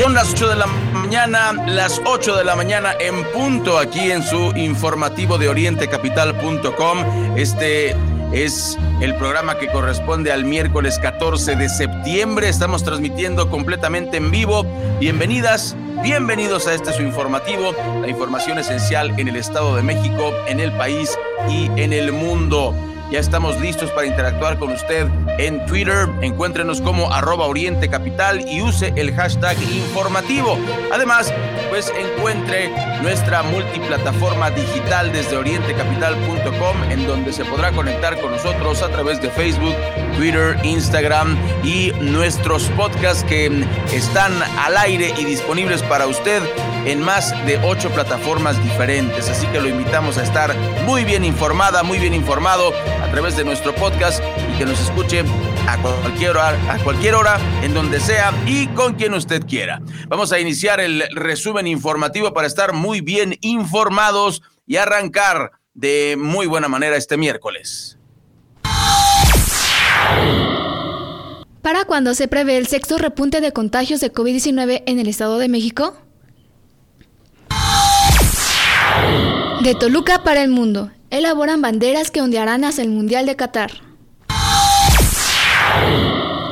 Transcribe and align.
Son 0.00 0.14
las 0.14 0.32
8 0.32 0.48
de 0.48 0.56
la 0.56 0.66
mañana, 0.66 1.52
las 1.66 2.00
8 2.06 2.34
de 2.34 2.42
la 2.42 2.56
mañana 2.56 2.94
en 2.98 3.22
punto 3.32 3.78
aquí 3.78 4.10
en 4.10 4.22
su 4.22 4.50
informativo 4.56 5.36
de 5.36 5.50
orientecapital.com. 5.50 7.36
Este 7.36 7.94
es 8.32 8.78
el 9.02 9.14
programa 9.16 9.58
que 9.58 9.70
corresponde 9.70 10.32
al 10.32 10.46
miércoles 10.46 10.98
14 11.00 11.54
de 11.54 11.68
septiembre. 11.68 12.48
Estamos 12.48 12.82
transmitiendo 12.82 13.50
completamente 13.50 14.16
en 14.16 14.30
vivo. 14.30 14.64
Bienvenidas, 14.98 15.76
bienvenidos 16.02 16.66
a 16.66 16.72
este 16.72 16.94
su 16.94 17.02
informativo, 17.02 17.74
la 18.00 18.08
información 18.08 18.58
esencial 18.58 19.12
en 19.20 19.28
el 19.28 19.36
Estado 19.36 19.76
de 19.76 19.82
México, 19.82 20.32
en 20.48 20.60
el 20.60 20.72
país 20.72 21.18
y 21.50 21.66
en 21.78 21.92
el 21.92 22.10
mundo. 22.12 22.74
Ya 23.10 23.18
estamos 23.18 23.60
listos 23.60 23.90
para 23.90 24.06
interactuar 24.06 24.56
con 24.56 24.70
usted 24.70 25.08
en 25.38 25.66
Twitter. 25.66 26.08
Encuéntrenos 26.20 26.80
como 26.80 27.12
arroba 27.12 27.46
Oriente 27.46 27.88
Capital 27.88 28.48
y 28.48 28.62
use 28.62 28.92
el 28.94 29.12
hashtag 29.16 29.60
informativo. 29.62 30.56
Además, 30.92 31.34
pues 31.70 31.92
encuentre 31.98 32.70
nuestra 33.02 33.42
multiplataforma 33.42 34.50
digital 34.50 35.12
desde 35.12 35.36
orientecapital.com 35.36 36.84
en 36.88 37.04
donde 37.08 37.32
se 37.32 37.44
podrá 37.44 37.72
conectar 37.72 38.20
con 38.20 38.30
nosotros 38.30 38.80
a 38.82 38.88
través 38.90 39.20
de 39.20 39.28
Facebook, 39.30 39.74
Twitter, 40.16 40.56
Instagram 40.62 41.36
y 41.64 41.90
nuestros 42.00 42.68
podcasts 42.76 43.24
que 43.24 43.46
están 43.92 44.32
al 44.58 44.76
aire 44.76 45.12
y 45.18 45.24
disponibles 45.24 45.82
para 45.82 46.06
usted 46.06 46.42
en 46.86 47.00
más 47.00 47.30
de 47.44 47.58
ocho 47.64 47.90
plataformas 47.90 48.62
diferentes. 48.62 49.28
Así 49.28 49.48
que 49.48 49.60
lo 49.60 49.68
invitamos 49.68 50.16
a 50.16 50.22
estar 50.22 50.54
muy 50.86 51.04
bien 51.04 51.24
informada, 51.24 51.82
muy 51.82 51.98
bien 51.98 52.14
informado 52.14 52.72
a 53.02 53.10
través 53.10 53.36
de 53.36 53.44
nuestro 53.44 53.74
podcast 53.74 54.22
y 54.52 54.58
que 54.58 54.64
nos 54.64 54.80
escuche 54.80 55.24
a 55.66 55.78
cualquier 55.80 56.30
hora, 56.30 56.72
a 56.72 56.78
cualquier 56.82 57.14
hora, 57.14 57.38
en 57.62 57.74
donde 57.74 58.00
sea 58.00 58.32
y 58.46 58.66
con 58.68 58.94
quien 58.94 59.14
usted 59.14 59.44
quiera. 59.46 59.80
Vamos 60.08 60.32
a 60.32 60.40
iniciar 60.40 60.80
el 60.80 61.04
resumen 61.14 61.66
informativo 61.66 62.32
para 62.32 62.46
estar 62.46 62.72
muy 62.72 63.00
bien 63.00 63.36
informados 63.40 64.42
y 64.66 64.76
arrancar 64.76 65.52
de 65.74 66.16
muy 66.18 66.46
buena 66.46 66.68
manera 66.68 66.96
este 66.96 67.16
miércoles. 67.16 67.98
¿Para 71.62 71.84
cuándo 71.84 72.14
se 72.14 72.26
prevé 72.26 72.56
el 72.56 72.66
sexto 72.66 72.98
repunte 72.98 73.40
de 73.40 73.52
contagios 73.52 74.00
de 74.00 74.12
COVID-19 74.12 74.82
en 74.86 74.98
el 74.98 75.08
Estado 75.08 75.38
de 75.38 75.48
México? 75.48 75.94
De 79.62 79.74
Toluca 79.74 80.22
para 80.22 80.42
el 80.42 80.48
mundo. 80.48 80.90
Elaboran 81.10 81.60
banderas 81.60 82.10
que 82.10 82.22
ondearán 82.22 82.64
hacia 82.64 82.82
el 82.82 82.88
Mundial 82.88 83.26
de 83.26 83.36
Qatar. 83.36 83.70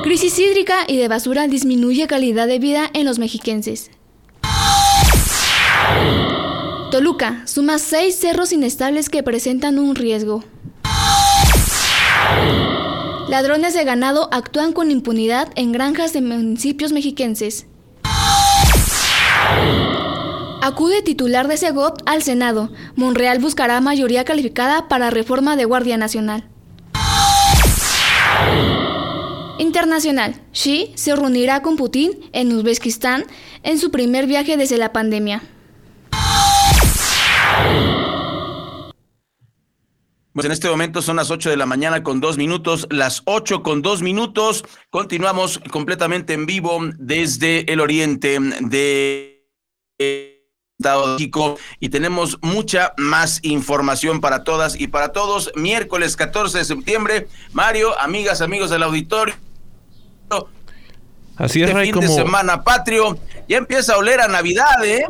Crisis 0.02 0.38
hídrica 0.38 0.80
y 0.86 0.98
de 0.98 1.08
basura 1.08 1.48
disminuye 1.48 2.06
calidad 2.06 2.46
de 2.46 2.58
vida 2.58 2.90
en 2.92 3.06
los 3.06 3.18
mexiquenses. 3.18 3.90
Toluca 6.90 7.42
suma 7.46 7.78
seis 7.78 8.14
cerros 8.18 8.52
inestables 8.52 9.08
que 9.08 9.22
presentan 9.22 9.78
un 9.78 9.94
riesgo. 9.94 10.44
Ladrones 13.30 13.72
de 13.72 13.84
ganado 13.84 14.28
actúan 14.32 14.74
con 14.74 14.90
impunidad 14.90 15.48
en 15.54 15.72
granjas 15.72 16.12
de 16.12 16.20
municipios 16.20 16.92
mexiquenses. 16.92 17.64
Acude 20.60 21.02
titular 21.02 21.46
de 21.46 21.56
Segot 21.56 22.02
al 22.04 22.22
Senado. 22.22 22.70
Monreal 22.96 23.38
buscará 23.38 23.80
mayoría 23.80 24.24
calificada 24.24 24.88
para 24.88 25.08
reforma 25.08 25.54
de 25.54 25.64
Guardia 25.64 25.96
Nacional. 25.96 26.48
Internacional. 29.58 30.34
Xi 30.52 30.92
se 30.96 31.14
reunirá 31.14 31.62
con 31.62 31.76
Putin 31.76 32.10
en 32.32 32.52
Uzbekistán 32.52 33.24
en 33.62 33.78
su 33.78 33.92
primer 33.92 34.26
viaje 34.26 34.56
desde 34.56 34.78
la 34.78 34.92
pandemia. 34.92 35.42
Pues 40.32 40.44
en 40.44 40.52
este 40.52 40.68
momento 40.68 41.02
son 41.02 41.16
las 41.16 41.30
8 41.30 41.50
de 41.50 41.56
la 41.56 41.66
mañana 41.66 42.02
con 42.02 42.20
dos 42.20 42.36
minutos, 42.36 42.86
las 42.90 43.22
8 43.26 43.62
con 43.62 43.82
dos 43.82 44.02
minutos. 44.02 44.64
Continuamos 44.90 45.60
completamente 45.70 46.32
en 46.32 46.46
vivo 46.46 46.80
desde 46.98 47.72
el 47.72 47.80
oriente 47.80 48.38
de 48.60 49.38
Estado 50.78 51.06
de 51.08 51.12
México 51.14 51.58
y 51.80 51.88
tenemos 51.88 52.38
mucha 52.40 52.94
más 52.96 53.40
información 53.42 54.20
para 54.20 54.44
todas 54.44 54.80
y 54.80 54.86
para 54.86 55.08
todos. 55.08 55.50
Miércoles 55.56 56.14
14 56.14 56.58
de 56.58 56.64
septiembre, 56.64 57.26
Mario, 57.52 57.98
amigas, 57.98 58.40
amigos 58.42 58.70
del 58.70 58.84
auditorio. 58.84 59.34
Así 61.36 61.62
es, 61.62 61.68
este 61.68 61.74
Ray, 61.74 61.90
fin 61.90 62.00
de 62.00 62.06
como... 62.06 62.18
semana 62.18 62.62
patrio, 62.62 63.18
ya 63.48 63.56
empieza 63.56 63.94
a 63.94 63.98
oler 63.98 64.20
a 64.20 64.28
Navidad, 64.28 64.84
¿eh? 64.84 65.04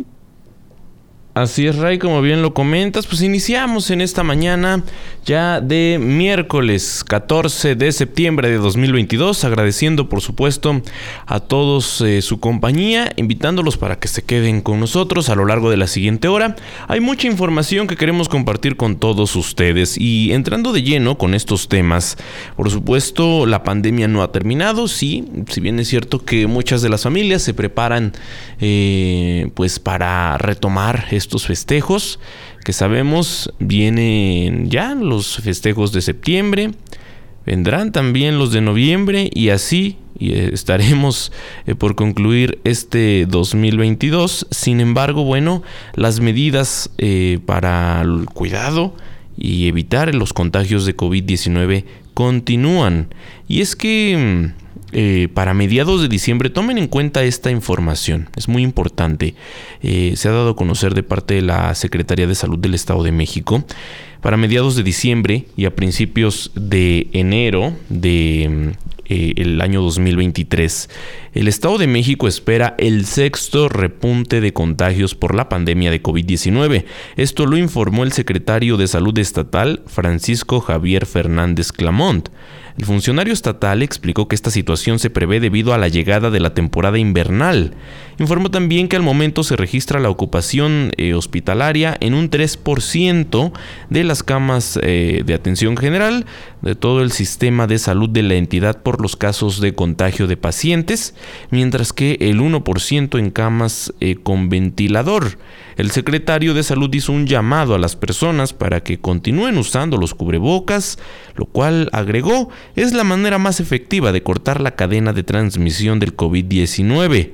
Así 1.38 1.68
es, 1.68 1.76
Ray, 1.76 1.98
como 1.98 2.20
bien 2.20 2.42
lo 2.42 2.52
comentas, 2.52 3.06
pues 3.06 3.22
iniciamos 3.22 3.92
en 3.92 4.00
esta 4.00 4.24
mañana 4.24 4.82
ya 5.24 5.60
de 5.60 6.00
miércoles 6.00 7.04
14 7.06 7.76
de 7.76 7.92
septiembre 7.92 8.50
de 8.50 8.56
2022, 8.56 9.44
agradeciendo 9.44 10.08
por 10.08 10.20
supuesto 10.20 10.82
a 11.26 11.38
todos 11.38 12.00
eh, 12.00 12.22
su 12.22 12.40
compañía, 12.40 13.12
invitándolos 13.14 13.76
para 13.76 14.00
que 14.00 14.08
se 14.08 14.22
queden 14.22 14.62
con 14.62 14.80
nosotros 14.80 15.28
a 15.28 15.36
lo 15.36 15.44
largo 15.44 15.70
de 15.70 15.76
la 15.76 15.86
siguiente 15.86 16.26
hora. 16.26 16.56
Hay 16.88 16.98
mucha 16.98 17.28
información 17.28 17.86
que 17.86 17.94
queremos 17.94 18.28
compartir 18.28 18.76
con 18.76 18.96
todos 18.96 19.36
ustedes 19.36 19.96
y 19.96 20.32
entrando 20.32 20.72
de 20.72 20.82
lleno 20.82 21.18
con 21.18 21.34
estos 21.34 21.68
temas, 21.68 22.16
por 22.56 22.68
supuesto 22.68 23.46
la 23.46 23.62
pandemia 23.62 24.08
no 24.08 24.24
ha 24.24 24.32
terminado, 24.32 24.88
sí, 24.88 25.24
si 25.48 25.60
bien 25.60 25.78
es 25.78 25.86
cierto 25.86 26.24
que 26.24 26.48
muchas 26.48 26.82
de 26.82 26.88
las 26.88 27.04
familias 27.04 27.42
se 27.42 27.54
preparan 27.54 28.12
eh, 28.60 29.50
pues 29.54 29.78
para 29.78 30.36
retomar 30.38 31.06
estos 31.12 31.27
festejos 31.46 32.18
que 32.64 32.72
sabemos 32.72 33.52
vienen 33.58 34.70
ya 34.70 34.94
los 34.94 35.36
festejos 35.36 35.92
de 35.92 36.02
septiembre, 36.02 36.72
vendrán 37.46 37.92
también 37.92 38.38
los 38.38 38.52
de 38.52 38.60
noviembre 38.60 39.30
y 39.32 39.48
así 39.48 39.96
estaremos 40.20 41.32
eh, 41.66 41.74
por 41.74 41.94
concluir 41.94 42.60
este 42.64 43.26
2022. 43.26 44.46
Sin 44.50 44.80
embargo, 44.80 45.24
bueno, 45.24 45.62
las 45.94 46.20
medidas 46.20 46.90
eh, 46.98 47.38
para 47.46 48.00
el 48.02 48.26
cuidado 48.26 48.94
y 49.36 49.68
evitar 49.68 50.14
los 50.14 50.32
contagios 50.32 50.84
de 50.84 50.96
COVID-19 50.96 51.84
continúan. 52.14 53.14
Y 53.46 53.60
es 53.60 53.76
que 53.76 54.52
eh, 54.92 55.28
para 55.34 55.52
mediados 55.52 56.00
de 56.00 56.08
diciembre, 56.08 56.48
tomen 56.48 56.78
en 56.78 56.86
cuenta 56.86 57.22
esta 57.22 57.50
información, 57.50 58.30
es 58.36 58.48
muy 58.48 58.62
importante. 58.62 59.34
Eh, 59.82 60.14
se 60.16 60.28
ha 60.28 60.32
dado 60.32 60.50
a 60.50 60.56
conocer 60.56 60.94
de 60.94 61.02
parte 61.02 61.34
de 61.34 61.42
la 61.42 61.74
Secretaría 61.74 62.26
de 62.26 62.34
Salud 62.34 62.58
del 62.58 62.74
Estado 62.74 63.02
de 63.02 63.12
México. 63.12 63.64
Para 64.22 64.36
mediados 64.36 64.74
de 64.76 64.82
diciembre 64.82 65.44
y 65.56 65.66
a 65.66 65.76
principios 65.76 66.50
de 66.54 67.08
enero 67.12 67.74
de 67.88 68.74
eh, 69.04 69.34
el 69.36 69.60
año 69.60 69.80
2023, 69.80 70.90
el 71.34 71.48
Estado 71.48 71.78
de 71.78 71.86
México 71.86 72.26
espera 72.26 72.74
el 72.78 73.06
sexto 73.06 73.68
repunte 73.68 74.40
de 74.40 74.52
contagios 74.52 75.14
por 75.14 75.34
la 75.34 75.48
pandemia 75.48 75.90
de 75.90 76.02
COVID-19. 76.02 76.84
Esto 77.16 77.46
lo 77.46 77.56
informó 77.56 78.04
el 78.04 78.12
secretario 78.12 78.76
de 78.76 78.88
Salud 78.88 79.16
Estatal, 79.18 79.82
Francisco 79.86 80.60
Javier 80.60 81.06
Fernández 81.06 81.72
Clamont. 81.72 82.28
El 82.78 82.84
funcionario 82.84 83.32
estatal 83.32 83.82
explicó 83.82 84.28
que 84.28 84.36
esta 84.36 84.52
situación 84.52 85.00
se 85.00 85.10
prevé 85.10 85.40
debido 85.40 85.74
a 85.74 85.78
la 85.78 85.88
llegada 85.88 86.30
de 86.30 86.38
la 86.38 86.54
temporada 86.54 86.96
invernal. 86.96 87.74
Informó 88.20 88.52
también 88.52 88.86
que 88.86 88.94
al 88.94 89.02
momento 89.02 89.42
se 89.42 89.56
registra 89.56 89.98
la 89.98 90.10
ocupación 90.10 90.92
eh, 90.96 91.14
hospitalaria 91.14 91.96
en 91.98 92.14
un 92.14 92.30
3% 92.30 93.52
de 93.90 94.04
las 94.04 94.22
camas 94.22 94.78
eh, 94.82 95.22
de 95.26 95.34
atención 95.34 95.76
general, 95.76 96.26
de 96.62 96.76
todo 96.76 97.02
el 97.02 97.10
sistema 97.10 97.66
de 97.66 97.78
salud 97.78 98.08
de 98.10 98.22
la 98.22 98.34
entidad 98.34 98.80
por 98.80 99.00
los 99.00 99.16
casos 99.16 99.60
de 99.60 99.74
contagio 99.74 100.28
de 100.28 100.36
pacientes, 100.36 101.14
mientras 101.50 101.92
que 101.92 102.16
el 102.20 102.40
1% 102.40 103.18
en 103.18 103.30
camas 103.30 103.92
eh, 103.98 104.16
con 104.22 104.48
ventilador. 104.48 105.38
El 105.76 105.92
secretario 105.92 106.54
de 106.54 106.64
salud 106.64 106.92
hizo 106.92 107.12
un 107.12 107.28
llamado 107.28 107.76
a 107.76 107.78
las 107.78 107.94
personas 107.94 108.52
para 108.52 108.82
que 108.82 108.98
continúen 108.98 109.58
usando 109.58 109.96
los 109.96 110.12
cubrebocas, 110.12 110.98
lo 111.36 111.44
cual 111.44 111.88
agregó 111.92 112.50
es 112.76 112.92
la 112.92 113.04
manera 113.04 113.38
más 113.38 113.60
efectiva 113.60 114.12
de 114.12 114.22
cortar 114.22 114.60
la 114.60 114.72
cadena 114.72 115.12
de 115.12 115.22
transmisión 115.22 115.98
del 115.98 116.16
COVID-19. 116.16 117.30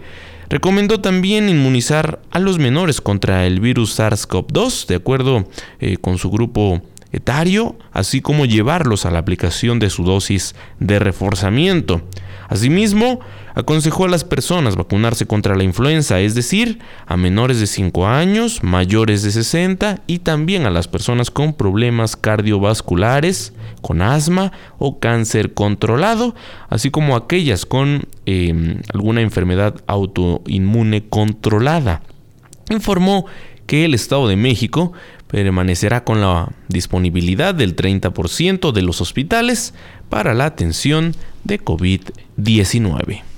Recomendó 0.49 1.01
también 1.01 1.49
inmunizar 1.49 2.21
a 2.31 2.39
los 2.39 2.59
menores 2.59 3.01
contra 3.01 3.47
el 3.47 3.61
virus 3.61 3.99
SARS-CoV-2, 3.99 4.87
de 4.87 4.95
acuerdo 4.95 5.49
eh, 5.81 5.97
con 5.97 6.19
su 6.19 6.31
grupo 6.31 6.83
etario, 7.13 7.77
así 7.93 8.21
como 8.21 8.45
llevarlos 8.45 9.07
a 9.07 9.11
la 9.11 9.21
aplicación 9.21 9.79
de 9.79 9.91
su 9.91 10.05
dosis 10.05 10.55
de 10.81 10.99
reforzamiento. 10.99 12.03
Asimismo, 12.49 13.21
aconsejó 13.55 14.05
a 14.05 14.09
las 14.09 14.25
personas 14.25 14.77
vacunarse 14.77 15.27
contra 15.27 15.57
la 15.57 15.65
influenza, 15.65 16.21
es 16.21 16.35
decir, 16.35 16.81
a 17.07 17.17
menores 17.17 17.61
de 17.61 17.67
5 17.67 18.07
años, 18.07 18.63
mayores 18.63 19.23
de 19.23 19.31
60 19.31 20.03
y 20.07 20.19
también 20.19 20.67
a 20.67 20.71
las 20.71 20.89
personas 20.89 21.31
con 21.31 21.55
problemas 21.55 22.17
cardiovasculares, 22.17 23.53
con 23.81 24.03
asma 24.03 24.53
o 24.79 24.99
cáncer 24.99 25.55
controlado, 25.55 26.35
así 26.69 26.91
como 26.91 27.17
aquellas 27.17 27.65
con 27.65 28.07
em, 28.27 28.81
alguna 28.93 29.21
enfermedad 29.21 29.77
autoinmune 29.87 31.09
controlada. 31.09 32.03
Informó 32.71 33.27
que 33.67 33.85
el 33.85 33.95
Estado 33.95 34.29
de 34.29 34.37
México 34.37 34.93
permanecerá 35.29 36.05
con 36.05 36.21
la 36.21 36.53
disponibilidad 36.69 37.55
del 37.55 37.77
30% 37.77 38.73
de 38.73 38.83
los 38.83 39.01
hospitales 39.01 39.75
para 40.09 40.35
la 40.35 40.47
atención 40.47 41.15
de 41.45 41.61
COVID-19. 41.61 43.34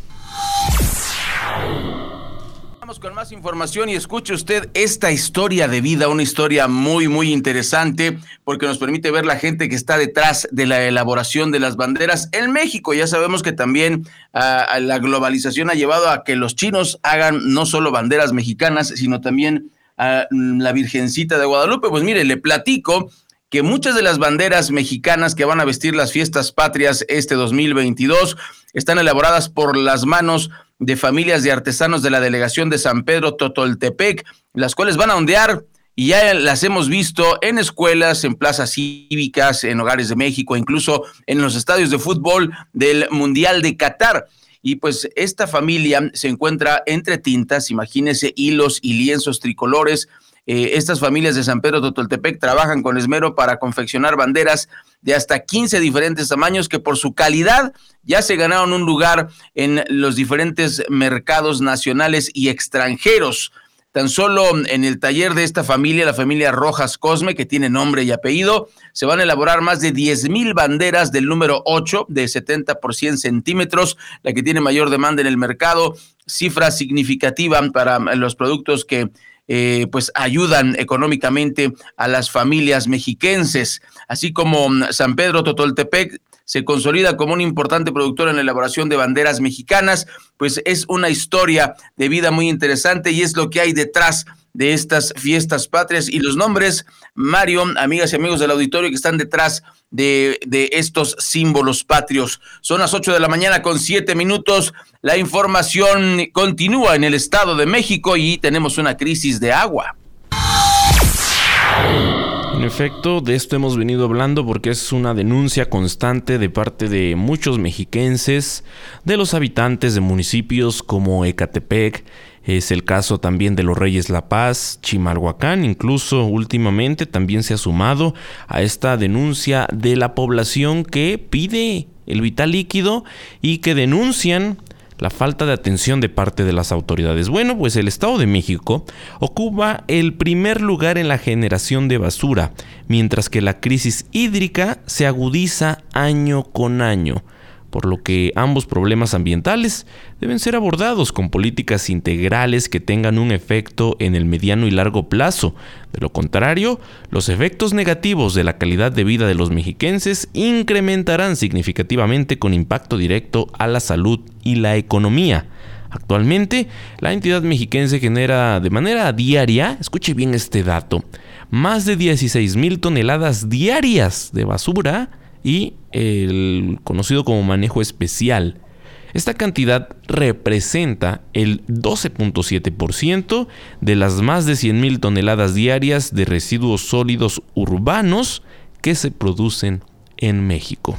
Con 2.86 3.14
más 3.14 3.32
información 3.32 3.88
y 3.88 3.96
escuche 3.96 4.32
usted 4.32 4.70
esta 4.72 5.10
historia 5.10 5.66
de 5.66 5.80
vida, 5.80 6.06
una 6.06 6.22
historia 6.22 6.68
muy, 6.68 7.08
muy 7.08 7.32
interesante 7.32 8.16
porque 8.44 8.66
nos 8.66 8.78
permite 8.78 9.10
ver 9.10 9.26
la 9.26 9.36
gente 9.36 9.68
que 9.68 9.74
está 9.74 9.98
detrás 9.98 10.46
de 10.52 10.66
la 10.66 10.84
elaboración 10.84 11.50
de 11.50 11.58
las 11.58 11.74
banderas 11.74 12.28
en 12.30 12.52
México. 12.52 12.94
Ya 12.94 13.08
sabemos 13.08 13.42
que 13.42 13.50
también 13.50 14.06
ah, 14.32 14.78
la 14.80 15.00
globalización 15.00 15.68
ha 15.68 15.74
llevado 15.74 16.08
a 16.08 16.22
que 16.22 16.36
los 16.36 16.54
chinos 16.54 17.00
hagan 17.02 17.52
no 17.52 17.66
solo 17.66 17.90
banderas 17.90 18.32
mexicanas, 18.32 18.86
sino 18.94 19.20
también 19.20 19.72
a 19.96 20.28
mm, 20.30 20.60
la 20.60 20.70
Virgencita 20.70 21.38
de 21.38 21.44
Guadalupe. 21.44 21.88
Pues 21.88 22.04
mire, 22.04 22.24
le 22.24 22.36
platico 22.36 23.10
que 23.50 23.62
muchas 23.62 23.94
de 23.94 24.02
las 24.02 24.18
banderas 24.18 24.70
mexicanas 24.70 25.34
que 25.34 25.44
van 25.44 25.60
a 25.60 25.64
vestir 25.64 25.94
las 25.94 26.12
fiestas 26.12 26.52
patrias 26.52 27.04
este 27.08 27.34
2022 27.34 28.36
están 28.72 28.98
elaboradas 28.98 29.48
por 29.48 29.76
las 29.76 30.04
manos 30.04 30.50
de 30.78 30.96
familias 30.96 31.42
de 31.42 31.52
artesanos 31.52 32.02
de 32.02 32.10
la 32.10 32.20
delegación 32.20 32.70
de 32.70 32.78
San 32.78 33.04
Pedro 33.04 33.34
Totoltepec, 33.34 34.26
las 34.52 34.74
cuales 34.74 34.96
van 34.96 35.10
a 35.10 35.16
ondear 35.16 35.64
y 35.98 36.08
ya 36.08 36.34
las 36.34 36.62
hemos 36.62 36.90
visto 36.90 37.38
en 37.40 37.58
escuelas, 37.58 38.22
en 38.24 38.34
plazas 38.34 38.72
cívicas, 38.72 39.64
en 39.64 39.80
hogares 39.80 40.10
de 40.10 40.16
México, 40.16 40.54
incluso 40.54 41.04
en 41.26 41.40
los 41.40 41.56
estadios 41.56 41.90
de 41.90 41.98
fútbol 41.98 42.52
del 42.74 43.08
Mundial 43.10 43.62
de 43.62 43.78
Qatar. 43.78 44.26
Y 44.60 44.76
pues 44.76 45.08
esta 45.16 45.46
familia 45.46 46.10
se 46.12 46.28
encuentra 46.28 46.82
entre 46.84 47.16
tintas, 47.16 47.70
imagínense 47.70 48.34
hilos 48.36 48.78
y 48.82 48.92
lienzos 48.94 49.40
tricolores. 49.40 50.08
Eh, 50.46 50.72
estas 50.74 51.00
familias 51.00 51.34
de 51.34 51.42
San 51.42 51.60
Pedro 51.60 51.80
Totoltepec 51.80 52.38
trabajan 52.38 52.82
con 52.82 52.96
esmero 52.96 53.34
para 53.34 53.58
confeccionar 53.58 54.16
banderas 54.16 54.68
de 55.02 55.14
hasta 55.14 55.40
15 55.40 55.80
diferentes 55.80 56.28
tamaños 56.28 56.68
que 56.68 56.78
por 56.78 56.96
su 56.96 57.14
calidad 57.14 57.72
ya 58.04 58.22
se 58.22 58.36
ganaron 58.36 58.72
un 58.72 58.82
lugar 58.82 59.28
en 59.54 59.84
los 59.88 60.14
diferentes 60.14 60.84
mercados 60.88 61.60
nacionales 61.60 62.30
y 62.32 62.48
extranjeros. 62.48 63.52
Tan 63.90 64.08
solo 64.10 64.50
en 64.66 64.84
el 64.84 65.00
taller 65.00 65.32
de 65.32 65.42
esta 65.42 65.64
familia, 65.64 66.04
la 66.04 66.12
familia 66.12 66.52
Rojas 66.52 66.98
Cosme, 66.98 67.34
que 67.34 67.46
tiene 67.46 67.70
nombre 67.70 68.02
y 68.04 68.12
apellido, 68.12 68.68
se 68.92 69.06
van 69.06 69.20
a 69.20 69.22
elaborar 69.22 69.62
más 69.62 69.80
de 69.80 69.90
10 69.90 70.28
mil 70.28 70.52
banderas 70.52 71.12
del 71.12 71.24
número 71.24 71.62
8 71.64 72.04
de 72.10 72.28
70 72.28 72.78
por 72.78 72.94
100 72.94 73.16
centímetros, 73.16 73.96
la 74.22 74.34
que 74.34 74.42
tiene 74.42 74.60
mayor 74.60 74.90
demanda 74.90 75.22
en 75.22 75.28
el 75.28 75.38
mercado, 75.38 75.96
cifra 76.26 76.70
significativa 76.72 77.58
para 77.72 77.98
los 78.16 78.36
productos 78.36 78.84
que 78.84 79.10
eh, 79.48 79.86
pues 79.90 80.10
ayudan 80.14 80.76
económicamente 80.78 81.72
a 81.96 82.08
las 82.08 82.30
familias 82.30 82.88
mexiquenses, 82.88 83.80
así 84.08 84.32
como 84.32 84.68
San 84.90 85.16
Pedro 85.16 85.44
Totoltepec 85.44 86.20
se 86.46 86.64
consolida 86.64 87.16
como 87.16 87.34
un 87.34 87.40
importante 87.40 87.92
productor 87.92 88.28
en 88.28 88.36
la 88.36 88.42
elaboración 88.42 88.88
de 88.88 88.96
banderas 88.96 89.40
mexicanas, 89.40 90.06
pues 90.36 90.62
es 90.64 90.84
una 90.88 91.10
historia 91.10 91.74
de 91.96 92.08
vida 92.08 92.30
muy 92.30 92.48
interesante 92.48 93.10
y 93.10 93.22
es 93.22 93.36
lo 93.36 93.50
que 93.50 93.60
hay 93.60 93.72
detrás 93.72 94.26
de 94.56 94.72
estas 94.72 95.12
fiestas 95.18 95.68
patrias 95.68 96.08
y 96.08 96.18
los 96.18 96.34
nombres, 96.34 96.86
Mario, 97.14 97.64
amigas 97.76 98.12
y 98.12 98.16
amigos 98.16 98.40
del 98.40 98.50
auditorio 98.50 98.88
que 98.88 98.96
están 98.96 99.18
detrás 99.18 99.62
de, 99.90 100.40
de, 100.46 100.70
estos 100.72 101.14
símbolos 101.18 101.84
patrios. 101.84 102.40
Son 102.62 102.80
las 102.80 102.94
8 102.94 103.12
de 103.12 103.20
la 103.20 103.28
mañana 103.28 103.60
con 103.60 103.78
7 103.78 104.14
minutos. 104.14 104.72
La 105.02 105.18
información 105.18 106.26
continúa 106.32 106.96
en 106.96 107.04
el 107.04 107.12
Estado 107.12 107.54
de 107.54 107.66
México 107.66 108.16
y 108.16 108.38
tenemos 108.38 108.78
una 108.78 108.96
crisis 108.96 109.40
de 109.40 109.52
agua. 109.52 109.94
En 112.56 112.64
efecto, 112.64 113.20
de 113.20 113.34
esto 113.34 113.56
hemos 113.56 113.76
venido 113.76 114.06
hablando 114.06 114.46
porque 114.46 114.70
es 114.70 114.90
una 114.90 115.12
denuncia 115.12 115.68
constante 115.68 116.38
de 116.38 116.48
parte 116.48 116.88
de 116.88 117.14
muchos 117.14 117.58
mexiquenses, 117.58 118.64
de 119.04 119.18
los 119.18 119.34
habitantes 119.34 119.94
de 119.94 120.00
municipios 120.00 120.82
como 120.82 121.26
Ecatepec, 121.26 122.06
es 122.46 122.70
el 122.70 122.84
caso 122.84 123.18
también 123.18 123.56
de 123.56 123.64
los 123.64 123.76
Reyes 123.76 124.08
La 124.08 124.28
Paz, 124.28 124.78
Chimalhuacán, 124.82 125.64
incluso 125.64 126.24
últimamente 126.24 127.04
también 127.04 127.42
se 127.42 127.54
ha 127.54 127.58
sumado 127.58 128.14
a 128.46 128.62
esta 128.62 128.96
denuncia 128.96 129.68
de 129.72 129.96
la 129.96 130.14
población 130.14 130.84
que 130.84 131.18
pide 131.18 131.88
el 132.06 132.20
vital 132.20 132.52
líquido 132.52 133.04
y 133.42 133.58
que 133.58 133.74
denuncian 133.74 134.58
la 134.98 135.10
falta 135.10 135.44
de 135.44 135.52
atención 135.52 136.00
de 136.00 136.08
parte 136.08 136.44
de 136.44 136.52
las 136.52 136.72
autoridades. 136.72 137.28
Bueno, 137.28 137.58
pues 137.58 137.76
el 137.76 137.88
Estado 137.88 138.16
de 138.16 138.26
México 138.26 138.84
ocupa 139.18 139.84
el 139.88 140.14
primer 140.14 140.60
lugar 140.60 140.98
en 140.98 141.08
la 141.08 141.18
generación 141.18 141.88
de 141.88 141.98
basura, 141.98 142.52
mientras 142.88 143.28
que 143.28 143.42
la 143.42 143.60
crisis 143.60 144.06
hídrica 144.12 144.78
se 144.86 145.06
agudiza 145.06 145.82
año 145.92 146.44
con 146.44 146.80
año 146.80 147.22
por 147.76 147.84
lo 147.84 148.02
que 148.02 148.32
ambos 148.36 148.64
problemas 148.64 149.12
ambientales 149.12 149.86
deben 150.18 150.38
ser 150.38 150.56
abordados 150.56 151.12
con 151.12 151.28
políticas 151.28 151.90
integrales 151.90 152.70
que 152.70 152.80
tengan 152.80 153.18
un 153.18 153.32
efecto 153.32 153.96
en 153.98 154.14
el 154.14 154.24
mediano 154.24 154.66
y 154.66 154.70
largo 154.70 155.10
plazo. 155.10 155.54
De 155.92 156.00
lo 156.00 156.10
contrario, 156.10 156.80
los 157.10 157.28
efectos 157.28 157.74
negativos 157.74 158.32
de 158.32 158.44
la 158.44 158.56
calidad 158.56 158.92
de 158.92 159.04
vida 159.04 159.26
de 159.26 159.34
los 159.34 159.50
mexiquenses 159.50 160.30
incrementarán 160.32 161.36
significativamente 161.36 162.38
con 162.38 162.54
impacto 162.54 162.96
directo 162.96 163.48
a 163.58 163.66
la 163.66 163.80
salud 163.80 164.20
y 164.42 164.54
la 164.54 164.76
economía. 164.76 165.44
Actualmente, 165.90 166.68
la 167.00 167.12
entidad 167.12 167.42
mexiquense 167.42 168.00
genera 168.00 168.58
de 168.58 168.70
manera 168.70 169.12
diaria, 169.12 169.76
escuche 169.78 170.14
bien 170.14 170.32
este 170.32 170.62
dato, 170.62 171.04
más 171.50 171.84
de 171.84 171.96
16 171.96 172.56
mil 172.56 172.80
toneladas 172.80 173.50
diarias 173.50 174.30
de 174.32 174.44
basura 174.46 175.10
y 175.42 175.74
el 175.92 176.78
conocido 176.84 177.24
como 177.24 177.42
manejo 177.42 177.80
especial. 177.80 178.60
Esta 179.14 179.34
cantidad 179.34 179.88
representa 180.08 181.22
el 181.32 181.64
12.7% 181.66 183.46
de 183.80 183.96
las 183.96 184.20
más 184.20 184.44
de 184.44 184.52
100.000 184.52 185.00
toneladas 185.00 185.54
diarias 185.54 186.14
de 186.14 186.26
residuos 186.26 186.82
sólidos 186.82 187.42
urbanos 187.54 188.42
que 188.82 188.94
se 188.94 189.10
producen 189.10 189.82
en 190.18 190.46
México. 190.46 190.98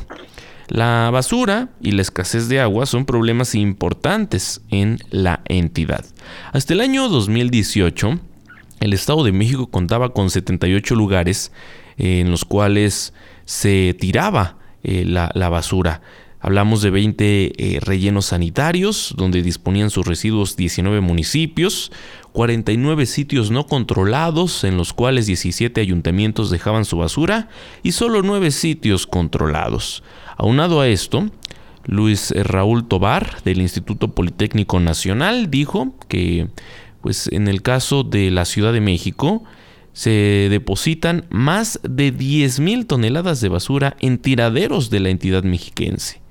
La 0.68 1.10
basura 1.12 1.70
y 1.80 1.92
la 1.92 2.02
escasez 2.02 2.50
de 2.50 2.60
agua 2.60 2.86
son 2.86 3.06
problemas 3.06 3.56
importantes 3.56 4.62
en 4.70 4.98
la 5.12 5.42
entidad. 5.46 6.04
Hasta 6.52 6.74
el 6.74 6.82
año 6.82 7.08
2018, 7.08 8.20
el 8.82 8.94
Estado 8.94 9.24
de 9.24 9.32
México 9.32 9.68
contaba 9.68 10.14
con 10.14 10.30
78 10.30 10.96
lugares 10.96 11.52
en 11.98 12.30
los 12.30 12.44
cuales 12.44 13.14
se 13.48 13.96
tiraba 13.98 14.58
eh, 14.84 15.06
la, 15.06 15.50
basura. 15.50 16.02
Hablamos 16.40 16.82
de 16.82 16.92
20 16.92 17.54
eh, 17.76 17.80
rellenos 17.80 18.28
sanitarios, 18.28 19.16
donde 19.18 19.42
disponían 19.42 19.90
sus 19.90 20.06
residuos 20.06 20.58
19 20.58 21.00
municipios, 21.02 21.92
49 22.34 23.06
sitios 23.06 23.50
no 23.50 23.66
controlados, 23.66 24.66
en 24.66 24.78
los 24.78 24.94
cuales 24.94 25.26
17 25.28 25.80
ayuntamientos 25.80 26.52
dejaban 26.52 26.84
su 26.86 26.98
basura, 26.98 27.48
y 27.84 27.94
solo 27.94 28.22
9 28.22 28.52
sitios 28.52 29.08
controlados. 29.08 30.04
Aunado 30.36 30.82
a 30.82 30.90
esto, 30.90 31.32
Luis 31.86 32.32
Raúl 32.32 32.86
Tobar, 32.86 33.42
del 33.44 33.62
Instituto 33.62 34.10
Politécnico 34.10 34.82
Nacional, 34.82 35.50
dijo 35.50 35.96
que, 36.10 36.50
pues, 37.02 37.30
en 37.32 37.48
el 37.48 37.62
caso 37.62 38.04
de 38.04 38.30
la 38.30 38.44
Ciudad 38.44 38.74
de 38.74 38.82
México, 38.82 39.44
se 39.98 40.48
depositan 40.52 41.26
más 41.32 41.80
de 41.82 42.14
10.000 42.14 42.86
toneladas 42.86 43.42
de 43.42 43.50
basura 43.50 43.98
en 44.00 44.20
tiraderos 44.20 44.92
de 44.92 45.00
la 45.00 45.10
entidad 45.10 45.42
mexiquense. 45.42 46.22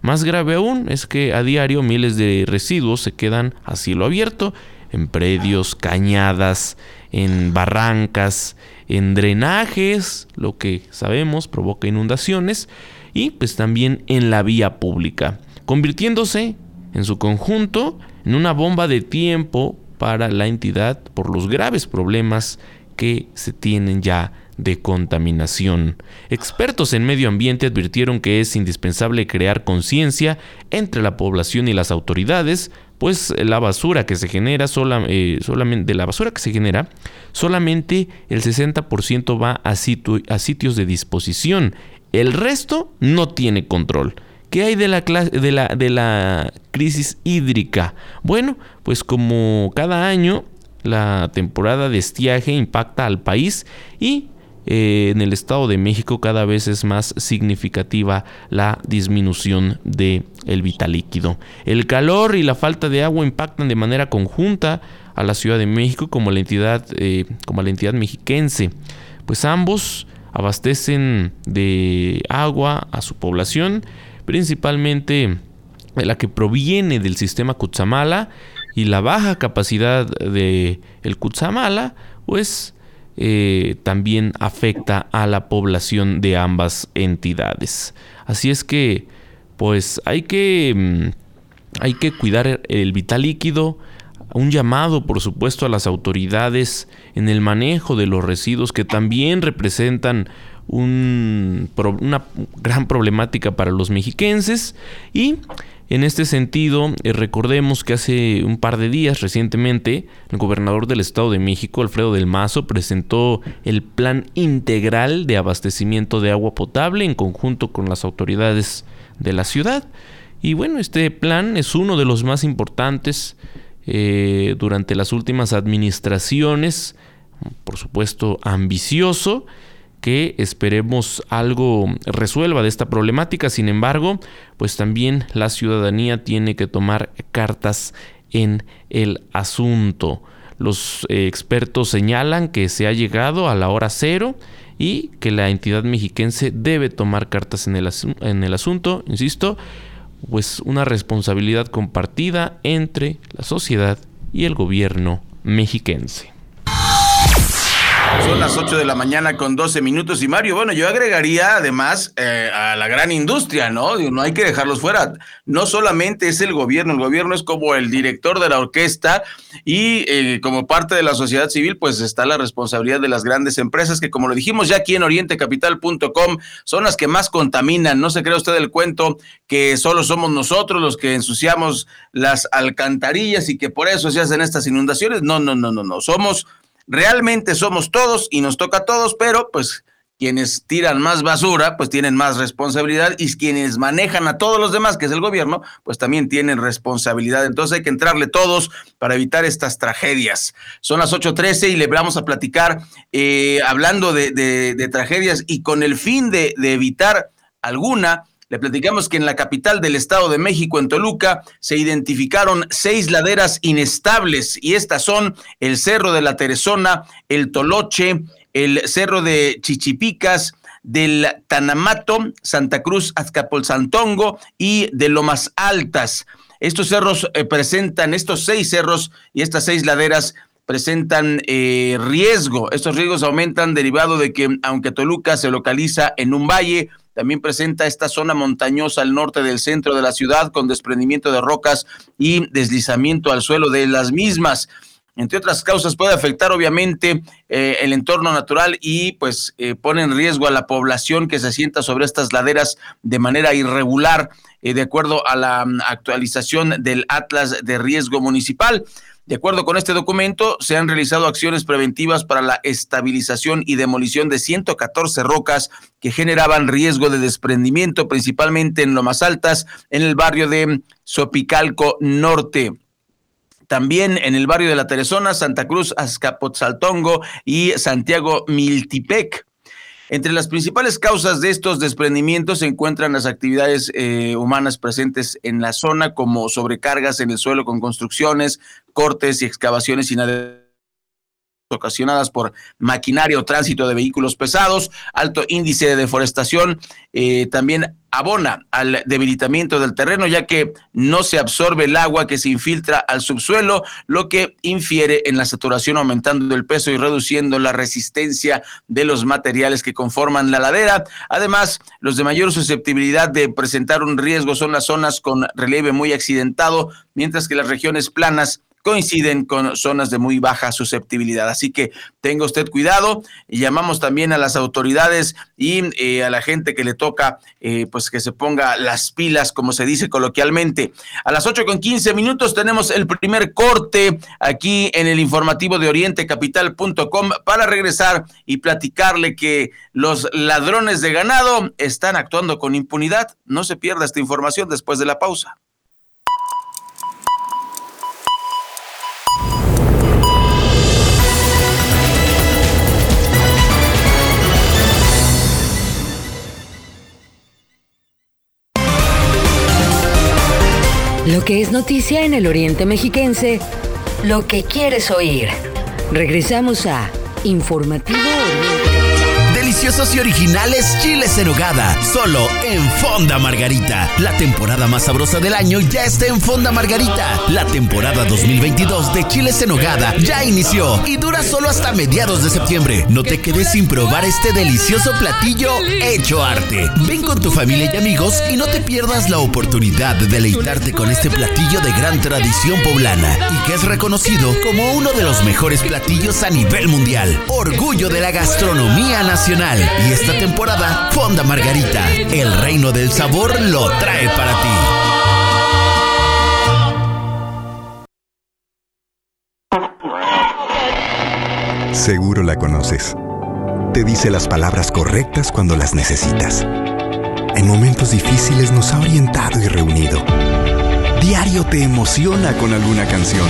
Más 0.00 0.24
grave 0.24 0.56
aún 0.56 0.88
es 0.88 1.06
que 1.06 1.32
a 1.32 1.44
diario 1.44 1.84
miles 1.84 2.16
de 2.16 2.42
residuos 2.48 3.00
se 3.00 3.12
quedan 3.12 3.54
a 3.62 3.76
cielo 3.76 4.06
abierto, 4.06 4.54
en 4.90 5.06
predios, 5.06 5.76
cañadas, 5.76 6.76
en 7.12 7.54
barrancas, 7.54 8.56
en 8.88 9.14
drenajes, 9.14 10.26
lo 10.34 10.58
que 10.58 10.82
sabemos 10.90 11.46
provoca 11.46 11.86
inundaciones, 11.86 12.68
y 13.14 13.30
pues 13.30 13.54
también 13.54 14.02
en 14.08 14.30
la 14.30 14.42
vía 14.42 14.80
pública, 14.80 15.38
convirtiéndose 15.64 16.56
en 16.92 17.04
su 17.04 17.18
conjunto 17.18 18.00
en 18.24 18.34
una 18.34 18.50
bomba 18.50 18.88
de 18.88 19.00
tiempo 19.00 19.78
para 19.98 20.28
la 20.28 20.48
entidad 20.48 20.98
por 21.14 21.32
los 21.32 21.48
graves 21.48 21.86
problemas 21.86 22.58
que 23.02 23.26
se 23.34 23.52
tienen 23.52 24.00
ya 24.00 24.30
de 24.56 24.80
contaminación. 24.80 25.96
Expertos 26.30 26.92
en 26.92 27.04
medio 27.04 27.26
ambiente 27.26 27.66
advirtieron 27.66 28.20
que 28.20 28.40
es 28.40 28.54
indispensable 28.54 29.26
crear 29.26 29.64
conciencia 29.64 30.38
entre 30.70 31.02
la 31.02 31.16
población 31.16 31.66
y 31.66 31.72
las 31.72 31.90
autoridades, 31.90 32.70
pues 32.98 33.34
la 33.36 33.58
basura 33.58 34.06
que 34.06 34.14
se 34.14 34.28
genera, 34.28 34.66
eh, 35.08 35.40
solamente 35.42 35.86
de 35.86 35.94
la 35.96 36.06
basura 36.06 36.30
que 36.30 36.40
se 36.40 36.52
genera, 36.52 36.90
solamente 37.32 38.06
el 38.28 38.40
60% 38.40 39.42
va 39.42 39.60
a, 39.64 39.70
a 39.70 40.38
sitios 40.38 40.76
de 40.76 40.86
disposición. 40.86 41.74
El 42.12 42.32
resto 42.32 42.94
no 43.00 43.30
tiene 43.30 43.66
control. 43.66 44.14
¿Qué 44.50 44.62
hay 44.62 44.76
de 44.76 44.86
la, 44.86 45.00
de, 45.00 45.50
la, 45.50 45.66
de 45.66 45.90
la 45.90 46.52
crisis 46.70 47.18
hídrica? 47.24 47.96
Bueno, 48.22 48.58
pues 48.84 49.02
como 49.02 49.72
cada 49.74 50.06
año 50.06 50.44
la 50.82 51.30
temporada 51.32 51.88
de 51.88 51.98
estiaje 51.98 52.52
impacta 52.52 53.06
al 53.06 53.20
país 53.20 53.66
y 53.98 54.28
eh, 54.64 55.10
en 55.10 55.20
el 55.22 55.32
Estado 55.32 55.66
de 55.66 55.76
México 55.76 56.20
cada 56.20 56.44
vez 56.44 56.68
es 56.68 56.84
más 56.84 57.14
significativa 57.16 58.24
la 58.48 58.78
disminución 58.86 59.80
de 59.82 60.22
el 60.46 60.62
vital 60.62 60.92
líquido. 60.92 61.36
El 61.64 61.86
calor 61.86 62.36
y 62.36 62.44
la 62.44 62.54
falta 62.54 62.88
de 62.88 63.02
agua 63.02 63.26
impactan 63.26 63.68
de 63.68 63.74
manera 63.74 64.08
conjunta 64.08 64.80
a 65.14 65.24
la 65.24 65.34
Ciudad 65.34 65.58
de 65.58 65.66
México 65.66 66.08
como 66.08 66.30
la 66.30 66.38
entidad 66.38 66.86
eh, 66.96 67.26
como 67.44 67.62
la 67.62 67.70
entidad 67.70 67.92
mexiquense, 67.92 68.70
pues 69.26 69.44
ambos 69.44 70.06
abastecen 70.32 71.32
de 71.44 72.22
agua 72.28 72.86
a 72.92 73.02
su 73.02 73.14
población, 73.16 73.84
principalmente 74.24 75.38
la 75.94 76.16
que 76.16 76.28
proviene 76.28 77.00
del 77.00 77.16
sistema 77.16 77.54
Cutzamala 77.54 78.30
y 78.74 78.86
la 78.86 79.00
baja 79.00 79.36
capacidad 79.36 80.06
de 80.06 80.80
el 81.02 81.16
Cutzamala, 81.18 81.94
pues 82.26 82.74
eh, 83.16 83.76
también 83.82 84.32
afecta 84.40 85.06
a 85.12 85.26
la 85.26 85.48
población 85.48 86.20
de 86.20 86.36
ambas 86.36 86.88
entidades. 86.94 87.94
Así 88.24 88.50
es 88.50 88.64
que, 88.64 89.06
pues 89.56 90.00
hay 90.06 90.22
que, 90.22 90.72
mm, 90.74 91.82
hay 91.82 91.94
que 91.94 92.12
cuidar 92.12 92.62
el 92.68 92.92
vital 92.92 93.22
líquido, 93.22 93.78
un 94.34 94.50
llamado, 94.50 95.04
por 95.06 95.20
supuesto, 95.20 95.66
a 95.66 95.68
las 95.68 95.86
autoridades 95.86 96.88
en 97.14 97.28
el 97.28 97.42
manejo 97.42 97.96
de 97.96 98.06
los 98.06 98.24
residuos 98.24 98.72
que 98.72 98.84
también 98.86 99.42
representan 99.42 100.30
una 100.68 102.24
gran 102.56 102.86
problemática 102.86 103.56
para 103.56 103.70
los 103.70 103.90
mexiquenses 103.90 104.74
y 105.12 105.36
en 105.94 106.04
este 106.04 106.24
sentido, 106.24 106.94
eh, 107.02 107.12
recordemos 107.12 107.84
que 107.84 107.92
hace 107.92 108.44
un 108.44 108.56
par 108.56 108.78
de 108.78 108.88
días 108.88 109.20
recientemente, 109.20 110.06
el 110.30 110.38
gobernador 110.38 110.86
del 110.86 111.00
Estado 111.00 111.30
de 111.30 111.38
México, 111.38 111.82
Alfredo 111.82 112.14
del 112.14 112.24
Mazo, 112.24 112.66
presentó 112.66 113.42
el 113.62 113.82
plan 113.82 114.24
integral 114.32 115.26
de 115.26 115.36
abastecimiento 115.36 116.22
de 116.22 116.30
agua 116.30 116.54
potable 116.54 117.04
en 117.04 117.14
conjunto 117.14 117.72
con 117.72 117.90
las 117.90 118.06
autoridades 118.06 118.86
de 119.18 119.34
la 119.34 119.44
ciudad. 119.44 119.86
Y 120.40 120.54
bueno, 120.54 120.78
este 120.78 121.10
plan 121.10 121.58
es 121.58 121.74
uno 121.74 121.98
de 121.98 122.06
los 122.06 122.24
más 122.24 122.42
importantes 122.42 123.36
eh, 123.86 124.56
durante 124.58 124.94
las 124.94 125.12
últimas 125.12 125.52
administraciones, 125.52 126.96
por 127.64 127.76
supuesto 127.76 128.38
ambicioso, 128.44 129.44
que 130.02 130.34
esperemos 130.36 131.22
algo 131.30 131.86
resuelva 132.04 132.60
de 132.60 132.68
esta 132.68 132.90
problemática. 132.90 133.48
Sin 133.48 133.68
embargo, 133.68 134.18
pues 134.58 134.76
también 134.76 135.24
la 135.32 135.48
ciudadanía 135.48 136.24
tiene 136.24 136.56
que 136.56 136.66
tomar 136.66 137.12
cartas 137.30 137.94
en 138.32 138.64
el 138.90 139.22
asunto. 139.32 140.22
Los 140.58 141.06
eh, 141.08 141.26
expertos 141.28 141.88
señalan 141.88 142.48
que 142.48 142.68
se 142.68 142.86
ha 142.86 142.92
llegado 142.92 143.48
a 143.48 143.54
la 143.54 143.68
hora 143.68 143.88
cero 143.90 144.34
y 144.76 145.12
que 145.20 145.30
la 145.30 145.48
entidad 145.48 145.84
mexiquense 145.84 146.50
debe 146.50 146.90
tomar 146.90 147.28
cartas 147.28 147.68
en 147.68 147.76
el, 147.76 147.88
en 148.20 148.42
el 148.42 148.54
asunto, 148.54 149.04
insisto, 149.06 149.56
pues 150.28 150.58
una 150.60 150.84
responsabilidad 150.84 151.68
compartida 151.68 152.58
entre 152.64 153.18
la 153.36 153.44
sociedad 153.44 153.98
y 154.32 154.44
el 154.46 154.54
gobierno 154.54 155.22
mexiquense. 155.44 156.31
Son 158.20 158.38
las 158.38 158.56
8 158.56 158.76
de 158.76 158.84
la 158.84 158.94
mañana 158.94 159.36
con 159.36 159.56
12 159.56 159.80
minutos. 159.82 160.22
Y 160.22 160.28
Mario, 160.28 160.54
bueno, 160.54 160.72
yo 160.72 160.86
agregaría 160.86 161.56
además 161.56 162.12
eh, 162.16 162.50
a 162.54 162.76
la 162.76 162.86
gran 162.86 163.10
industria, 163.10 163.70
¿no? 163.70 163.96
No 163.96 164.22
hay 164.22 164.32
que 164.32 164.44
dejarlos 164.44 164.80
fuera. 164.80 165.14
No 165.44 165.66
solamente 165.66 166.28
es 166.28 166.40
el 166.40 166.52
gobierno, 166.52 166.92
el 166.92 167.00
gobierno 167.00 167.34
es 167.34 167.42
como 167.42 167.74
el 167.74 167.90
director 167.90 168.38
de 168.38 168.48
la 168.48 168.58
orquesta 168.58 169.24
y 169.64 170.04
eh, 170.08 170.40
como 170.42 170.66
parte 170.66 170.94
de 170.94 171.02
la 171.02 171.14
sociedad 171.14 171.48
civil, 171.48 171.78
pues 171.78 172.00
está 172.00 172.24
la 172.24 172.38
responsabilidad 172.38 173.00
de 173.00 173.08
las 173.08 173.24
grandes 173.24 173.58
empresas 173.58 174.00
que, 174.00 174.10
como 174.10 174.28
lo 174.28 174.34
dijimos 174.34 174.68
ya 174.68 174.76
aquí 174.76 174.94
en 174.94 175.02
orientecapital.com, 175.02 176.38
son 176.64 176.84
las 176.84 176.96
que 176.96 177.08
más 177.08 177.28
contaminan. 177.28 178.00
No 178.00 178.10
se 178.10 178.22
cree 178.22 178.36
usted 178.36 178.54
el 178.56 178.70
cuento 178.70 179.18
que 179.46 179.76
solo 179.76 180.04
somos 180.04 180.30
nosotros 180.30 180.80
los 180.80 180.96
que 180.96 181.14
ensuciamos 181.14 181.88
las 182.12 182.48
alcantarillas 182.52 183.48
y 183.48 183.58
que 183.58 183.70
por 183.70 183.88
eso 183.88 184.10
se 184.10 184.20
hacen 184.20 184.40
estas 184.40 184.66
inundaciones. 184.66 185.22
No, 185.22 185.40
no, 185.40 185.54
no, 185.54 185.72
no, 185.72 185.82
no. 185.82 186.00
Somos 186.00 186.46
realmente 186.86 187.54
somos 187.54 187.90
todos 187.90 188.28
y 188.30 188.40
nos 188.40 188.56
toca 188.56 188.78
a 188.78 188.84
todos, 188.84 189.16
pero 189.18 189.50
pues 189.52 189.84
quienes 190.22 190.66
tiran 190.68 191.02
más 191.02 191.24
basura, 191.24 191.76
pues 191.76 191.90
tienen 191.90 192.14
más 192.14 192.36
responsabilidad 192.36 193.16
y 193.18 193.36
quienes 193.36 193.76
manejan 193.76 194.28
a 194.28 194.38
todos 194.38 194.60
los 194.60 194.70
demás, 194.70 194.96
que 194.96 195.06
es 195.06 195.10
el 195.10 195.20
gobierno, 195.20 195.62
pues 195.82 195.98
también 195.98 196.28
tienen 196.28 196.58
responsabilidad. 196.58 197.44
Entonces 197.44 197.78
hay 197.78 197.82
que 197.82 197.90
entrarle 197.90 198.28
todos 198.28 198.70
para 198.98 199.16
evitar 199.16 199.44
estas 199.44 199.78
tragedias. 199.78 200.54
Son 200.80 201.00
las 201.00 201.12
8.13 201.12 201.70
y 201.70 201.76
le 201.76 201.88
vamos 201.88 202.16
a 202.16 202.24
platicar 202.24 202.82
eh, 203.10 203.58
hablando 203.66 204.12
de, 204.12 204.88
tragedias 204.92 205.42
y 205.48 205.62
con 205.62 205.82
el 205.82 205.96
fin 205.96 206.30
de, 206.30 206.54
de 206.56 206.74
evitar 206.74 207.32
alguna, 207.60 208.22
le 208.52 208.58
platicamos 208.58 209.08
que 209.08 209.16
en 209.16 209.24
la 209.24 209.34
capital 209.34 209.80
del 209.80 209.96
Estado 209.96 210.28
de 210.28 210.36
México, 210.36 210.78
en 210.78 210.88
Toluca, 210.88 211.42
se 211.58 211.78
identificaron 211.78 212.66
seis 212.68 213.10
laderas 213.10 213.58
inestables 213.62 214.58
y 214.60 214.74
estas 214.74 215.02
son 215.02 215.34
el 215.58 215.78
Cerro 215.78 216.12
de 216.12 216.20
la 216.20 216.36
Teresona, 216.36 217.04
el 217.30 217.50
Toloche, 217.50 218.20
el 218.52 218.86
Cerro 218.86 219.22
de 219.22 219.58
Chichipicas, 219.62 220.52
del 220.82 221.28
Tanamato, 221.46 222.18
Santa 222.42 222.82
Cruz, 222.82 223.14
Azcapolzantongo 223.16 224.38
y 224.58 224.90
de 224.92 225.08
Lomas 225.08 225.54
Altas. 225.56 226.26
Estos 226.60 226.88
cerros 226.88 227.30
eh, 227.32 227.46
presentan, 227.46 228.12
estos 228.12 228.44
seis 228.44 228.68
cerros 228.68 229.12
y 229.32 229.40
estas 229.40 229.64
seis 229.64 229.86
laderas 229.86 230.34
presentan 230.66 231.40
eh, 231.46 231.98
riesgo. 232.00 232.70
Estos 232.70 232.96
riesgos 232.96 233.22
aumentan 233.22 233.74
derivado 233.74 234.18
de 234.18 234.32
que, 234.32 234.58
aunque 234.62 234.92
Toluca 234.92 235.36
se 235.36 235.50
localiza 235.50 236.14
en 236.16 236.34
un 236.34 236.46
valle, 236.46 236.88
también 237.14 237.40
presenta 237.40 237.86
esta 237.86 238.08
zona 238.08 238.34
montañosa 238.34 239.02
al 239.02 239.14
norte 239.14 239.42
del 239.42 239.58
centro 239.58 239.94
de 239.94 240.02
la 240.02 240.12
ciudad 240.12 240.50
con 240.50 240.68
desprendimiento 240.68 241.30
de 241.30 241.40
rocas 241.40 241.86
y 242.18 242.48
deslizamiento 242.50 243.32
al 243.32 243.42
suelo 243.42 243.70
de 243.70 243.86
las 243.86 244.12
mismas. 244.12 244.68
Entre 245.14 245.36
otras 245.36 245.62
causas 245.62 245.94
puede 245.94 246.14
afectar 246.14 246.52
obviamente 246.52 247.22
eh, 247.50 247.76
el 247.82 247.92
entorno 247.92 248.32
natural 248.32 248.78
y 248.80 249.12
pues 249.12 249.54
eh, 249.58 249.74
pone 249.74 250.02
en 250.02 250.16
riesgo 250.16 250.46
a 250.46 250.50
la 250.50 250.66
población 250.66 251.28
que 251.28 251.38
se 251.38 251.48
asienta 251.48 251.82
sobre 251.82 252.06
estas 252.06 252.32
laderas 252.32 252.78
de 253.02 253.18
manera 253.18 253.52
irregular, 253.52 254.30
eh, 254.62 254.72
de 254.72 254.80
acuerdo 254.80 255.26
a 255.26 255.36
la 255.36 255.66
mm, 255.66 255.80
actualización 255.86 256.82
del 256.82 257.04
Atlas 257.08 257.58
de 257.62 257.76
Riesgo 257.76 258.22
Municipal. 258.22 258.84
De 259.24 259.36
acuerdo 259.36 259.64
con 259.64 259.76
este 259.76 259.92
documento, 259.92 260.56
se 260.58 260.76
han 260.76 260.88
realizado 260.88 261.26
acciones 261.26 261.64
preventivas 261.64 262.24
para 262.24 262.42
la 262.42 262.60
estabilización 262.64 263.62
y 263.64 263.76
demolición 263.76 264.28
de 264.28 264.40
114 264.40 265.22
rocas 265.22 265.70
que 266.00 266.10
generaban 266.10 266.66
riesgo 266.66 267.08
de 267.08 267.18
desprendimiento, 267.18 268.08
principalmente 268.08 268.82
en 268.82 268.94
lo 268.94 269.04
más 269.04 269.22
altas, 269.22 269.66
en 269.90 270.02
el 270.02 270.16
barrio 270.16 270.48
de 270.48 270.82
Sopicalco 271.04 271.98
Norte 272.00 272.72
también 273.72 274.18
en 274.18 274.34
el 274.34 274.46
barrio 274.46 274.68
de 274.68 274.76
La 274.76 274.86
Teresona, 274.86 275.32
Santa 275.32 275.66
Cruz, 275.66 275.94
Azcapotzaltongo 275.96 277.22
y 277.46 277.70
Santiago 277.78 278.44
Miltipec. 278.46 279.46
Entre 280.12 280.30
las 280.34 280.46
principales 280.46 280.98
causas 280.98 281.40
de 281.40 281.48
estos 281.48 281.80
desprendimientos 281.80 282.58
se 282.58 282.66
encuentran 282.66 283.14
las 283.14 283.24
actividades 283.24 283.90
eh, 283.94 284.36
humanas 284.36 284.76
presentes 284.76 285.38
en 285.42 285.62
la 285.62 285.72
zona, 285.72 286.12
como 286.12 286.50
sobrecargas 286.50 287.20
en 287.20 287.30
el 287.30 287.38
suelo 287.38 287.64
con 287.64 287.80
construcciones, 287.80 288.60
cortes 288.92 289.40
y 289.40 289.46
excavaciones 289.46 290.10
inadecuadas 290.10 290.61
ocasionadas 291.72 292.30
por 292.30 292.52
maquinaria 292.78 293.38
o 293.38 293.44
tránsito 293.44 293.88
de 293.88 293.94
vehículos 293.94 294.36
pesados, 294.36 294.90
alto 295.12 295.44
índice 295.48 295.86
de 295.86 295.96
deforestación, 295.96 296.80
eh, 297.12 297.46
también 297.46 297.96
abona 298.12 298.66
al 298.70 299.02
debilitamiento 299.06 299.80
del 299.80 299.94
terreno, 299.94 300.26
ya 300.26 300.46
que 300.46 300.74
no 300.92 301.22
se 301.22 301.38
absorbe 301.38 301.84
el 301.84 301.96
agua 301.96 302.26
que 302.26 302.36
se 302.36 302.50
infiltra 302.50 302.98
al 302.98 303.22
subsuelo, 303.22 303.84
lo 304.06 304.28
que 304.28 304.54
infiere 304.60 305.22
en 305.24 305.38
la 305.38 305.46
saturación, 305.46 305.96
aumentando 305.96 306.54
el 306.54 306.66
peso 306.66 306.90
y 306.90 306.98
reduciendo 306.98 307.58
la 307.58 307.72
resistencia 307.72 308.62
de 308.86 309.06
los 309.06 309.24
materiales 309.24 309.82
que 309.82 309.94
conforman 309.94 310.50
la 310.50 310.60
ladera. 310.60 311.04
Además, 311.30 311.80
los 312.00 312.18
de 312.18 312.24
mayor 312.24 312.52
susceptibilidad 312.52 313.30
de 313.30 313.48
presentar 313.48 314.02
un 314.02 314.18
riesgo 314.18 314.54
son 314.54 314.72
las 314.72 314.84
zonas 314.84 315.22
con 315.22 315.46
relieve 315.54 315.92
muy 315.92 316.12
accidentado, 316.12 316.90
mientras 317.14 317.48
que 317.48 317.54
las 317.54 317.68
regiones 317.68 318.10
planas 318.10 318.60
coinciden 318.82 319.44
con 319.44 319.76
zonas 319.76 320.10
de 320.10 320.18
muy 320.18 320.38
baja 320.38 320.72
susceptibilidad. 320.72 321.48
Así 321.48 321.70
que 321.70 321.92
tenga 322.20 322.44
usted 322.44 322.68
cuidado 322.68 323.22
y 323.48 323.60
llamamos 323.60 324.00
también 324.00 324.32
a 324.32 324.38
las 324.38 324.56
autoridades 324.56 325.34
y 325.56 325.82
eh, 326.02 326.24
a 326.24 326.30
la 326.30 326.42
gente 326.42 326.74
que 326.74 326.84
le 326.84 326.94
toca, 326.94 327.38
eh, 327.60 327.86
pues 327.86 328.10
que 328.10 328.20
se 328.20 328.32
ponga 328.32 328.76
las 328.76 329.12
pilas, 329.12 329.52
como 329.52 329.72
se 329.72 329.86
dice 329.86 330.08
coloquialmente. 330.08 330.92
A 331.24 331.32
las 331.32 331.46
ocho 331.46 331.64
con 331.64 331.78
quince 331.78 332.12
minutos 332.14 332.54
tenemos 332.54 332.90
el 332.90 333.06
primer 333.06 333.54
corte 333.54 334.18
aquí 334.40 334.90
en 334.94 335.06
el 335.06 335.20
informativo 335.20 335.78
de 335.78 335.88
orientecapital.com 335.88 337.30
para 337.44 337.66
regresar 337.66 338.24
y 338.44 338.58
platicarle 338.58 339.36
que 339.36 339.70
los 339.92 340.28
ladrones 340.32 341.00
de 341.00 341.12
ganado 341.12 341.72
están 341.78 342.16
actuando 342.16 342.58
con 342.58 342.74
impunidad. 342.74 343.36
No 343.44 343.64
se 343.64 343.76
pierda 343.76 344.04
esta 344.04 344.20
información 344.20 344.68
después 344.68 344.98
de 344.98 345.06
la 345.06 345.18
pausa. 345.18 345.61
Lo 361.32 361.42
que 361.42 361.62
es 361.62 361.72
noticia 361.72 362.26
en 362.26 362.34
el 362.34 362.46
Oriente 362.46 362.84
Mexiquense, 362.84 363.58
lo 364.22 364.46
que 364.46 364.64
quieres 364.64 365.10
oír. 365.10 365.48
Regresamos 366.12 366.84
a 366.84 367.10
Informativo 367.44 368.18
Oriente 368.18 368.92
deliciosos 369.54 370.14
y 370.14 370.20
originales 370.20 370.98
chiles 371.02 371.38
en 371.38 371.48
hogada, 371.48 371.96
solo 372.02 372.46
en 372.72 372.90
Fonda 372.92 373.38
Margarita. 373.38 374.10
La 374.18 374.34
temporada 374.38 374.86
más 374.86 375.04
sabrosa 375.04 375.40
del 375.40 375.52
año 375.52 375.80
ya 375.80 376.04
está 376.04 376.26
en 376.26 376.40
Fonda 376.40 376.72
Margarita. 376.72 377.38
La 377.48 377.66
temporada 377.66 378.24
2022 378.24 379.12
de 379.12 379.28
chiles 379.28 379.60
en 379.60 379.72
hogada 379.72 380.16
ya 380.16 380.42
inició 380.42 381.06
y 381.06 381.18
dura 381.18 381.42
solo 381.42 381.68
hasta 381.68 381.92
mediados 381.92 382.42
de 382.42 382.48
septiembre. 382.48 383.04
No 383.10 383.22
te 383.24 383.42
quedes 383.42 383.72
sin 383.72 383.86
probar 383.86 384.24
este 384.24 384.52
delicioso 384.52 385.12
platillo 385.18 385.70
hecho 386.00 386.42
arte. 386.42 386.90
Ven 387.06 387.22
con 387.22 387.40
tu 387.40 387.50
familia 387.50 387.90
y 387.92 387.96
amigos 387.98 388.42
y 388.50 388.56
no 388.56 388.66
te 388.66 388.80
pierdas 388.80 389.28
la 389.28 389.38
oportunidad 389.38 390.16
de 390.16 390.26
deleitarte 390.26 390.92
con 390.92 391.10
este 391.10 391.28
platillo 391.28 391.80
de 391.80 391.92
gran 391.92 392.20
tradición 392.22 392.80
poblana 392.82 393.36
y 393.50 393.66
que 393.66 393.74
es 393.74 393.84
reconocido 393.84 394.54
como 394.62 394.92
uno 394.92 395.12
de 395.12 395.24
los 395.24 395.44
mejores 395.44 395.82
platillos 395.82 396.42
a 396.42 396.48
nivel 396.48 396.88
mundial. 396.88 397.38
Orgullo 397.48 398.08
de 398.08 398.20
la 398.20 398.30
gastronomía 398.30 399.22
nacional. 399.22 399.78
Y 400.08 400.12
esta 400.12 400.38
temporada, 400.38 401.10
Fonda 401.12 401.42
Margarita, 401.42 402.10
el 402.30 402.61
reino 402.62 402.92
del 402.92 403.10
sabor 403.10 403.60
lo 403.60 403.90
trae 403.98 404.28
para 404.28 404.52
ti. 404.62 404.68
Seguro 411.92 412.42
la 412.42 412.56
conoces. 412.56 413.14
Te 413.92 414.04
dice 414.04 414.30
las 414.30 414.48
palabras 414.48 414.90
correctas 414.90 415.52
cuando 415.52 415.76
las 415.76 415.94
necesitas. 415.94 416.62
En 417.56 417.66
momentos 417.66 418.12
difíciles 418.12 418.72
nos 418.72 418.92
ha 418.92 419.00
orientado 419.00 419.60
y 419.60 419.68
reunido. 419.68 420.24
Diario 421.20 421.64
te 421.64 421.82
emociona 421.82 422.56
con 422.58 422.72
alguna 422.72 423.06
canción 423.06 423.48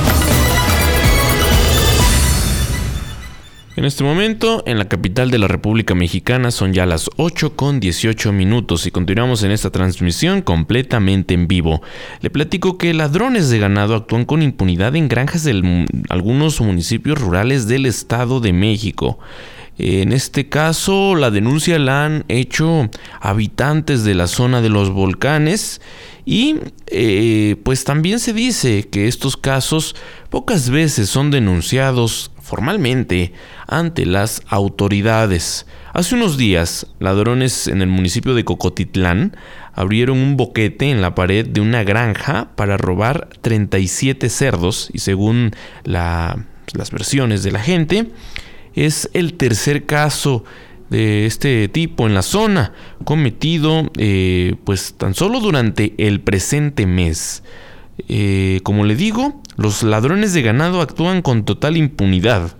En 3.77 3.85
este 3.85 4.03
momento, 4.03 4.63
en 4.65 4.77
la 4.77 4.89
capital 4.89 5.31
de 5.31 5.37
la 5.37 5.47
República 5.47 5.95
Mexicana 5.95 6.51
son 6.51 6.73
ya 6.73 6.85
las 6.85 7.09
8 7.15 7.55
con 7.55 7.79
18 7.79 8.33
minutos 8.33 8.85
y 8.85 8.91
continuamos 8.91 9.43
en 9.43 9.51
esta 9.51 9.69
transmisión 9.69 10.41
completamente 10.41 11.33
en 11.33 11.47
vivo. 11.47 11.81
Le 12.19 12.29
platico 12.29 12.77
que 12.77 12.93
ladrones 12.93 13.49
de 13.49 13.59
ganado 13.59 13.95
actúan 13.95 14.25
con 14.25 14.41
impunidad 14.41 14.97
en 14.97 15.07
granjas 15.07 15.45
de 15.45 15.87
algunos 16.09 16.59
municipios 16.59 17.17
rurales 17.17 17.65
del 17.69 17.85
Estado 17.85 18.41
de 18.41 18.51
México. 18.51 19.19
En 19.77 20.11
este 20.11 20.49
caso, 20.49 21.15
la 21.15 21.31
denuncia 21.31 21.79
la 21.79 22.03
han 22.05 22.25
hecho 22.27 22.89
habitantes 23.21 24.03
de 24.03 24.15
la 24.15 24.27
zona 24.27 24.61
de 24.61 24.67
los 24.67 24.89
volcanes 24.89 25.79
y 26.25 26.57
eh, 26.87 27.55
pues 27.63 27.85
también 27.85 28.19
se 28.19 28.33
dice 28.33 28.89
que 28.89 29.07
estos 29.07 29.37
casos 29.37 29.95
pocas 30.29 30.69
veces 30.69 31.09
son 31.09 31.31
denunciados 31.31 32.31
formalmente 32.51 33.31
ante 33.65 34.05
las 34.05 34.41
autoridades. 34.49 35.65
Hace 35.93 36.15
unos 36.15 36.37
días, 36.37 36.85
ladrones 36.99 37.69
en 37.69 37.81
el 37.81 37.87
municipio 37.87 38.35
de 38.35 38.43
Cocotitlán 38.43 39.37
abrieron 39.73 40.17
un 40.17 40.35
boquete 40.35 40.91
en 40.91 41.01
la 41.01 41.15
pared 41.15 41.47
de 41.47 41.61
una 41.61 41.85
granja 41.85 42.49
para 42.57 42.75
robar 42.75 43.29
37 43.39 44.27
cerdos 44.27 44.89
y 44.91 44.99
según 44.99 45.51
las 45.85 46.91
versiones 46.91 47.43
de 47.43 47.51
la 47.51 47.59
gente, 47.59 48.11
es 48.75 49.09
el 49.13 49.35
tercer 49.35 49.85
caso 49.85 50.43
de 50.89 51.27
este 51.27 51.69
tipo 51.69 52.05
en 52.05 52.13
la 52.13 52.21
zona, 52.21 52.73
cometido 53.05 53.89
eh, 53.97 54.55
pues 54.65 54.95
tan 54.97 55.13
solo 55.13 55.39
durante 55.39 55.93
el 55.97 56.19
presente 56.19 56.85
mes. 56.85 57.43
Eh, 58.07 58.59
como 58.63 58.85
le 58.85 58.95
digo, 58.95 59.41
los 59.57 59.83
ladrones 59.83 60.33
de 60.33 60.41
ganado 60.41 60.81
actúan 60.81 61.21
con 61.21 61.45
total 61.45 61.77
impunidad. 61.77 62.55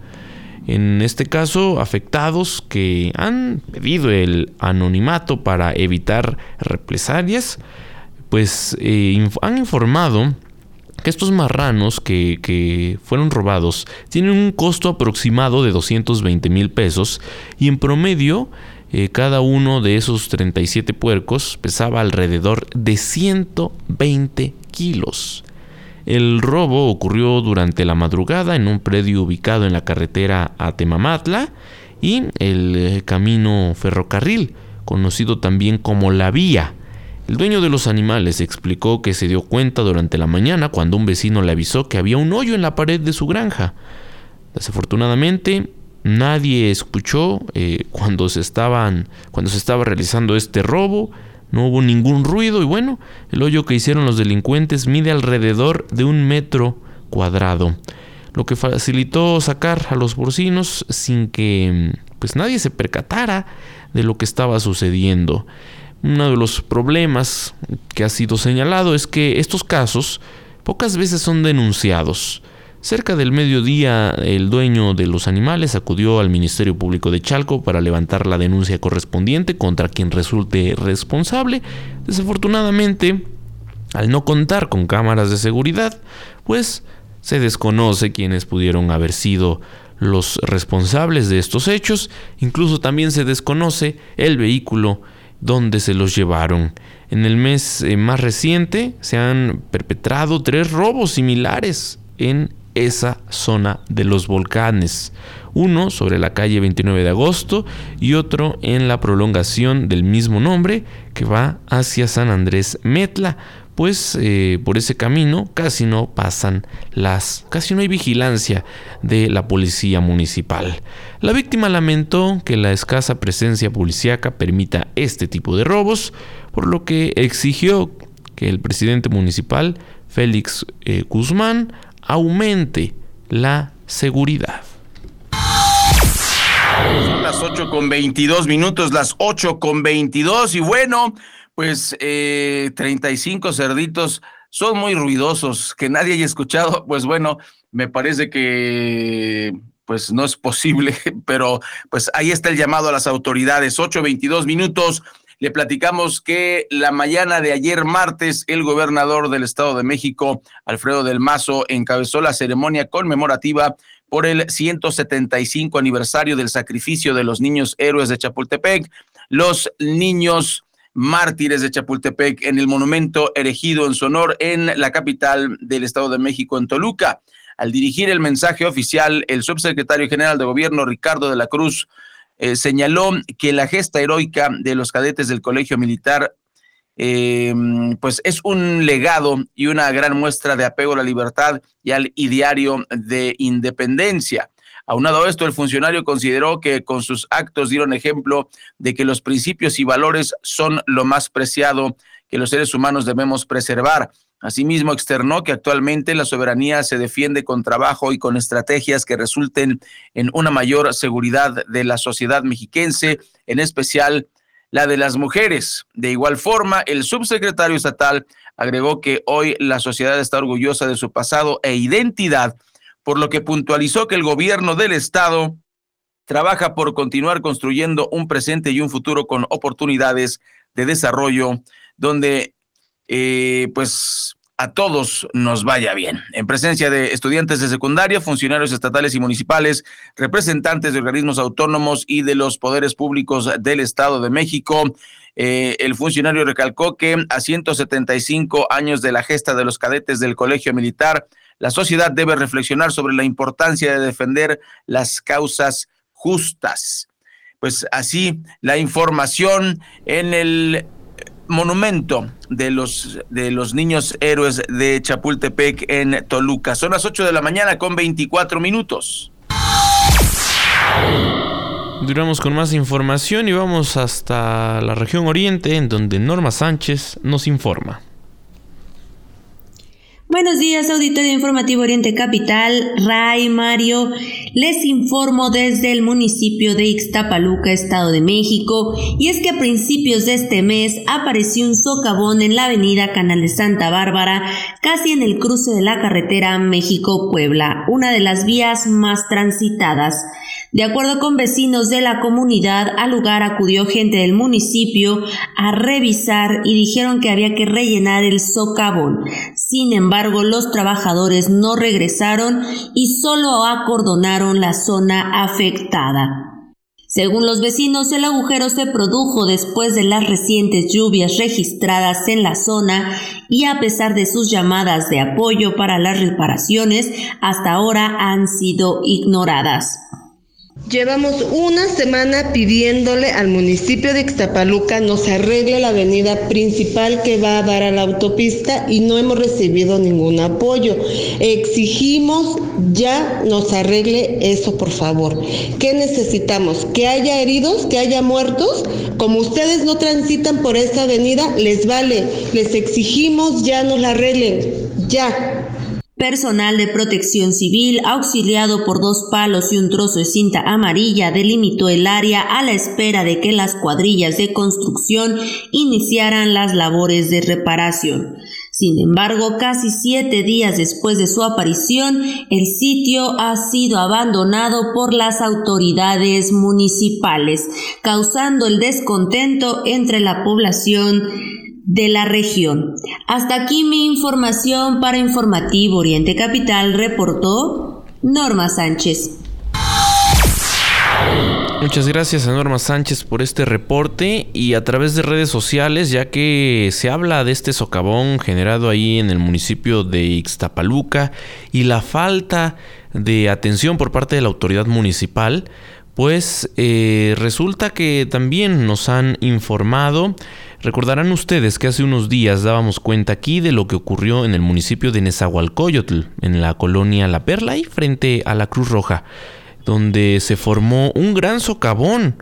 En 0.68 1.02
este 1.02 1.26
caso, 1.26 1.80
afectados 1.80 2.64
que 2.68 3.12
han 3.16 3.62
pedido 3.72 4.12
el 4.12 4.54
anonimato 4.60 5.44
para 5.44 5.74
evitar 5.74 6.38
represalias, 6.60 7.60
pues 8.30 8.78
eh, 8.80 9.28
han 9.42 9.58
informado 9.58 10.36
que 11.04 11.10
estos 11.10 11.32
marranos 11.32 12.00
que, 12.00 13.00
fueron 13.04 13.32
robados 13.32 13.88
tienen 14.10 14.32
un 14.32 14.52
costo 14.52 14.90
aproximado 14.90 15.64
de 15.64 15.72
220 15.72 16.50
mil 16.50 16.72
pesos 16.72 17.22
y 17.58 17.68
en 17.68 17.78
promedio 17.78 18.50
eh, 18.94 19.10
cada 19.10 19.42
uno 19.42 19.82
de 19.82 19.96
esos 19.96 20.28
37 20.30 20.94
puercos 20.94 21.58
pesaba 21.62 22.02
alrededor 22.02 22.68
de 22.76 22.98
120 22.98 24.54
kilos. 24.72 25.44
El 26.06 26.42
robo 26.42 26.90
ocurrió 26.90 27.42
durante 27.42 27.86
la 27.86 27.96
madrugada 27.96 28.56
en 28.56 28.68
un 28.68 28.80
predio 28.80 29.24
ubicado 29.24 29.66
en 29.66 29.74
la 29.74 29.86
carretera 29.86 30.54
a 30.58 30.76
y 32.02 32.24
el 32.40 32.76
eh, 32.76 33.02
camino 33.06 33.74
ferrocarril, 33.76 34.56
conocido 34.86 35.40
también 35.40 35.78
como 35.78 36.12
La 36.12 36.32
Vía. 36.32 36.74
El 37.28 37.38
dueño 37.38 37.62
de 37.62 37.70
los 37.70 37.88
animales 37.88 38.42
explicó 38.42 39.02
que 39.02 39.14
se 39.14 39.28
dio 39.28 39.44
cuenta 39.44 39.84
durante 39.84 40.18
la 40.18 40.28
mañana 40.28 40.70
cuando 40.70 40.98
un 40.98 41.06
vecino 41.06 41.42
le 41.44 41.52
avisó 41.52 41.88
que 41.88 41.98
había 41.98 42.18
un 42.18 42.34
hoyo 42.34 42.56
en 42.56 42.62
la 42.62 42.76
pared 42.76 43.00
de 43.00 43.14
su 43.14 43.28
granja. 43.28 43.76
Desafortunadamente, 44.54 45.72
nadie 46.04 46.72
escuchó 46.72 47.42
eh, 47.54 47.86
cuando, 47.92 48.30
se 48.30 48.40
estaban, 48.40 49.08
cuando 49.32 49.52
se 49.52 49.58
estaba 49.58 49.84
realizando 49.84 50.36
este 50.36 50.62
robo. 50.62 51.12
No 51.52 51.68
hubo 51.68 51.82
ningún 51.82 52.24
ruido 52.24 52.62
y 52.62 52.66
bueno, 52.66 52.98
el 53.32 53.44
hoyo 53.44 53.66
que 53.66 53.76
hicieron 53.76 54.06
los 54.06 54.18
delincuentes 54.18 54.88
mide 54.88 55.12
alrededor 55.12 55.86
de 55.92 56.06
un 56.06 56.26
metro 56.26 56.78
cuadrado, 57.10 57.76
lo 58.34 58.46
que 58.46 58.56
facilitó 58.56 59.42
sacar 59.42 59.88
a 59.90 59.96
los 59.96 60.16
porcinos 60.16 60.86
sin 60.88 61.28
que 61.28 61.92
pues 62.20 62.38
nadie 62.38 62.58
se 62.58 62.70
percatara 62.70 63.48
de 63.94 64.04
lo 64.04 64.16
que 64.16 64.24
estaba 64.26 64.62
sucediendo. 64.62 65.46
Uno 66.04 66.30
de 66.30 66.38
los 66.38 66.62
problemas 66.62 67.54
que 67.94 68.04
ha 68.04 68.10
sido 68.10 68.38
señalado 68.38 68.96
es 68.96 69.06
que 69.06 69.40
estos 69.40 69.64
casos 69.64 70.22
pocas 70.64 70.98
veces 70.98 71.22
son 71.22 71.44
denunciados. 71.44 72.42
Cerca 72.82 73.16
del 73.16 73.32
mediodía, 73.32 74.10
el 74.10 74.50
dueño 74.50 74.96
de 74.96 75.06
los 75.06 75.28
animales 75.28 75.76
acudió 75.76 76.20
al 76.20 76.32
Ministerio 76.32 76.76
Público 76.76 77.12
de 77.12 77.22
Chalco 77.22 77.62
para 77.62 77.80
levantar 77.80 78.26
la 78.26 78.40
denuncia 78.40 78.82
correspondiente 78.82 79.56
contra 79.56 79.88
quien 79.88 80.10
resulte 80.10 80.74
responsable. 80.76 81.62
Desafortunadamente, 82.08 83.24
al 83.94 84.10
no 84.10 84.26
contar 84.26 84.68
con 84.68 84.88
cámaras 84.88 85.30
de 85.30 85.38
seguridad, 85.38 86.02
pues 86.44 86.84
se 87.22 87.40
desconoce 87.40 88.14
quiénes 88.14 88.46
pudieron 88.46 88.90
haber 88.90 89.14
sido 89.14 89.62
los 90.00 90.40
responsables 90.42 91.30
de 91.30 91.38
estos 91.38 91.68
hechos. 91.68 92.10
Incluso 92.40 92.80
también 92.80 93.12
se 93.12 93.26
desconoce 93.26 93.98
el 94.18 94.38
vehículo 94.38 95.02
donde 95.40 95.80
se 95.80 95.94
los 95.94 96.16
llevaron. 96.16 96.74
En 97.12 97.26
el 97.26 97.38
mes 97.38 97.84
eh, 97.84 97.96
más 97.96 98.20
reciente 98.20 98.96
se 99.02 99.18
han 99.18 99.62
perpetrado 99.70 100.42
tres 100.42 100.72
robos 100.72 101.12
similares 101.12 102.00
en 102.18 102.54
esa 102.76 103.20
zona 103.30 103.80
de 103.90 104.04
los 104.04 104.28
volcanes. 104.28 105.14
Uno 105.54 105.90
sobre 105.90 106.18
la 106.18 106.34
calle 106.34 106.60
29 106.60 107.04
de 107.04 107.10
agosto 107.10 107.66
y 108.00 108.14
otro 108.14 108.58
en 108.62 108.88
la 108.88 109.02
prolongación 109.02 109.90
del 109.90 110.04
mismo 110.04 110.40
nombre 110.40 110.86
que 111.14 111.26
va 111.26 111.60
hacia 111.68 112.08
San 112.08 112.30
Andrés 112.30 112.80
Metla 112.84 113.38
pues 113.76 114.18
eh, 114.20 114.60
por 114.64 114.78
ese 114.78 114.96
camino 114.96 115.50
casi 115.54 115.86
no 115.86 116.14
pasan 116.14 116.68
las, 116.92 117.46
casi 117.50 117.74
no 117.74 117.82
hay 117.82 117.88
vigilancia 117.88 118.66
de 119.02 119.30
la 119.30 119.48
policía 119.48 120.02
municipal. 120.02 120.82
La 121.20 121.34
víctima 121.34 121.70
lamentó 121.70 122.42
que 122.46 122.58
la 122.58 122.72
escasa 122.74 123.20
presencia 123.20 123.72
policíaca 123.72 124.38
permita 124.38 124.88
este 124.96 125.28
tipo 125.28 125.56
de 125.56 125.64
robos, 125.64 126.14
por 126.52 126.68
lo 126.68 126.84
que 126.84 127.14
exigió 127.16 127.92
que 128.36 128.50
el 128.50 128.60
presidente 128.60 129.10
municipal, 129.10 129.78
Félix 130.08 130.66
eh, 130.82 131.04
Guzmán, 131.10 131.74
aumente 132.12 132.94
la 133.30 133.72
seguridad. 133.88 134.64
Son 137.06 137.24
las 137.24 137.42
8 137.42 137.70
con 137.70 137.88
22 137.88 138.48
minutos, 138.48 138.92
las 138.92 139.16
8 139.18 139.60
con 139.60 139.82
22 139.82 140.56
y 140.56 140.60
bueno, 140.60 141.16
pues 141.56 141.96
eh, 142.02 142.72
35 142.76 143.54
cerditos 143.54 144.22
son 144.50 144.78
muy 144.78 144.94
ruidosos, 144.94 145.74
que 145.74 145.90
nadie 145.90 146.16
haya 146.16 146.26
escuchado, 146.26 146.86
pues 146.88 147.06
bueno, 147.06 147.38
me 147.72 147.88
parece 147.88 148.30
que 148.30 149.54
pues 149.86 150.12
no 150.12 150.26
es 150.26 150.36
posible, 150.36 150.94
pero 151.26 151.62
pues 151.90 152.12
ahí 152.14 152.32
está 152.32 152.50
el 152.50 152.58
llamado 152.58 152.90
a 152.90 152.92
las 152.92 153.08
autoridades. 153.08 153.80
8.22 153.80 154.46
minutos. 154.46 155.02
Le 155.42 155.50
platicamos 155.50 156.22
que 156.22 156.68
la 156.70 156.92
mañana 156.92 157.42
de 157.42 157.52
ayer 157.52 157.84
martes 157.84 158.44
el 158.46 158.62
gobernador 158.62 159.32
del 159.32 159.42
Estado 159.42 159.76
de 159.76 159.82
México, 159.82 160.44
Alfredo 160.66 161.04
del 161.04 161.20
Mazo, 161.20 161.66
encabezó 161.68 162.22
la 162.22 162.34
ceremonia 162.34 162.86
conmemorativa 162.86 163.76
por 164.08 164.28
el 164.28 164.48
175 164.48 165.80
aniversario 165.80 166.36
del 166.36 166.50
sacrificio 166.50 167.16
de 167.16 167.24
los 167.24 167.42
niños 167.42 167.74
héroes 167.80 168.08
de 168.10 168.20
Chapultepec. 168.20 168.92
Los 169.30 169.68
niños 169.80 170.64
mártires 170.94 171.62
de 171.62 171.72
Chapultepec 171.72 172.44
en 172.44 172.60
el 172.60 172.68
monumento 172.68 173.32
erigido 173.34 173.88
en 173.88 173.96
su 173.96 174.06
honor 174.06 174.38
en 174.38 174.80
la 174.80 174.92
capital 174.92 175.58
del 175.60 175.84
Estado 175.84 176.10
de 176.10 176.20
México, 176.20 176.60
en 176.60 176.68
Toluca. 176.68 177.22
Al 177.58 177.72
dirigir 177.72 178.12
el 178.12 178.20
mensaje 178.20 178.68
oficial, 178.68 179.26
el 179.28 179.42
subsecretario 179.42 180.08
general 180.08 180.38
de 180.38 180.46
Gobierno, 180.46 180.86
Ricardo 180.86 181.32
de 181.32 181.36
la 181.36 181.48
Cruz, 181.48 181.88
eh, 182.44 182.56
señaló 182.56 183.12
que 183.38 183.54
la 183.54 183.68
gesta 183.68 184.02
heroica 184.02 184.50
de 184.52 184.74
los 184.74 184.92
cadetes 184.92 185.28
del 185.28 185.42
Colegio 185.42 185.78
Militar 185.78 186.36
eh, 186.98 187.54
pues 188.00 188.20
es 188.24 188.40
un 188.44 188.88
legado 188.88 189.38
y 189.54 189.68
una 189.68 189.92
gran 189.92 190.20
muestra 190.20 190.56
de 190.56 190.66
apego 190.66 190.94
a 190.94 190.98
la 190.98 191.04
libertad 191.04 191.62
y 191.84 191.92
al 191.92 192.12
ideario 192.16 192.84
de 192.90 193.36
independencia. 193.38 194.50
Aunado 194.88 195.24
a 195.24 195.30
esto, 195.30 195.46
el 195.46 195.54
funcionario 195.54 196.04
consideró 196.04 196.60
que 196.60 196.84
con 196.84 197.04
sus 197.04 197.28
actos 197.30 197.70
dieron 197.70 197.94
ejemplo 197.94 198.50
de 198.80 198.96
que 198.96 199.06
los 199.06 199.22
principios 199.22 199.78
y 199.78 199.84
valores 199.84 200.34
son 200.42 200.82
lo 200.88 201.06
más 201.06 201.30
preciado 201.30 201.96
que 202.28 202.40
los 202.40 202.50
seres 202.50 202.74
humanos 202.74 203.06
debemos 203.06 203.46
preservar. 203.46 204.10
Asimismo, 204.42 204.92
externó 204.92 205.44
que 205.44 205.52
actualmente 205.52 206.16
la 206.16 206.26
soberanía 206.26 206.84
se 206.84 206.98
defiende 206.98 207.44
con 207.44 207.64
trabajo 207.64 208.12
y 208.12 208.18
con 208.18 208.38
estrategias 208.38 209.06
que 209.06 209.16
resulten 209.16 209.80
en 210.14 210.30
una 210.34 210.50
mayor 210.50 210.94
seguridad 210.94 211.66
de 211.68 211.84
la 211.84 211.98
sociedad 211.98 212.44
mexiquense, 212.44 213.20
en 213.46 213.60
especial 213.60 214.28
la 214.72 214.88
de 214.88 214.98
las 214.98 215.16
mujeres. 215.16 215.86
De 215.94 216.12
igual 216.12 216.38
forma, 216.38 216.82
el 216.82 217.04
subsecretario 217.04 217.78
estatal 217.78 218.26
agregó 218.58 219.00
que 219.00 219.22
hoy 219.28 219.56
la 219.60 219.80
sociedad 219.80 220.20
está 220.20 220.40
orgullosa 220.40 220.88
de 220.88 220.96
su 220.96 221.12
pasado 221.12 221.60
e 221.62 221.76
identidad 221.76 222.58
por 223.04 223.20
lo 223.20 223.30
que 223.30 223.42
puntualizó 223.42 224.08
que 224.08 224.16
el 224.16 224.24
gobierno 224.24 224.76
del 224.76 224.92
estado 224.92 225.58
trabaja 226.26 226.76
por 226.76 226.94
continuar 226.94 227.42
construyendo 227.42 228.08
un 228.12 228.28
presente 228.28 228.72
y 228.72 228.82
un 228.82 228.90
futuro 228.90 229.26
con 229.26 229.46
oportunidades 229.50 230.40
de 230.76 230.86
desarrollo 230.86 231.62
donde 231.98 232.56
eh, 233.14 233.68
pues 233.76 234.38
a 234.56 234.72
todos 234.72 235.28
nos 235.34 235.66
vaya 235.66 235.94
bien. 235.94 236.22
En 236.32 236.48
presencia 236.48 236.90
de 236.90 237.12
estudiantes 237.12 237.60
de 237.60 237.68
secundaria, 237.68 238.22
funcionarios 238.22 238.72
estatales 238.72 239.14
y 239.16 239.20
municipales, 239.20 239.84
representantes 240.16 240.94
de 240.94 241.00
organismos 241.00 241.38
autónomos 241.38 242.06
y 242.08 242.22
de 242.22 242.36
los 242.36 242.58
poderes 242.58 242.96
públicos 242.96 243.52
del 243.60 243.82
Estado 243.82 244.22
de 244.22 244.30
México, 244.30 244.84
eh, 245.36 245.76
el 245.80 245.94
funcionario 245.96 246.46
recalcó 246.46 246.96
que 246.96 247.26
a 247.30 247.42
175 247.42 248.68
años 248.72 249.02
de 249.02 249.12
la 249.12 249.24
gesta 249.24 249.56
de 249.56 249.66
los 249.66 249.78
cadetes 249.78 250.22
del 250.22 250.38
Colegio 250.38 250.74
Militar, 250.74 251.28
la 251.60 251.70
sociedad 251.70 252.12
debe 252.12 252.38
reflexionar 252.38 252.94
sobre 252.94 253.14
la 253.14 253.26
importancia 253.26 253.92
de 253.92 254.06
defender 254.06 254.62
las 254.86 255.22
causas 255.22 255.90
justas. 256.14 257.10
Pues 257.60 257.86
así 257.92 258.40
la 258.62 258.78
información 258.78 259.82
en 260.06 260.34
el 260.34 260.86
monumento 261.52 262.28
de 262.50 262.72
los, 262.72 263.20
de 263.30 263.52
los 263.52 263.74
niños 263.74 264.18
héroes 264.20 264.62
de 264.68 265.02
Chapultepec 265.02 265.86
en 265.88 266.26
Toluca. 266.28 266.76
Son 266.76 266.92
las 266.92 267.06
8 267.06 267.26
de 267.26 267.32
la 267.32 267.42
mañana 267.42 267.78
con 267.78 267.96
24 267.96 268.60
minutos. 268.60 269.32
Duramos 272.02 272.42
con 272.42 272.54
más 272.54 272.74
información 272.74 273.48
y 273.48 273.52
vamos 273.52 273.96
hasta 273.96 274.82
la 274.82 274.96
región 274.96 275.28
oriente 275.28 275.76
en 275.76 275.88
donde 275.88 276.18
Norma 276.18 276.50
Sánchez 276.50 277.20
nos 277.22 277.46
informa. 277.46 278.02
Buenos 280.32 280.60
días, 280.60 280.90
auditorio 280.90 281.34
informativo 281.34 281.82
Oriente 281.82 282.16
Capital, 282.16 282.94
Ray 283.06 283.50
Mario. 283.50 284.12
Les 284.54 284.86
informo 284.86 285.50
desde 285.50 285.92
el 285.92 286.04
municipio 286.04 286.74
de 286.74 286.86
Ixtapaluca, 286.86 287.74
Estado 287.74 288.14
de 288.14 288.22
México, 288.22 288.98
y 289.20 289.28
es 289.28 289.42
que 289.42 289.50
a 289.50 289.60
principios 289.60 290.26
de 290.26 290.36
este 290.36 290.62
mes 290.62 291.02
apareció 291.06 291.68
un 291.68 291.76
socavón 291.76 292.42
en 292.42 292.56
la 292.56 292.68
avenida 292.68 293.12
Canal 293.12 293.42
de 293.42 293.50
Santa 293.50 293.90
Bárbara, 293.90 294.50
casi 294.82 295.12
en 295.12 295.22
el 295.22 295.38
cruce 295.38 295.72
de 295.72 295.82
la 295.82 296.00
carretera 296.00 296.58
México-Puebla, 296.60 297.84
una 297.90 298.14
de 298.14 298.22
las 298.22 298.46
vías 298.46 298.88
más 298.88 299.28
transitadas. 299.28 300.16
De 300.74 300.84
acuerdo 300.84 301.20
con 301.20 301.36
vecinos 301.36 301.90
de 301.90 302.00
la 302.00 302.22
comunidad, 302.22 302.88
al 302.98 303.12
lugar 303.12 303.44
acudió 303.44 303.86
gente 303.86 304.18
del 304.18 304.32
municipio 304.32 305.20
a 305.58 305.74
revisar 305.74 306.62
y 306.64 306.74
dijeron 306.74 307.20
que 307.20 307.30
había 307.30 307.56
que 307.56 307.66
rellenar 307.66 308.24
el 308.24 308.40
socavón. 308.40 309.26
Sin 309.54 309.92
embargo, 309.92 310.44
los 310.44 310.72
trabajadores 310.72 311.50
no 311.50 311.76
regresaron 311.76 312.64
y 312.96 313.20
solo 313.20 313.66
acordonaron 313.66 314.62
la 314.62 314.74
zona 314.74 315.44
afectada. 315.44 316.52
Según 317.06 317.46
los 317.46 317.60
vecinos, 317.60 318.10
el 318.14 318.24
agujero 318.24 318.70
se 318.70 318.86
produjo 318.86 319.46
después 319.46 319.94
de 319.96 320.06
las 320.06 320.26
recientes 320.26 320.94
lluvias 320.94 321.38
registradas 321.38 322.30
en 322.30 322.44
la 322.44 322.56
zona 322.56 323.20
y 323.50 323.66
a 323.66 323.82
pesar 323.82 324.16
de 324.16 324.26
sus 324.26 324.50
llamadas 324.50 325.10
de 325.10 325.20
apoyo 325.20 325.76
para 325.76 326.00
las 326.00 326.22
reparaciones, 326.22 327.12
hasta 327.42 327.74
ahora 327.74 328.32
han 328.32 328.48
sido 328.48 329.02
ignoradas. 329.04 330.00
Llevamos 330.90 331.46
una 331.52 331.88
semana 331.88 332.52
pidiéndole 332.52 333.30
al 333.32 333.48
municipio 333.48 334.14
de 334.14 334.22
Ixtapaluca 334.22 335.00
nos 335.00 335.28
arregle 335.28 335.80
la 335.80 335.90
avenida 335.90 336.50
principal 336.50 337.22
que 337.22 337.38
va 337.38 337.60
a 337.60 337.64
dar 337.64 337.84
a 337.84 337.92
la 337.92 338.02
autopista 338.02 338.88
y 338.90 339.00
no 339.00 339.18
hemos 339.18 339.38
recibido 339.38 340.00
ningún 340.00 340.40
apoyo. 340.40 340.98
Exigimos 341.40 342.58
ya 342.92 343.44
nos 343.46 343.72
arregle 343.72 344.40
eso, 344.42 344.76
por 344.78 344.90
favor. 344.90 345.40
¿Qué 345.80 345.94
necesitamos? 345.94 346.88
¿Que 346.94 347.08
haya 347.08 347.42
heridos? 347.42 347.86
¿Que 347.86 348.00
haya 348.00 348.22
muertos? 348.22 348.84
Como 349.18 349.40
ustedes 349.40 349.86
no 349.86 349.98
transitan 349.98 350.62
por 350.62 350.76
esa 350.76 351.04
avenida, 351.04 351.56
les 351.58 351.86
vale. 351.86 352.26
Les 352.54 352.74
exigimos 352.74 353.64
ya 353.64 353.84
nos 353.84 354.00
la 354.00 354.10
arreglen. 354.10 354.90
Ya. 355.08 355.68
Personal 356.22 356.78
de 356.78 356.88
protección 356.88 357.52
civil, 357.52 358.00
auxiliado 358.06 358.86
por 358.86 359.02
dos 359.02 359.30
palos 359.32 359.74
y 359.74 359.80
un 359.80 359.90
trozo 359.90 360.20
de 360.20 360.26
cinta 360.26 360.62
amarilla, 360.62 361.32
delimitó 361.32 361.90
el 361.90 362.06
área 362.06 362.42
a 362.42 362.62
la 362.62 362.74
espera 362.74 363.24
de 363.24 363.40
que 363.40 363.52
las 363.52 363.74
cuadrillas 363.74 364.38
de 364.38 364.54
construcción 364.54 365.40
iniciaran 365.72 366.54
las 366.54 366.76
labores 366.76 367.32
de 367.32 367.42
reparación. 367.42 368.36
Sin 368.70 369.00
embargo, 369.00 369.58
casi 369.58 369.90
siete 369.90 370.44
días 370.44 370.78
después 370.78 371.18
de 371.18 371.26
su 371.26 371.42
aparición, 371.42 372.22
el 372.52 372.68
sitio 372.68 373.40
ha 373.40 373.56
sido 373.58 373.98
abandonado 373.98 374.94
por 374.94 375.16
las 375.16 375.42
autoridades 375.42 376.52
municipales, 376.52 377.68
causando 378.04 378.68
el 378.68 378.80
descontento 378.80 379.82
entre 379.88 380.20
la 380.20 380.44
población 380.44 381.24
de 381.92 382.08
la 382.08 382.24
región. 382.24 382.96
Hasta 383.28 383.64
aquí 383.64 383.84
mi 383.84 384.06
información 384.06 385.02
para 385.02 385.18
Informativo 385.18 385.98
Oriente 385.98 386.38
Capital, 386.38 386.94
reportó 386.94 388.06
Norma 388.22 388.70
Sánchez. 388.70 389.32
Muchas 391.82 392.08
gracias 392.08 392.48
a 392.48 392.54
Norma 392.54 392.80
Sánchez 392.80 393.26
por 393.26 393.42
este 393.42 393.66
reporte 393.66 394.48
y 394.54 394.76
a 394.76 394.86
través 394.86 395.16
de 395.16 395.22
redes 395.24 395.50
sociales, 395.50 396.12
ya 396.12 396.30
que 396.30 396.90
se 396.94 397.10
habla 397.10 397.44
de 397.44 397.52
este 397.52 397.74
socavón 397.74 398.40
generado 398.40 398.88
ahí 398.88 399.20
en 399.20 399.30
el 399.30 399.40
municipio 399.40 400.06
de 400.06 400.24
Ixtapaluca 400.24 401.34
y 401.74 401.84
la 401.84 402.02
falta 402.02 402.78
de 403.14 403.50
atención 403.50 403.98
por 403.98 404.14
parte 404.14 404.38
de 404.38 404.42
la 404.44 404.48
autoridad 404.48 404.86
municipal, 404.86 405.66
pues 406.14 406.70
eh, 406.78 407.36
resulta 407.38 407.90
que 407.90 408.28
también 408.30 408.86
nos 408.86 409.10
han 409.10 409.38
informado 409.42 410.36
Recordarán 410.84 411.32
ustedes 411.32 411.78
que 411.78 411.86
hace 411.86 412.04
unos 412.04 412.28
días 412.28 412.64
dábamos 412.64 413.00
cuenta 413.00 413.34
aquí 413.34 413.60
de 413.60 413.72
lo 413.72 413.86
que 413.86 413.96
ocurrió 413.96 414.46
en 414.46 414.56
el 414.56 414.62
municipio 414.62 415.12
de 415.12 415.22
Nezahualcóyotl, 415.22 416.22
en 416.42 416.60
la 416.60 416.74
colonia 416.74 417.28
La 417.28 417.46
Perla 417.46 417.78
y 417.78 417.84
frente 417.84 418.42
a 418.48 418.56
la 418.56 418.66
Cruz 418.66 418.90
Roja, 418.90 419.24
donde 419.86 420.40
se 420.42 420.56
formó 420.58 421.12
un 421.12 421.36
gran 421.36 421.60
socavón. 421.60 422.42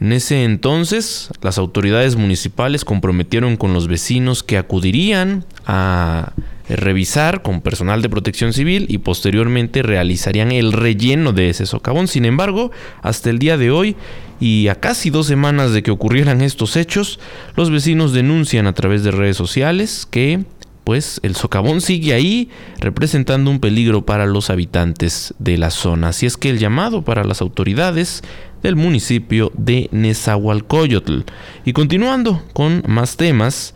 En 0.00 0.12
ese 0.12 0.44
entonces, 0.44 1.28
las 1.42 1.58
autoridades 1.58 2.16
municipales 2.16 2.86
comprometieron 2.86 3.58
con 3.58 3.74
los 3.74 3.86
vecinos 3.86 4.42
que 4.42 4.56
acudirían 4.56 5.44
a 5.66 6.32
revisar 6.70 7.42
con 7.42 7.60
personal 7.60 8.00
de 8.00 8.08
protección 8.08 8.54
civil 8.54 8.86
y 8.88 8.98
posteriormente 8.98 9.82
realizarían 9.82 10.52
el 10.52 10.72
relleno 10.72 11.32
de 11.32 11.50
ese 11.50 11.66
socavón. 11.66 12.08
Sin 12.08 12.24
embargo, 12.24 12.70
hasta 13.02 13.28
el 13.28 13.38
día 13.38 13.58
de 13.58 13.70
hoy 13.70 13.96
y 14.40 14.68
a 14.68 14.76
casi 14.76 15.10
dos 15.10 15.26
semanas 15.26 15.72
de 15.72 15.82
que 15.82 15.90
ocurrieran 15.90 16.42
estos 16.42 16.76
hechos, 16.76 17.18
los 17.56 17.70
vecinos 17.70 18.12
denuncian 18.12 18.66
a 18.66 18.72
través 18.72 19.02
de 19.02 19.10
redes 19.10 19.36
sociales 19.36 20.06
que 20.10 20.44
pues 20.84 21.20
el 21.22 21.36
socavón 21.36 21.82
sigue 21.82 22.14
ahí 22.14 22.48
representando 22.80 23.50
un 23.50 23.60
peligro 23.60 24.06
para 24.06 24.24
los 24.24 24.48
habitantes 24.48 25.34
de 25.38 25.58
la 25.58 25.70
zona. 25.70 26.08
Así 26.08 26.24
es 26.24 26.38
que 26.38 26.48
el 26.48 26.58
llamado 26.58 27.02
para 27.02 27.24
las 27.24 27.42
autoridades 27.42 28.22
del 28.62 28.74
municipio 28.74 29.52
de 29.54 29.90
Nezahualcóyotl. 29.92 31.24
Y 31.66 31.74
continuando 31.74 32.42
con 32.54 32.82
más 32.86 33.18
temas, 33.18 33.74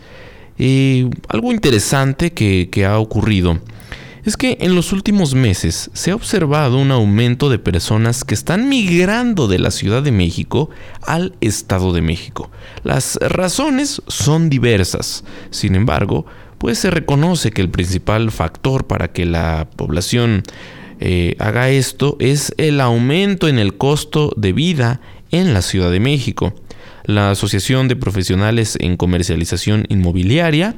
eh, 0.59 1.11
algo 1.29 1.53
interesante 1.53 2.33
que, 2.33 2.71
que 2.73 2.87
ha 2.87 2.99
ocurrido 2.99 3.61
es 4.25 4.37
que 4.37 4.59
en 4.61 4.75
los 4.75 4.93
últimos 4.93 5.35
meses 5.35 5.91
se 5.93 6.13
ha 6.13 6.15
observado 6.15 6.79
un 6.79 6.91
aumento 6.91 7.51
de 7.51 7.59
personas 7.59 8.25
que 8.25 8.35
están 8.35 8.69
migrando 8.69 9.49
de 9.49 9.59
la 9.59 9.71
Ciudad 9.71 10.03
de 10.03 10.13
México 10.13 10.71
al 11.03 11.35
Estado 11.41 11.93
de 11.93 12.03
México. 12.03 12.51
Las 12.85 13.17
razones 13.17 14.01
son 14.07 14.49
diversas, 14.49 15.25
sin 15.51 15.75
embargo, 15.75 16.25
pues 16.59 16.79
se 16.79 16.91
reconoce 16.91 17.51
que 17.51 17.63
el 17.63 17.71
principal 17.71 18.31
factor 18.31 18.87
para 18.87 19.09
que 19.13 19.27
la 19.27 19.69
población 19.75 20.45
eh, 21.01 21.35
haga 21.41 21.71
esto 21.71 22.17
es 22.21 22.55
el 22.59 22.81
aumento 22.81 23.49
en 23.49 23.59
el 23.59 23.77
costo 23.77 24.33
de 24.37 24.53
vida 24.53 25.01
en 25.33 25.53
la 25.53 25.63
Ciudad 25.63 25.91
de 25.91 25.99
México. 25.99 26.55
La 27.05 27.33
Asociación 27.33 27.89
de 27.89 27.97
Profesionales 27.97 28.79
en 28.79 28.97
Comercialización 28.97 29.87
Inmobiliaria 29.89 30.77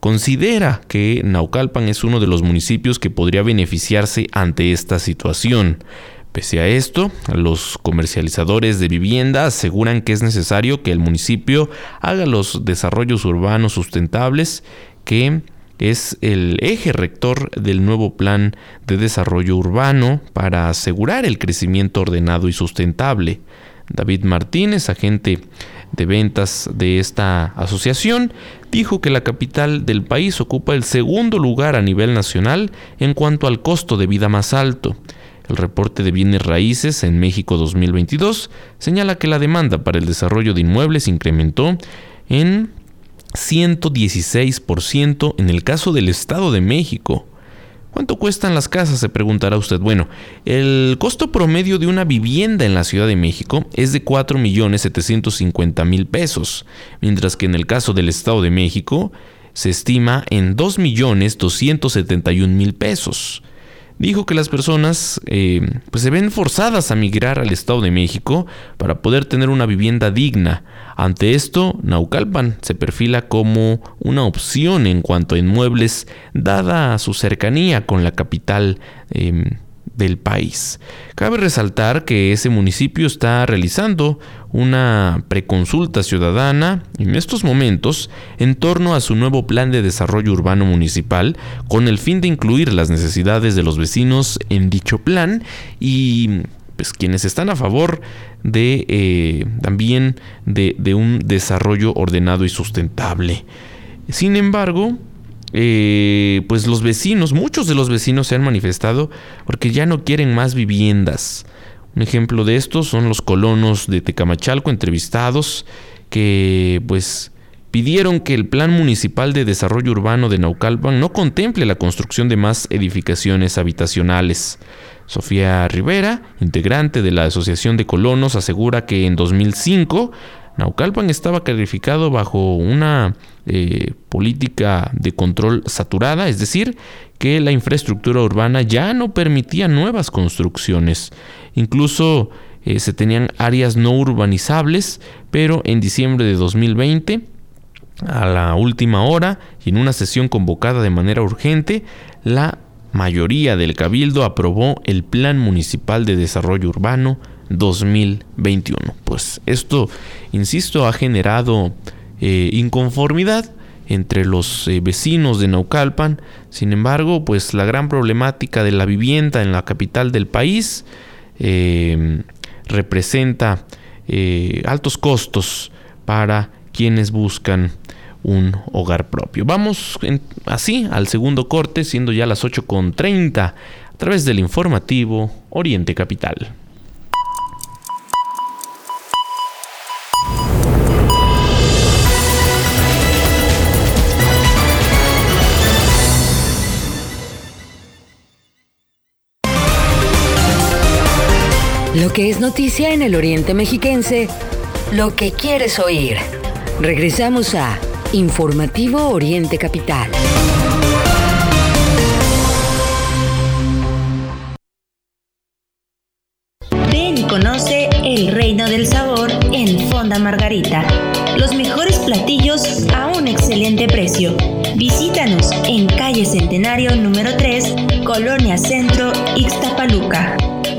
considera 0.00 0.80
que 0.88 1.22
Naucalpan 1.24 1.88
es 1.88 2.04
uno 2.04 2.20
de 2.20 2.26
los 2.26 2.42
municipios 2.42 2.98
que 2.98 3.10
podría 3.10 3.42
beneficiarse 3.42 4.26
ante 4.32 4.72
esta 4.72 4.98
situación. 4.98 5.84
Pese 6.32 6.60
a 6.60 6.68
esto, 6.68 7.10
los 7.32 7.76
comercializadores 7.78 8.78
de 8.78 8.88
vivienda 8.88 9.46
aseguran 9.46 10.00
que 10.00 10.12
es 10.12 10.22
necesario 10.22 10.82
que 10.82 10.92
el 10.92 11.00
municipio 11.00 11.68
haga 12.00 12.24
los 12.24 12.64
desarrollos 12.64 13.24
urbanos 13.24 13.72
sustentables 13.72 14.62
que 15.04 15.42
es 15.80 16.18
el 16.20 16.56
eje 16.60 16.92
rector 16.92 17.50
del 17.60 17.84
nuevo 17.84 18.16
plan 18.16 18.54
de 18.86 18.96
desarrollo 18.96 19.56
urbano 19.56 20.20
para 20.32 20.68
asegurar 20.68 21.24
el 21.24 21.38
crecimiento 21.38 22.02
ordenado 22.02 22.48
y 22.48 22.52
sustentable. 22.52 23.40
David 23.88 24.24
Martínez, 24.24 24.88
agente 24.88 25.40
de 25.92 26.06
ventas 26.06 26.68
de 26.72 26.98
esta 26.98 27.46
asociación, 27.56 28.32
dijo 28.70 29.00
que 29.00 29.10
la 29.10 29.22
capital 29.22 29.86
del 29.86 30.04
país 30.04 30.40
ocupa 30.40 30.74
el 30.74 30.84
segundo 30.84 31.38
lugar 31.38 31.76
a 31.76 31.82
nivel 31.82 32.14
nacional 32.14 32.70
en 32.98 33.14
cuanto 33.14 33.46
al 33.46 33.62
costo 33.62 33.96
de 33.96 34.06
vida 34.06 34.28
más 34.28 34.54
alto. 34.54 34.96
El 35.48 35.56
reporte 35.56 36.04
de 36.04 36.12
bienes 36.12 36.42
raíces 36.42 37.02
en 37.02 37.18
México 37.18 37.56
2022 37.56 38.50
señala 38.78 39.16
que 39.16 39.26
la 39.26 39.40
demanda 39.40 39.82
para 39.82 39.98
el 39.98 40.06
desarrollo 40.06 40.54
de 40.54 40.60
inmuebles 40.60 41.08
incrementó 41.08 41.76
en 42.28 42.70
116% 43.34 45.34
en 45.38 45.50
el 45.50 45.64
caso 45.64 45.92
del 45.92 46.08
Estado 46.08 46.52
de 46.52 46.60
México, 46.60 47.26
¿Cuánto 47.92 48.16
cuestan 48.16 48.54
las 48.54 48.68
casas? 48.68 49.00
Se 49.00 49.08
preguntará 49.08 49.56
usted. 49.56 49.80
Bueno, 49.80 50.08
el 50.44 50.96
costo 50.98 51.32
promedio 51.32 51.78
de 51.78 51.88
una 51.88 52.04
vivienda 52.04 52.64
en 52.64 52.74
la 52.74 52.84
Ciudad 52.84 53.06
de 53.06 53.16
México 53.16 53.64
es 53.74 53.92
de 53.92 54.04
4.750.000 54.04 56.06
pesos, 56.06 56.66
mientras 57.00 57.36
que 57.36 57.46
en 57.46 57.54
el 57.54 57.66
caso 57.66 57.92
del 57.92 58.08
Estado 58.08 58.42
de 58.42 58.50
México 58.50 59.12
se 59.52 59.70
estima 59.70 60.24
en 60.30 60.56
2.271.000 60.56 62.74
pesos 62.74 63.42
dijo 64.00 64.24
que 64.24 64.34
las 64.34 64.48
personas 64.48 65.20
eh, 65.26 65.60
pues 65.90 66.02
se 66.02 66.10
ven 66.10 66.32
forzadas 66.32 66.90
a 66.90 66.96
migrar 66.96 67.38
al 67.38 67.52
Estado 67.52 67.82
de 67.82 67.90
México 67.90 68.46
para 68.78 69.02
poder 69.02 69.26
tener 69.26 69.50
una 69.50 69.66
vivienda 69.66 70.10
digna. 70.10 70.64
Ante 70.96 71.34
esto, 71.34 71.78
Naucalpan 71.82 72.56
se 72.62 72.74
perfila 72.74 73.28
como 73.28 73.82
una 73.98 74.24
opción 74.24 74.86
en 74.86 75.02
cuanto 75.02 75.34
a 75.34 75.38
inmuebles, 75.38 76.08
dada 76.32 76.98
su 76.98 77.12
cercanía 77.12 77.86
con 77.86 78.02
la 78.02 78.12
capital. 78.12 78.80
Em, 79.10 79.44
del 80.00 80.18
país. 80.18 80.80
Cabe 81.14 81.36
resaltar 81.36 82.04
que 82.04 82.32
ese 82.32 82.48
municipio 82.48 83.06
está 83.06 83.46
realizando 83.46 84.18
una 84.50 85.24
preconsulta 85.28 86.02
ciudadana 86.02 86.82
en 86.98 87.14
estos 87.14 87.44
momentos 87.44 88.10
en 88.38 88.56
torno 88.56 88.96
a 88.96 89.00
su 89.00 89.14
nuevo 89.14 89.46
plan 89.46 89.70
de 89.70 89.82
desarrollo 89.82 90.32
urbano 90.32 90.64
municipal 90.64 91.36
con 91.68 91.86
el 91.86 91.98
fin 91.98 92.20
de 92.20 92.26
incluir 92.26 92.72
las 92.72 92.90
necesidades 92.90 93.54
de 93.54 93.62
los 93.62 93.78
vecinos 93.78 94.40
en 94.48 94.70
dicho 94.70 94.98
plan 94.98 95.44
y 95.78 96.40
pues 96.74 96.92
quienes 96.92 97.24
están 97.24 97.50
a 97.50 97.56
favor 97.56 98.00
de 98.42 98.86
eh, 98.88 99.46
también 99.60 100.16
de, 100.46 100.74
de 100.78 100.94
un 100.94 101.20
desarrollo 101.20 101.92
ordenado 101.94 102.44
y 102.44 102.48
sustentable. 102.48 103.44
Sin 104.08 104.34
embargo, 104.34 104.98
eh, 105.52 106.42
pues 106.48 106.66
los 106.66 106.82
vecinos, 106.82 107.32
muchos 107.32 107.66
de 107.66 107.74
los 107.74 107.88
vecinos 107.88 108.28
se 108.28 108.36
han 108.36 108.42
manifestado 108.42 109.10
porque 109.46 109.70
ya 109.70 109.86
no 109.86 110.04
quieren 110.04 110.34
más 110.34 110.54
viviendas. 110.54 111.46
Un 111.96 112.02
ejemplo 112.02 112.44
de 112.44 112.56
esto 112.56 112.82
son 112.82 113.08
los 113.08 113.20
colonos 113.20 113.88
de 113.88 114.00
Tecamachalco 114.00 114.70
entrevistados 114.70 115.66
que 116.08 116.82
pues 116.86 117.32
pidieron 117.70 118.20
que 118.20 118.34
el 118.34 118.46
Plan 118.46 118.70
Municipal 118.70 119.32
de 119.32 119.44
Desarrollo 119.44 119.92
Urbano 119.92 120.28
de 120.28 120.38
Naucalpan 120.38 121.00
no 121.00 121.12
contemple 121.12 121.66
la 121.66 121.76
construcción 121.76 122.28
de 122.28 122.36
más 122.36 122.66
edificaciones 122.70 123.58
habitacionales. 123.58 124.58
Sofía 125.06 125.66
Rivera, 125.66 126.22
integrante 126.40 127.02
de 127.02 127.10
la 127.10 127.24
Asociación 127.24 127.76
de 127.76 127.86
Colonos, 127.86 128.36
asegura 128.36 128.86
que 128.86 129.06
en 129.06 129.16
2005 129.16 130.12
Naucalpan 130.56 131.10
estaba 131.10 131.44
calificado 131.44 132.10
bajo 132.10 132.56
una 132.56 133.16
eh, 133.46 133.94
política 134.08 134.90
de 134.94 135.12
control 135.12 135.62
saturada, 135.66 136.28
es 136.28 136.38
decir, 136.38 136.76
que 137.18 137.40
la 137.40 137.52
infraestructura 137.52 138.22
urbana 138.22 138.62
ya 138.62 138.92
no 138.94 139.12
permitía 139.14 139.68
nuevas 139.68 140.10
construcciones. 140.10 141.12
Incluso 141.54 142.30
eh, 142.64 142.78
se 142.78 142.92
tenían 142.92 143.30
áreas 143.38 143.76
no 143.76 143.92
urbanizables, 143.92 145.00
pero 145.30 145.62
en 145.64 145.80
diciembre 145.80 146.26
de 146.26 146.34
2020 146.34 147.20
a 148.06 148.26
la 148.26 148.54
última 148.54 149.04
hora 149.04 149.38
y 149.64 149.70
en 149.70 149.76
una 149.76 149.92
sesión 149.92 150.28
convocada 150.28 150.82
de 150.82 150.90
manera 150.90 151.22
urgente, 151.22 151.84
la 152.24 152.58
mayoría 152.92 153.56
del 153.56 153.74
cabildo 153.74 154.24
aprobó 154.24 154.80
el 154.84 155.04
Plan 155.04 155.38
Municipal 155.38 156.04
de 156.04 156.16
Desarrollo 156.16 156.68
Urbano 156.68 157.18
2021. 157.50 158.94
Pues 159.04 159.40
esto, 159.44 159.90
insisto, 160.32 160.86
ha 160.86 160.92
generado 160.92 161.72
eh, 162.20 162.50
inconformidad 162.52 163.50
entre 163.88 164.24
los 164.24 164.68
eh, 164.68 164.80
vecinos 164.80 165.40
de 165.40 165.48
Naucalpan. 165.48 166.22
Sin 166.48 166.72
embargo, 166.72 167.24
pues 167.24 167.52
la 167.52 167.64
gran 167.64 167.88
problemática 167.88 168.64
de 168.64 168.72
la 168.72 168.86
vivienda 168.86 169.42
en 169.42 169.52
la 169.52 169.64
capital 169.64 170.12
del 170.12 170.26
país 170.26 170.84
eh, 171.38 172.22
representa 172.66 173.66
altos 174.64 174.98
costos 174.98 175.70
para 176.04 176.50
quienes 176.72 177.12
buscan 177.12 177.70
un 178.24 178.56
hogar 178.72 179.08
propio. 179.08 179.44
Vamos 179.44 179.98
así 180.46 180.88
al 180.90 181.06
segundo 181.06 181.48
corte, 181.48 181.84
siendo 181.84 182.10
ya 182.10 182.26
las 182.26 182.44
8.30, 182.44 183.38
a 183.38 183.54
través 183.96 184.24
del 184.24 184.40
informativo 184.40 185.30
Oriente 185.50 185.94
Capital. 185.94 186.54
Lo 201.94 202.12
que 202.12 202.30
es 202.30 202.38
noticia 202.38 202.92
en 202.92 203.02
el 203.02 203.16
Oriente 203.16 203.52
Mexiquense, 203.52 204.28
lo 204.92 205.16
que 205.16 205.32
quieres 205.32 205.80
oír. 205.80 206.18
Regresamos 206.80 207.56
a 207.56 207.80
Informativo 208.12 209.08
Oriente 209.08 209.58
Capital. 209.58 210.08
Ven 216.92 217.18
y 217.18 217.24
conoce 217.24 217.90
el 218.04 218.28
reino 218.28 218.68
del 218.68 218.86
sabor 218.86 219.32
en 219.52 219.90
Fonda 219.90 220.20
Margarita. 220.20 220.84
Los 221.36 221.56
mejores 221.56 221.98
platillos 221.98 222.86
a 222.94 223.08
un 223.08 223.26
excelente 223.26 223.88
precio. 223.88 224.36
Visítanos 224.76 225.50
en 225.64 225.88
calle 225.88 226.24
Centenario 226.24 226.94
número 226.94 227.36
3, 227.36 227.74
Colonia 228.04 228.56
Centro, 228.58 229.10
Ixtapaluca. 229.34 230.36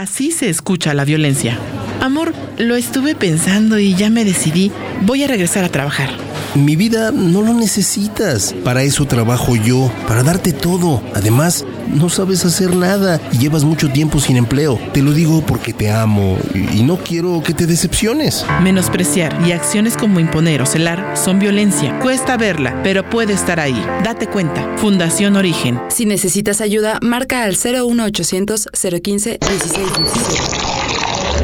Así 0.00 0.30
se 0.30 0.48
escucha 0.48 0.94
la 0.94 1.04
violencia. 1.04 1.58
Amor, 2.00 2.32
lo 2.56 2.74
estuve 2.74 3.14
pensando 3.14 3.78
y 3.78 3.94
ya 3.94 4.08
me 4.08 4.24
decidí. 4.24 4.72
Voy 5.02 5.24
a 5.24 5.28
regresar 5.28 5.62
a 5.62 5.68
trabajar. 5.68 6.08
Mi 6.54 6.74
vida 6.74 7.12
no 7.12 7.42
lo 7.42 7.54
necesitas. 7.54 8.54
Para 8.64 8.82
eso 8.82 9.06
trabajo 9.06 9.54
yo, 9.54 9.90
para 10.08 10.22
darte 10.22 10.52
todo. 10.52 11.02
Además, 11.14 11.64
no 11.86 12.08
sabes 12.08 12.44
hacer 12.44 12.74
nada 12.74 13.20
y 13.32 13.38
llevas 13.38 13.64
mucho 13.64 13.88
tiempo 13.90 14.20
sin 14.20 14.36
empleo. 14.36 14.78
Te 14.92 15.02
lo 15.02 15.12
digo 15.12 15.42
porque 15.46 15.72
te 15.72 15.90
amo 15.90 16.38
y 16.54 16.82
no 16.82 16.96
quiero 16.96 17.42
que 17.42 17.54
te 17.54 17.66
decepciones. 17.66 18.44
Menospreciar 18.62 19.46
y 19.46 19.52
acciones 19.52 19.96
como 19.96 20.18
imponer 20.18 20.62
o 20.62 20.66
celar 20.66 21.14
son 21.16 21.38
violencia. 21.38 21.98
Cuesta 22.00 22.36
verla, 22.36 22.80
pero 22.82 23.08
puede 23.08 23.32
estar 23.32 23.60
ahí. 23.60 23.80
Date 24.02 24.26
cuenta. 24.26 24.76
Fundación 24.78 25.36
Origen. 25.36 25.80
Si 25.88 26.04
necesitas 26.04 26.60
ayuda, 26.60 26.98
marca 27.00 27.44
al 27.44 27.56
01800 27.56 28.68
015 29.02 29.38
1617. 29.40 30.79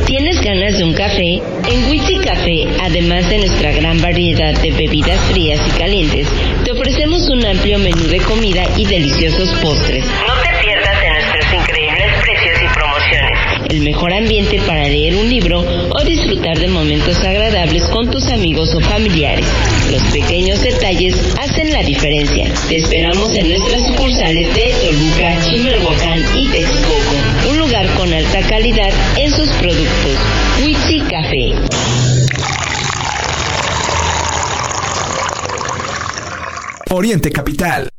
¿Tienes 0.06 0.40
ganas 0.40 0.78
de 0.78 0.84
un 0.84 0.94
café? 0.94 1.42
En 1.68 1.90
Witsi 1.90 2.18
Café, 2.18 2.64
además 2.80 3.28
de 3.28 3.38
nuestra 3.38 3.72
gran 3.72 4.00
variedad 4.00 4.54
de 4.62 4.70
bebidas 4.70 5.18
frías 5.32 5.60
y 5.66 5.70
calientes, 5.76 6.28
te 6.64 6.70
ofrecemos 6.70 7.28
un 7.28 7.44
amplio 7.44 7.76
menú 7.80 8.04
de 8.06 8.18
comida 8.18 8.62
y 8.76 8.86
deliciosos 8.86 9.48
postres. 9.60 10.04
No 10.04 10.34
te 10.42 10.64
pierdas 10.64 11.00
de 11.00 11.08
nuestros 11.10 11.60
increíbles 11.60 12.06
precios 12.22 12.56
y 12.62 12.74
promociones. 12.78 13.38
El 13.68 13.80
mejor 13.80 14.12
ambiente 14.12 14.60
para 14.64 14.86
leer 14.86 15.16
un 15.16 15.28
libro 15.28 15.64
o 15.90 16.04
disfrutar 16.04 16.56
de 16.56 16.68
momentos 16.68 17.18
agradables 17.24 17.82
con 17.88 18.08
tus 18.08 18.28
amigos 18.28 18.76
o 18.76 18.80
familiares. 18.80 19.44
Los 19.90 20.02
pequeños 20.04 20.62
detalles 20.62 21.16
hacen 21.40 21.72
la 21.72 21.82
diferencia. 21.82 22.46
Te 22.68 22.76
esperamos 22.76 23.34
en 23.34 23.48
nuestras 23.48 23.88
sucursales 23.88 24.54
de 24.54 24.72
Toluca, 24.82 25.40
Chimalhuacán 25.50 26.24
y 26.36 26.46
Texcoco. 26.46 27.25
Con 27.76 28.10
alta 28.10 28.40
calidad 28.48 28.88
en 29.18 29.30
sus 29.30 29.50
productos. 29.50 30.18
Witsi 30.64 30.98
Café. 31.00 31.54
Oriente 36.90 37.30
Capital. 37.30 37.90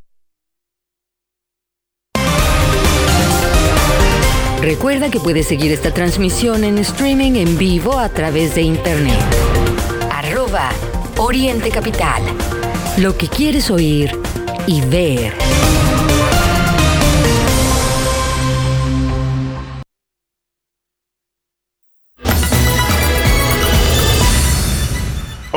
Recuerda 4.61 5.11
que 5.11 5.19
puedes 5.19 5.47
seguir 5.47 5.71
esta 5.71 5.93
transmisión 5.93 6.63
en 6.63 6.79
streaming 6.79 7.33
en 7.33 7.59
vivo 7.59 7.99
a 7.99 8.09
través 8.09 8.55
de 8.55 8.63
internet. 8.63 9.19
Arroba 10.11 10.71
Oriente 11.17 11.69
Capital. 11.69 12.23
Lo 12.97 13.15
que 13.15 13.27
quieres 13.27 13.69
oír 13.69 14.11
y 14.65 14.81
ver. 14.81 15.33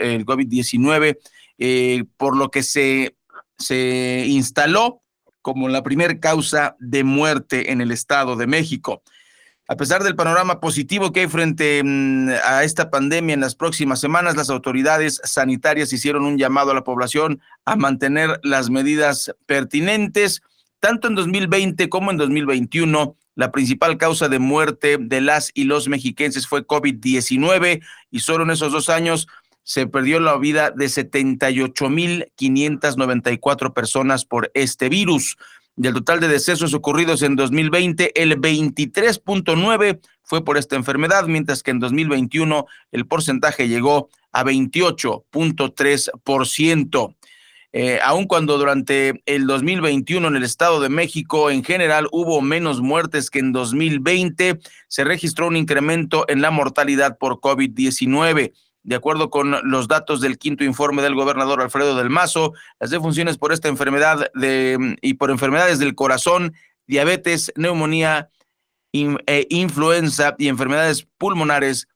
el 0.00 0.26
COVID-19, 0.26 1.18
eh, 1.58 2.04
por 2.16 2.36
lo 2.36 2.50
que 2.50 2.62
se, 2.62 3.16
se 3.56 4.24
instaló 4.26 5.02
como 5.40 5.68
la 5.68 5.82
primer 5.82 6.20
causa 6.20 6.76
de 6.78 7.04
muerte 7.04 7.72
en 7.72 7.80
el 7.80 7.92
Estado 7.92 8.36
de 8.36 8.46
México. 8.46 9.02
A 9.70 9.76
pesar 9.76 10.02
del 10.02 10.16
panorama 10.16 10.60
positivo 10.60 11.12
que 11.12 11.20
hay 11.20 11.28
frente 11.28 11.82
mm, 11.84 12.30
a 12.44 12.64
esta 12.64 12.90
pandemia 12.90 13.34
en 13.34 13.40
las 13.40 13.54
próximas 13.54 14.00
semanas, 14.00 14.36
las 14.36 14.50
autoridades 14.50 15.20
sanitarias 15.24 15.92
hicieron 15.92 16.24
un 16.24 16.38
llamado 16.38 16.70
a 16.70 16.74
la 16.74 16.84
población 16.84 17.40
a 17.64 17.76
mantener 17.76 18.40
las 18.42 18.70
medidas 18.70 19.34
pertinentes 19.46 20.42
tanto 20.80 21.06
en 21.08 21.14
2020 21.14 21.88
como 21.88 22.10
en 22.10 22.16
2021, 22.16 23.14
la 23.34 23.52
principal 23.52 23.98
causa 23.98 24.28
de 24.28 24.38
muerte 24.38 24.96
de 25.00 25.20
las 25.20 25.50
y 25.54 25.64
los 25.64 25.88
mexiquenses 25.88 26.46
fue 26.46 26.66
COVID-19 26.66 27.82
y 28.10 28.20
solo 28.20 28.44
en 28.44 28.50
esos 28.50 28.72
dos 28.72 28.88
años 28.88 29.28
se 29.62 29.86
perdió 29.86 30.18
la 30.18 30.38
vida 30.38 30.70
de 30.70 30.86
78.594 30.86 33.74
personas 33.74 34.24
por 34.24 34.50
este 34.54 34.88
virus. 34.88 35.36
Del 35.76 35.92
total 35.94 36.20
de 36.20 36.28
decesos 36.28 36.72
ocurridos 36.74 37.22
en 37.22 37.36
2020, 37.36 38.20
el 38.20 38.40
23.9 38.40 40.00
fue 40.24 40.44
por 40.44 40.58
esta 40.58 40.74
enfermedad, 40.74 41.26
mientras 41.26 41.62
que 41.62 41.70
en 41.70 41.78
2021 41.78 42.66
el 42.90 43.06
porcentaje 43.06 43.68
llegó 43.68 44.08
a 44.32 44.42
28.3%. 44.42 47.14
Eh, 47.72 47.98
aun 48.02 48.26
cuando 48.26 48.56
durante 48.56 49.22
el 49.26 49.46
2021 49.46 50.28
en 50.28 50.36
el 50.36 50.44
Estado 50.44 50.80
de 50.80 50.88
México 50.88 51.50
en 51.50 51.62
general 51.62 52.08
hubo 52.12 52.40
menos 52.40 52.80
muertes 52.80 53.30
que 53.30 53.40
en 53.40 53.52
2020, 53.52 54.58
se 54.88 55.04
registró 55.04 55.46
un 55.46 55.56
incremento 55.56 56.24
en 56.28 56.40
la 56.40 56.50
mortalidad 56.50 57.18
por 57.18 57.40
COVID-19. 57.40 58.52
De 58.84 58.94
acuerdo 58.94 59.28
con 59.28 59.54
los 59.70 59.86
datos 59.86 60.22
del 60.22 60.38
quinto 60.38 60.64
informe 60.64 61.02
del 61.02 61.14
gobernador 61.14 61.60
Alfredo 61.60 61.94
del 61.94 62.08
Mazo, 62.08 62.54
las 62.80 62.90
defunciones 62.90 63.36
por 63.36 63.52
esta 63.52 63.68
enfermedad 63.68 64.30
de, 64.34 64.96
y 65.02 65.14
por 65.14 65.30
enfermedades 65.30 65.78
del 65.78 65.94
corazón, 65.94 66.54
diabetes, 66.86 67.52
neumonía, 67.54 68.30
e 68.92 69.46
influenza 69.50 70.34
y 70.38 70.48
enfermedades 70.48 71.06
pulmonares 71.18 71.88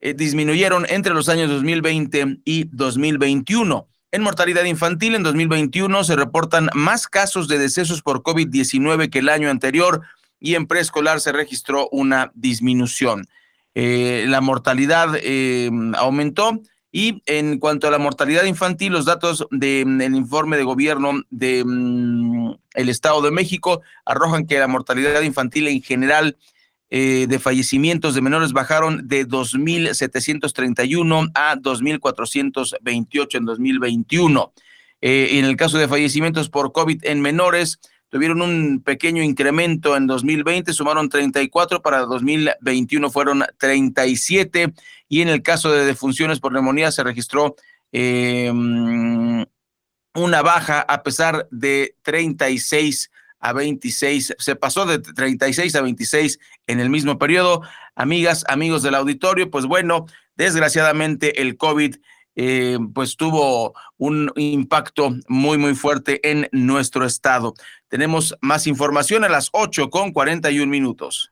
eh, 0.00 0.14
disminuyeron 0.14 0.86
entre 0.88 1.12
los 1.14 1.28
años 1.28 1.50
2020 1.50 2.38
y 2.44 2.64
2021. 2.72 3.88
En 4.14 4.20
mortalidad 4.20 4.64
infantil, 4.64 5.14
en 5.14 5.22
2021 5.22 6.04
se 6.04 6.16
reportan 6.16 6.68
más 6.74 7.08
casos 7.08 7.48
de 7.48 7.56
decesos 7.56 8.02
por 8.02 8.22
COVID-19 8.22 9.08
que 9.08 9.20
el 9.20 9.30
año 9.30 9.48
anterior 9.48 10.02
y 10.38 10.54
en 10.54 10.66
preescolar 10.66 11.18
se 11.22 11.32
registró 11.32 11.88
una 11.92 12.30
disminución. 12.34 13.26
Eh, 13.74 14.26
la 14.28 14.42
mortalidad 14.42 15.14
eh, 15.16 15.70
aumentó 15.96 16.60
y 16.92 17.22
en 17.24 17.58
cuanto 17.58 17.88
a 17.88 17.90
la 17.90 17.96
mortalidad 17.96 18.44
infantil, 18.44 18.92
los 18.92 19.06
datos 19.06 19.46
del 19.50 19.86
mm, 19.86 20.14
informe 20.14 20.58
de 20.58 20.64
gobierno 20.64 21.22
del 21.30 21.64
mm, 21.64 22.58
Estado 22.74 23.22
de 23.22 23.30
México 23.30 23.80
arrojan 24.04 24.46
que 24.46 24.58
la 24.58 24.68
mortalidad 24.68 25.22
infantil 25.22 25.68
en 25.68 25.80
general 25.80 26.36
eh, 26.94 27.26
de 27.26 27.38
fallecimientos 27.38 28.14
de 28.14 28.20
menores 28.20 28.52
bajaron 28.52 29.08
de 29.08 29.26
2.731 29.26 31.30
a 31.32 31.56
2.428 31.56 33.36
en 33.36 33.46
2021. 33.46 34.52
en 35.00 35.44
el 35.46 35.56
caso 35.56 35.78
de 35.78 35.88
fallecimientos 35.88 36.50
por 36.50 36.72
COVID 36.72 37.02
en 37.04 37.22
menores, 37.22 37.80
tuvieron 38.10 38.42
un 38.42 38.82
pequeño 38.84 39.22
incremento 39.22 39.96
en 39.96 40.06
2020, 40.06 40.74
sumaron 40.74 41.08
34, 41.08 41.80
para 41.80 42.00
2021 42.00 43.10
fueron 43.10 43.42
37 43.56 44.74
y 45.08 45.22
en 45.22 45.30
el 45.30 45.40
caso 45.40 45.72
de 45.72 45.86
defunciones 45.86 46.40
por 46.40 46.52
neumonía 46.52 46.92
se 46.92 47.04
registró 47.04 47.56
em, 47.90 49.46
una 50.14 50.42
baja 50.42 50.82
a 50.82 51.02
pesar 51.02 51.48
de 51.50 51.96
36 52.02 53.10
a 53.42 53.52
26, 53.52 54.36
se 54.38 54.56
pasó 54.56 54.86
de 54.86 55.00
36 55.00 55.74
a 55.74 55.82
26 55.82 56.38
en 56.68 56.80
el 56.80 56.88
mismo 56.88 57.18
periodo. 57.18 57.62
Amigas, 57.96 58.44
amigos 58.48 58.82
del 58.82 58.94
auditorio, 58.94 59.50
pues 59.50 59.66
bueno, 59.66 60.06
desgraciadamente 60.36 61.42
el 61.42 61.56
COVID 61.56 61.96
eh, 62.36 62.78
pues 62.94 63.16
tuvo 63.16 63.74
un 63.98 64.30
impacto 64.36 65.14
muy, 65.28 65.58
muy 65.58 65.74
fuerte 65.74 66.20
en 66.30 66.48
nuestro 66.52 67.04
estado. 67.04 67.52
Tenemos 67.88 68.34
más 68.40 68.66
información 68.66 69.24
a 69.24 69.28
las 69.28 69.50
8 69.52 69.90
con 69.90 70.12
41 70.12 70.70
minutos. 70.70 71.30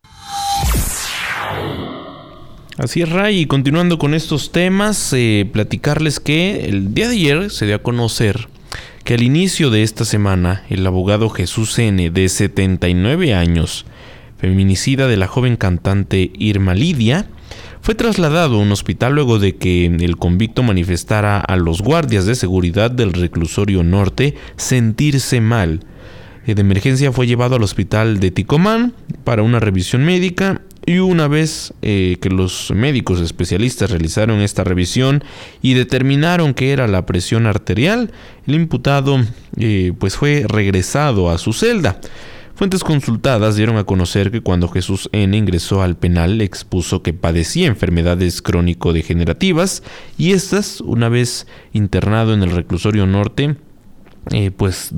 Así 2.76 3.02
es, 3.02 3.08
Ray. 3.08 3.40
Y 3.40 3.46
continuando 3.46 3.98
con 3.98 4.14
estos 4.14 4.50
temas, 4.50 5.12
eh, 5.12 5.48
platicarles 5.52 6.18
que 6.18 6.64
el 6.64 6.92
día 6.92 7.08
de 7.08 7.14
ayer 7.14 7.50
se 7.50 7.66
dio 7.66 7.76
a 7.76 7.82
conocer 7.82 8.48
que 9.04 9.14
al 9.14 9.22
inicio 9.22 9.70
de 9.70 9.82
esta 9.82 10.04
semana, 10.04 10.64
el 10.68 10.86
abogado 10.86 11.30
Jesús 11.30 11.78
N., 11.78 12.10
de 12.10 12.28
79 12.28 13.34
años, 13.34 13.86
feminicida 14.38 15.08
de 15.08 15.16
la 15.16 15.26
joven 15.26 15.56
cantante 15.56 16.30
Irma 16.38 16.74
Lidia, 16.74 17.26
fue 17.82 17.94
trasladado 17.94 18.56
a 18.56 18.62
un 18.62 18.72
hospital 18.72 19.14
luego 19.14 19.38
de 19.38 19.56
que 19.56 19.86
el 19.86 20.16
convicto 20.16 20.62
manifestara 20.62 21.40
a 21.40 21.56
los 21.56 21.80
guardias 21.80 22.26
de 22.26 22.34
seguridad 22.34 22.90
del 22.90 23.12
reclusorio 23.12 23.82
norte 23.82 24.34
sentirse 24.56 25.40
mal. 25.40 25.80
Eh, 26.46 26.54
de 26.54 26.60
emergencia 26.60 27.12
fue 27.12 27.26
llevado 27.26 27.56
al 27.56 27.62
hospital 27.62 28.20
de 28.20 28.30
Ticomán 28.30 28.92
para 29.24 29.42
una 29.42 29.60
revisión 29.60 30.04
médica 30.04 30.60
y 30.90 30.98
una 30.98 31.28
vez 31.28 31.72
eh, 31.82 32.16
que 32.20 32.30
los 32.30 32.72
médicos 32.72 33.20
especialistas 33.20 33.90
realizaron 33.90 34.40
esta 34.40 34.64
revisión 34.64 35.22
y 35.62 35.74
determinaron 35.74 36.52
que 36.52 36.72
era 36.72 36.88
la 36.88 37.06
presión 37.06 37.46
arterial, 37.46 38.10
el 38.48 38.56
imputado 38.56 39.20
eh, 39.56 39.92
pues 40.00 40.16
fue 40.16 40.44
regresado 40.48 41.30
a 41.30 41.38
su 41.38 41.52
celda. 41.52 42.00
Fuentes 42.56 42.82
consultadas 42.82 43.54
dieron 43.54 43.76
a 43.76 43.84
conocer 43.84 44.32
que 44.32 44.40
cuando 44.40 44.66
Jesús 44.66 45.08
N. 45.12 45.36
ingresó 45.36 45.80
al 45.80 45.96
penal 45.96 46.40
expuso 46.40 47.04
que 47.04 47.12
padecía 47.12 47.68
enfermedades 47.68 48.42
crónico-degenerativas 48.42 49.84
y 50.18 50.32
estas, 50.32 50.80
una 50.80 51.08
vez 51.08 51.46
internado 51.72 52.34
en 52.34 52.42
el 52.42 52.50
reclusorio 52.50 53.06
norte, 53.06 53.54
eh, 54.32 54.50
pues 54.50 54.90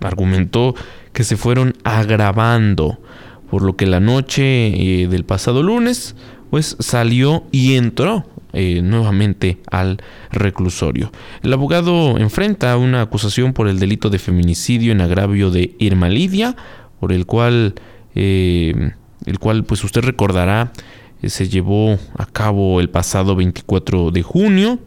argumentó 0.00 0.74
que 1.14 1.24
se 1.24 1.38
fueron 1.38 1.74
agravando, 1.84 3.00
por 3.50 3.62
lo 3.62 3.76
que 3.76 3.86
la 3.86 4.00
noche 4.00 5.02
eh, 5.02 5.08
del 5.08 5.24
pasado 5.24 5.62
lunes, 5.62 6.14
pues 6.50 6.76
salió 6.78 7.44
y 7.52 7.74
entró 7.74 8.24
eh, 8.54 8.80
nuevamente 8.82 9.58
al 9.70 10.02
reclusorio. 10.32 11.12
El 11.42 11.52
abogado 11.52 12.16
enfrenta 12.16 12.76
una 12.78 13.02
acusación 13.02 13.52
por 13.52 13.68
el 13.68 13.78
delito 13.78 14.08
de 14.08 14.18
feminicidio 14.18 14.92
en 14.92 15.02
agravio 15.02 15.50
de 15.50 15.76
Irma 15.78 16.08
Lidia, 16.08 16.56
por 16.98 17.12
el 17.12 17.26
cual, 17.26 17.74
eh, 18.14 18.92
el 19.26 19.38
cual 19.38 19.64
pues 19.64 19.84
usted 19.84 20.00
recordará, 20.00 20.72
eh, 21.22 21.28
se 21.28 21.48
llevó 21.48 21.98
a 22.16 22.24
cabo 22.24 22.80
el 22.80 22.88
pasado 22.88 23.36
24 23.36 24.10
de 24.12 24.22
junio. 24.22 24.78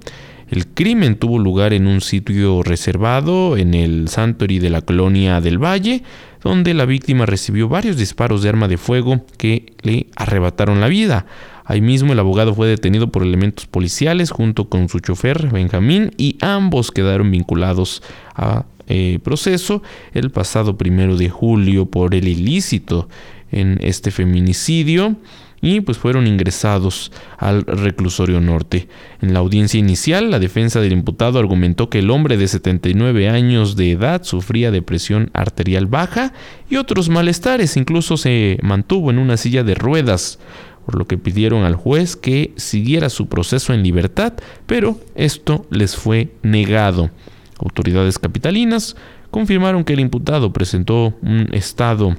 El 0.49 0.65
crimen 0.67 1.15
tuvo 1.15 1.37
lugar 1.37 1.71
en 1.71 1.85
un 1.85 2.01
sitio 2.01 2.63
reservado 2.63 3.57
en 3.57 3.75
el 3.75 4.07
Santori 4.09 4.57
de 4.57 4.71
la 4.71 4.81
colonia 4.81 5.39
del 5.39 5.63
Valle, 5.63 6.01
donde 6.43 6.73
la 6.73 6.85
víctima 6.85 7.25
recibió 7.25 7.67
varios 7.69 7.97
disparos 7.97 8.41
de 8.41 8.49
arma 8.49 8.67
de 8.67 8.77
fuego 8.77 9.25
que 9.37 9.73
le 9.81 10.07
arrebataron 10.15 10.81
la 10.81 10.87
vida. 10.87 11.25
Ahí 11.65 11.81
mismo 11.81 12.13
el 12.13 12.19
abogado 12.19 12.53
fue 12.53 12.67
detenido 12.67 13.11
por 13.11 13.23
elementos 13.23 13.65
policiales 13.65 14.31
junto 14.31 14.67
con 14.67 14.89
su 14.89 14.99
chofer 14.99 15.49
Benjamín 15.49 16.11
y 16.17 16.37
ambos 16.41 16.91
quedaron 16.91 17.31
vinculados 17.31 18.03
a 18.35 18.65
eh, 18.87 19.19
proceso 19.23 19.83
el 20.13 20.31
pasado 20.31 20.77
primero 20.77 21.15
de 21.15 21.29
julio 21.29 21.85
por 21.85 22.13
el 22.13 22.27
ilícito 22.27 23.07
en 23.51 23.77
este 23.81 24.11
feminicidio 24.11 25.15
y 25.61 25.81
pues 25.81 25.97
fueron 25.97 26.27
ingresados 26.27 27.11
al 27.37 27.63
reclusorio 27.63 28.41
norte. 28.41 28.87
En 29.21 29.33
la 29.33 29.39
audiencia 29.39 29.79
inicial, 29.79 30.31
la 30.31 30.39
defensa 30.39 30.81
del 30.81 30.91
imputado 30.91 31.39
argumentó 31.39 31.89
que 31.89 31.99
el 31.99 32.09
hombre 32.09 32.37
de 32.37 32.47
79 32.47 33.29
años 33.29 33.75
de 33.75 33.91
edad 33.91 34.23
sufría 34.23 34.71
de 34.71 34.81
presión 34.81 35.29
arterial 35.33 35.85
baja 35.85 36.33
y 36.69 36.77
otros 36.77 37.09
malestares, 37.09 37.77
incluso 37.77 38.17
se 38.17 38.57
mantuvo 38.63 39.11
en 39.11 39.19
una 39.19 39.37
silla 39.37 39.63
de 39.63 39.75
ruedas, 39.75 40.39
por 40.85 40.95
lo 40.95 41.05
que 41.05 41.17
pidieron 41.17 41.63
al 41.63 41.75
juez 41.75 42.15
que 42.15 42.53
siguiera 42.57 43.09
su 43.09 43.27
proceso 43.27 43.73
en 43.73 43.83
libertad, 43.83 44.33
pero 44.65 44.99
esto 45.15 45.67
les 45.69 45.95
fue 45.95 46.33
negado. 46.41 47.11
Autoridades 47.59 48.17
capitalinas 48.17 48.95
confirmaron 49.29 49.83
que 49.83 49.93
el 49.93 49.99
imputado 49.99 50.51
presentó 50.51 51.13
un 51.21 51.49
estado 51.53 52.17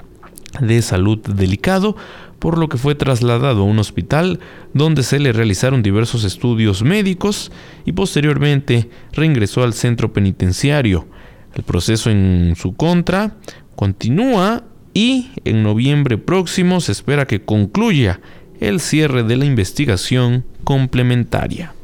de 0.60 0.82
salud 0.82 1.18
delicado, 1.18 1.96
por 2.38 2.58
lo 2.58 2.68
que 2.68 2.76
fue 2.76 2.94
trasladado 2.94 3.62
a 3.62 3.64
un 3.64 3.78
hospital 3.78 4.40
donde 4.74 5.02
se 5.02 5.18
le 5.18 5.32
realizaron 5.32 5.82
diversos 5.82 6.24
estudios 6.24 6.82
médicos 6.82 7.52
y 7.84 7.92
posteriormente 7.92 8.90
reingresó 9.12 9.62
al 9.62 9.74
centro 9.74 10.12
penitenciario. 10.12 11.06
El 11.54 11.62
proceso 11.62 12.10
en 12.10 12.54
su 12.56 12.74
contra 12.74 13.36
continúa 13.76 14.64
y 14.94 15.30
en 15.44 15.62
noviembre 15.62 16.18
próximo 16.18 16.80
se 16.80 16.92
espera 16.92 17.26
que 17.26 17.42
concluya 17.42 18.20
el 18.60 18.80
cierre 18.80 19.22
de 19.22 19.36
la 19.36 19.44
investigación 19.44 20.44
complementaria. 20.64 21.74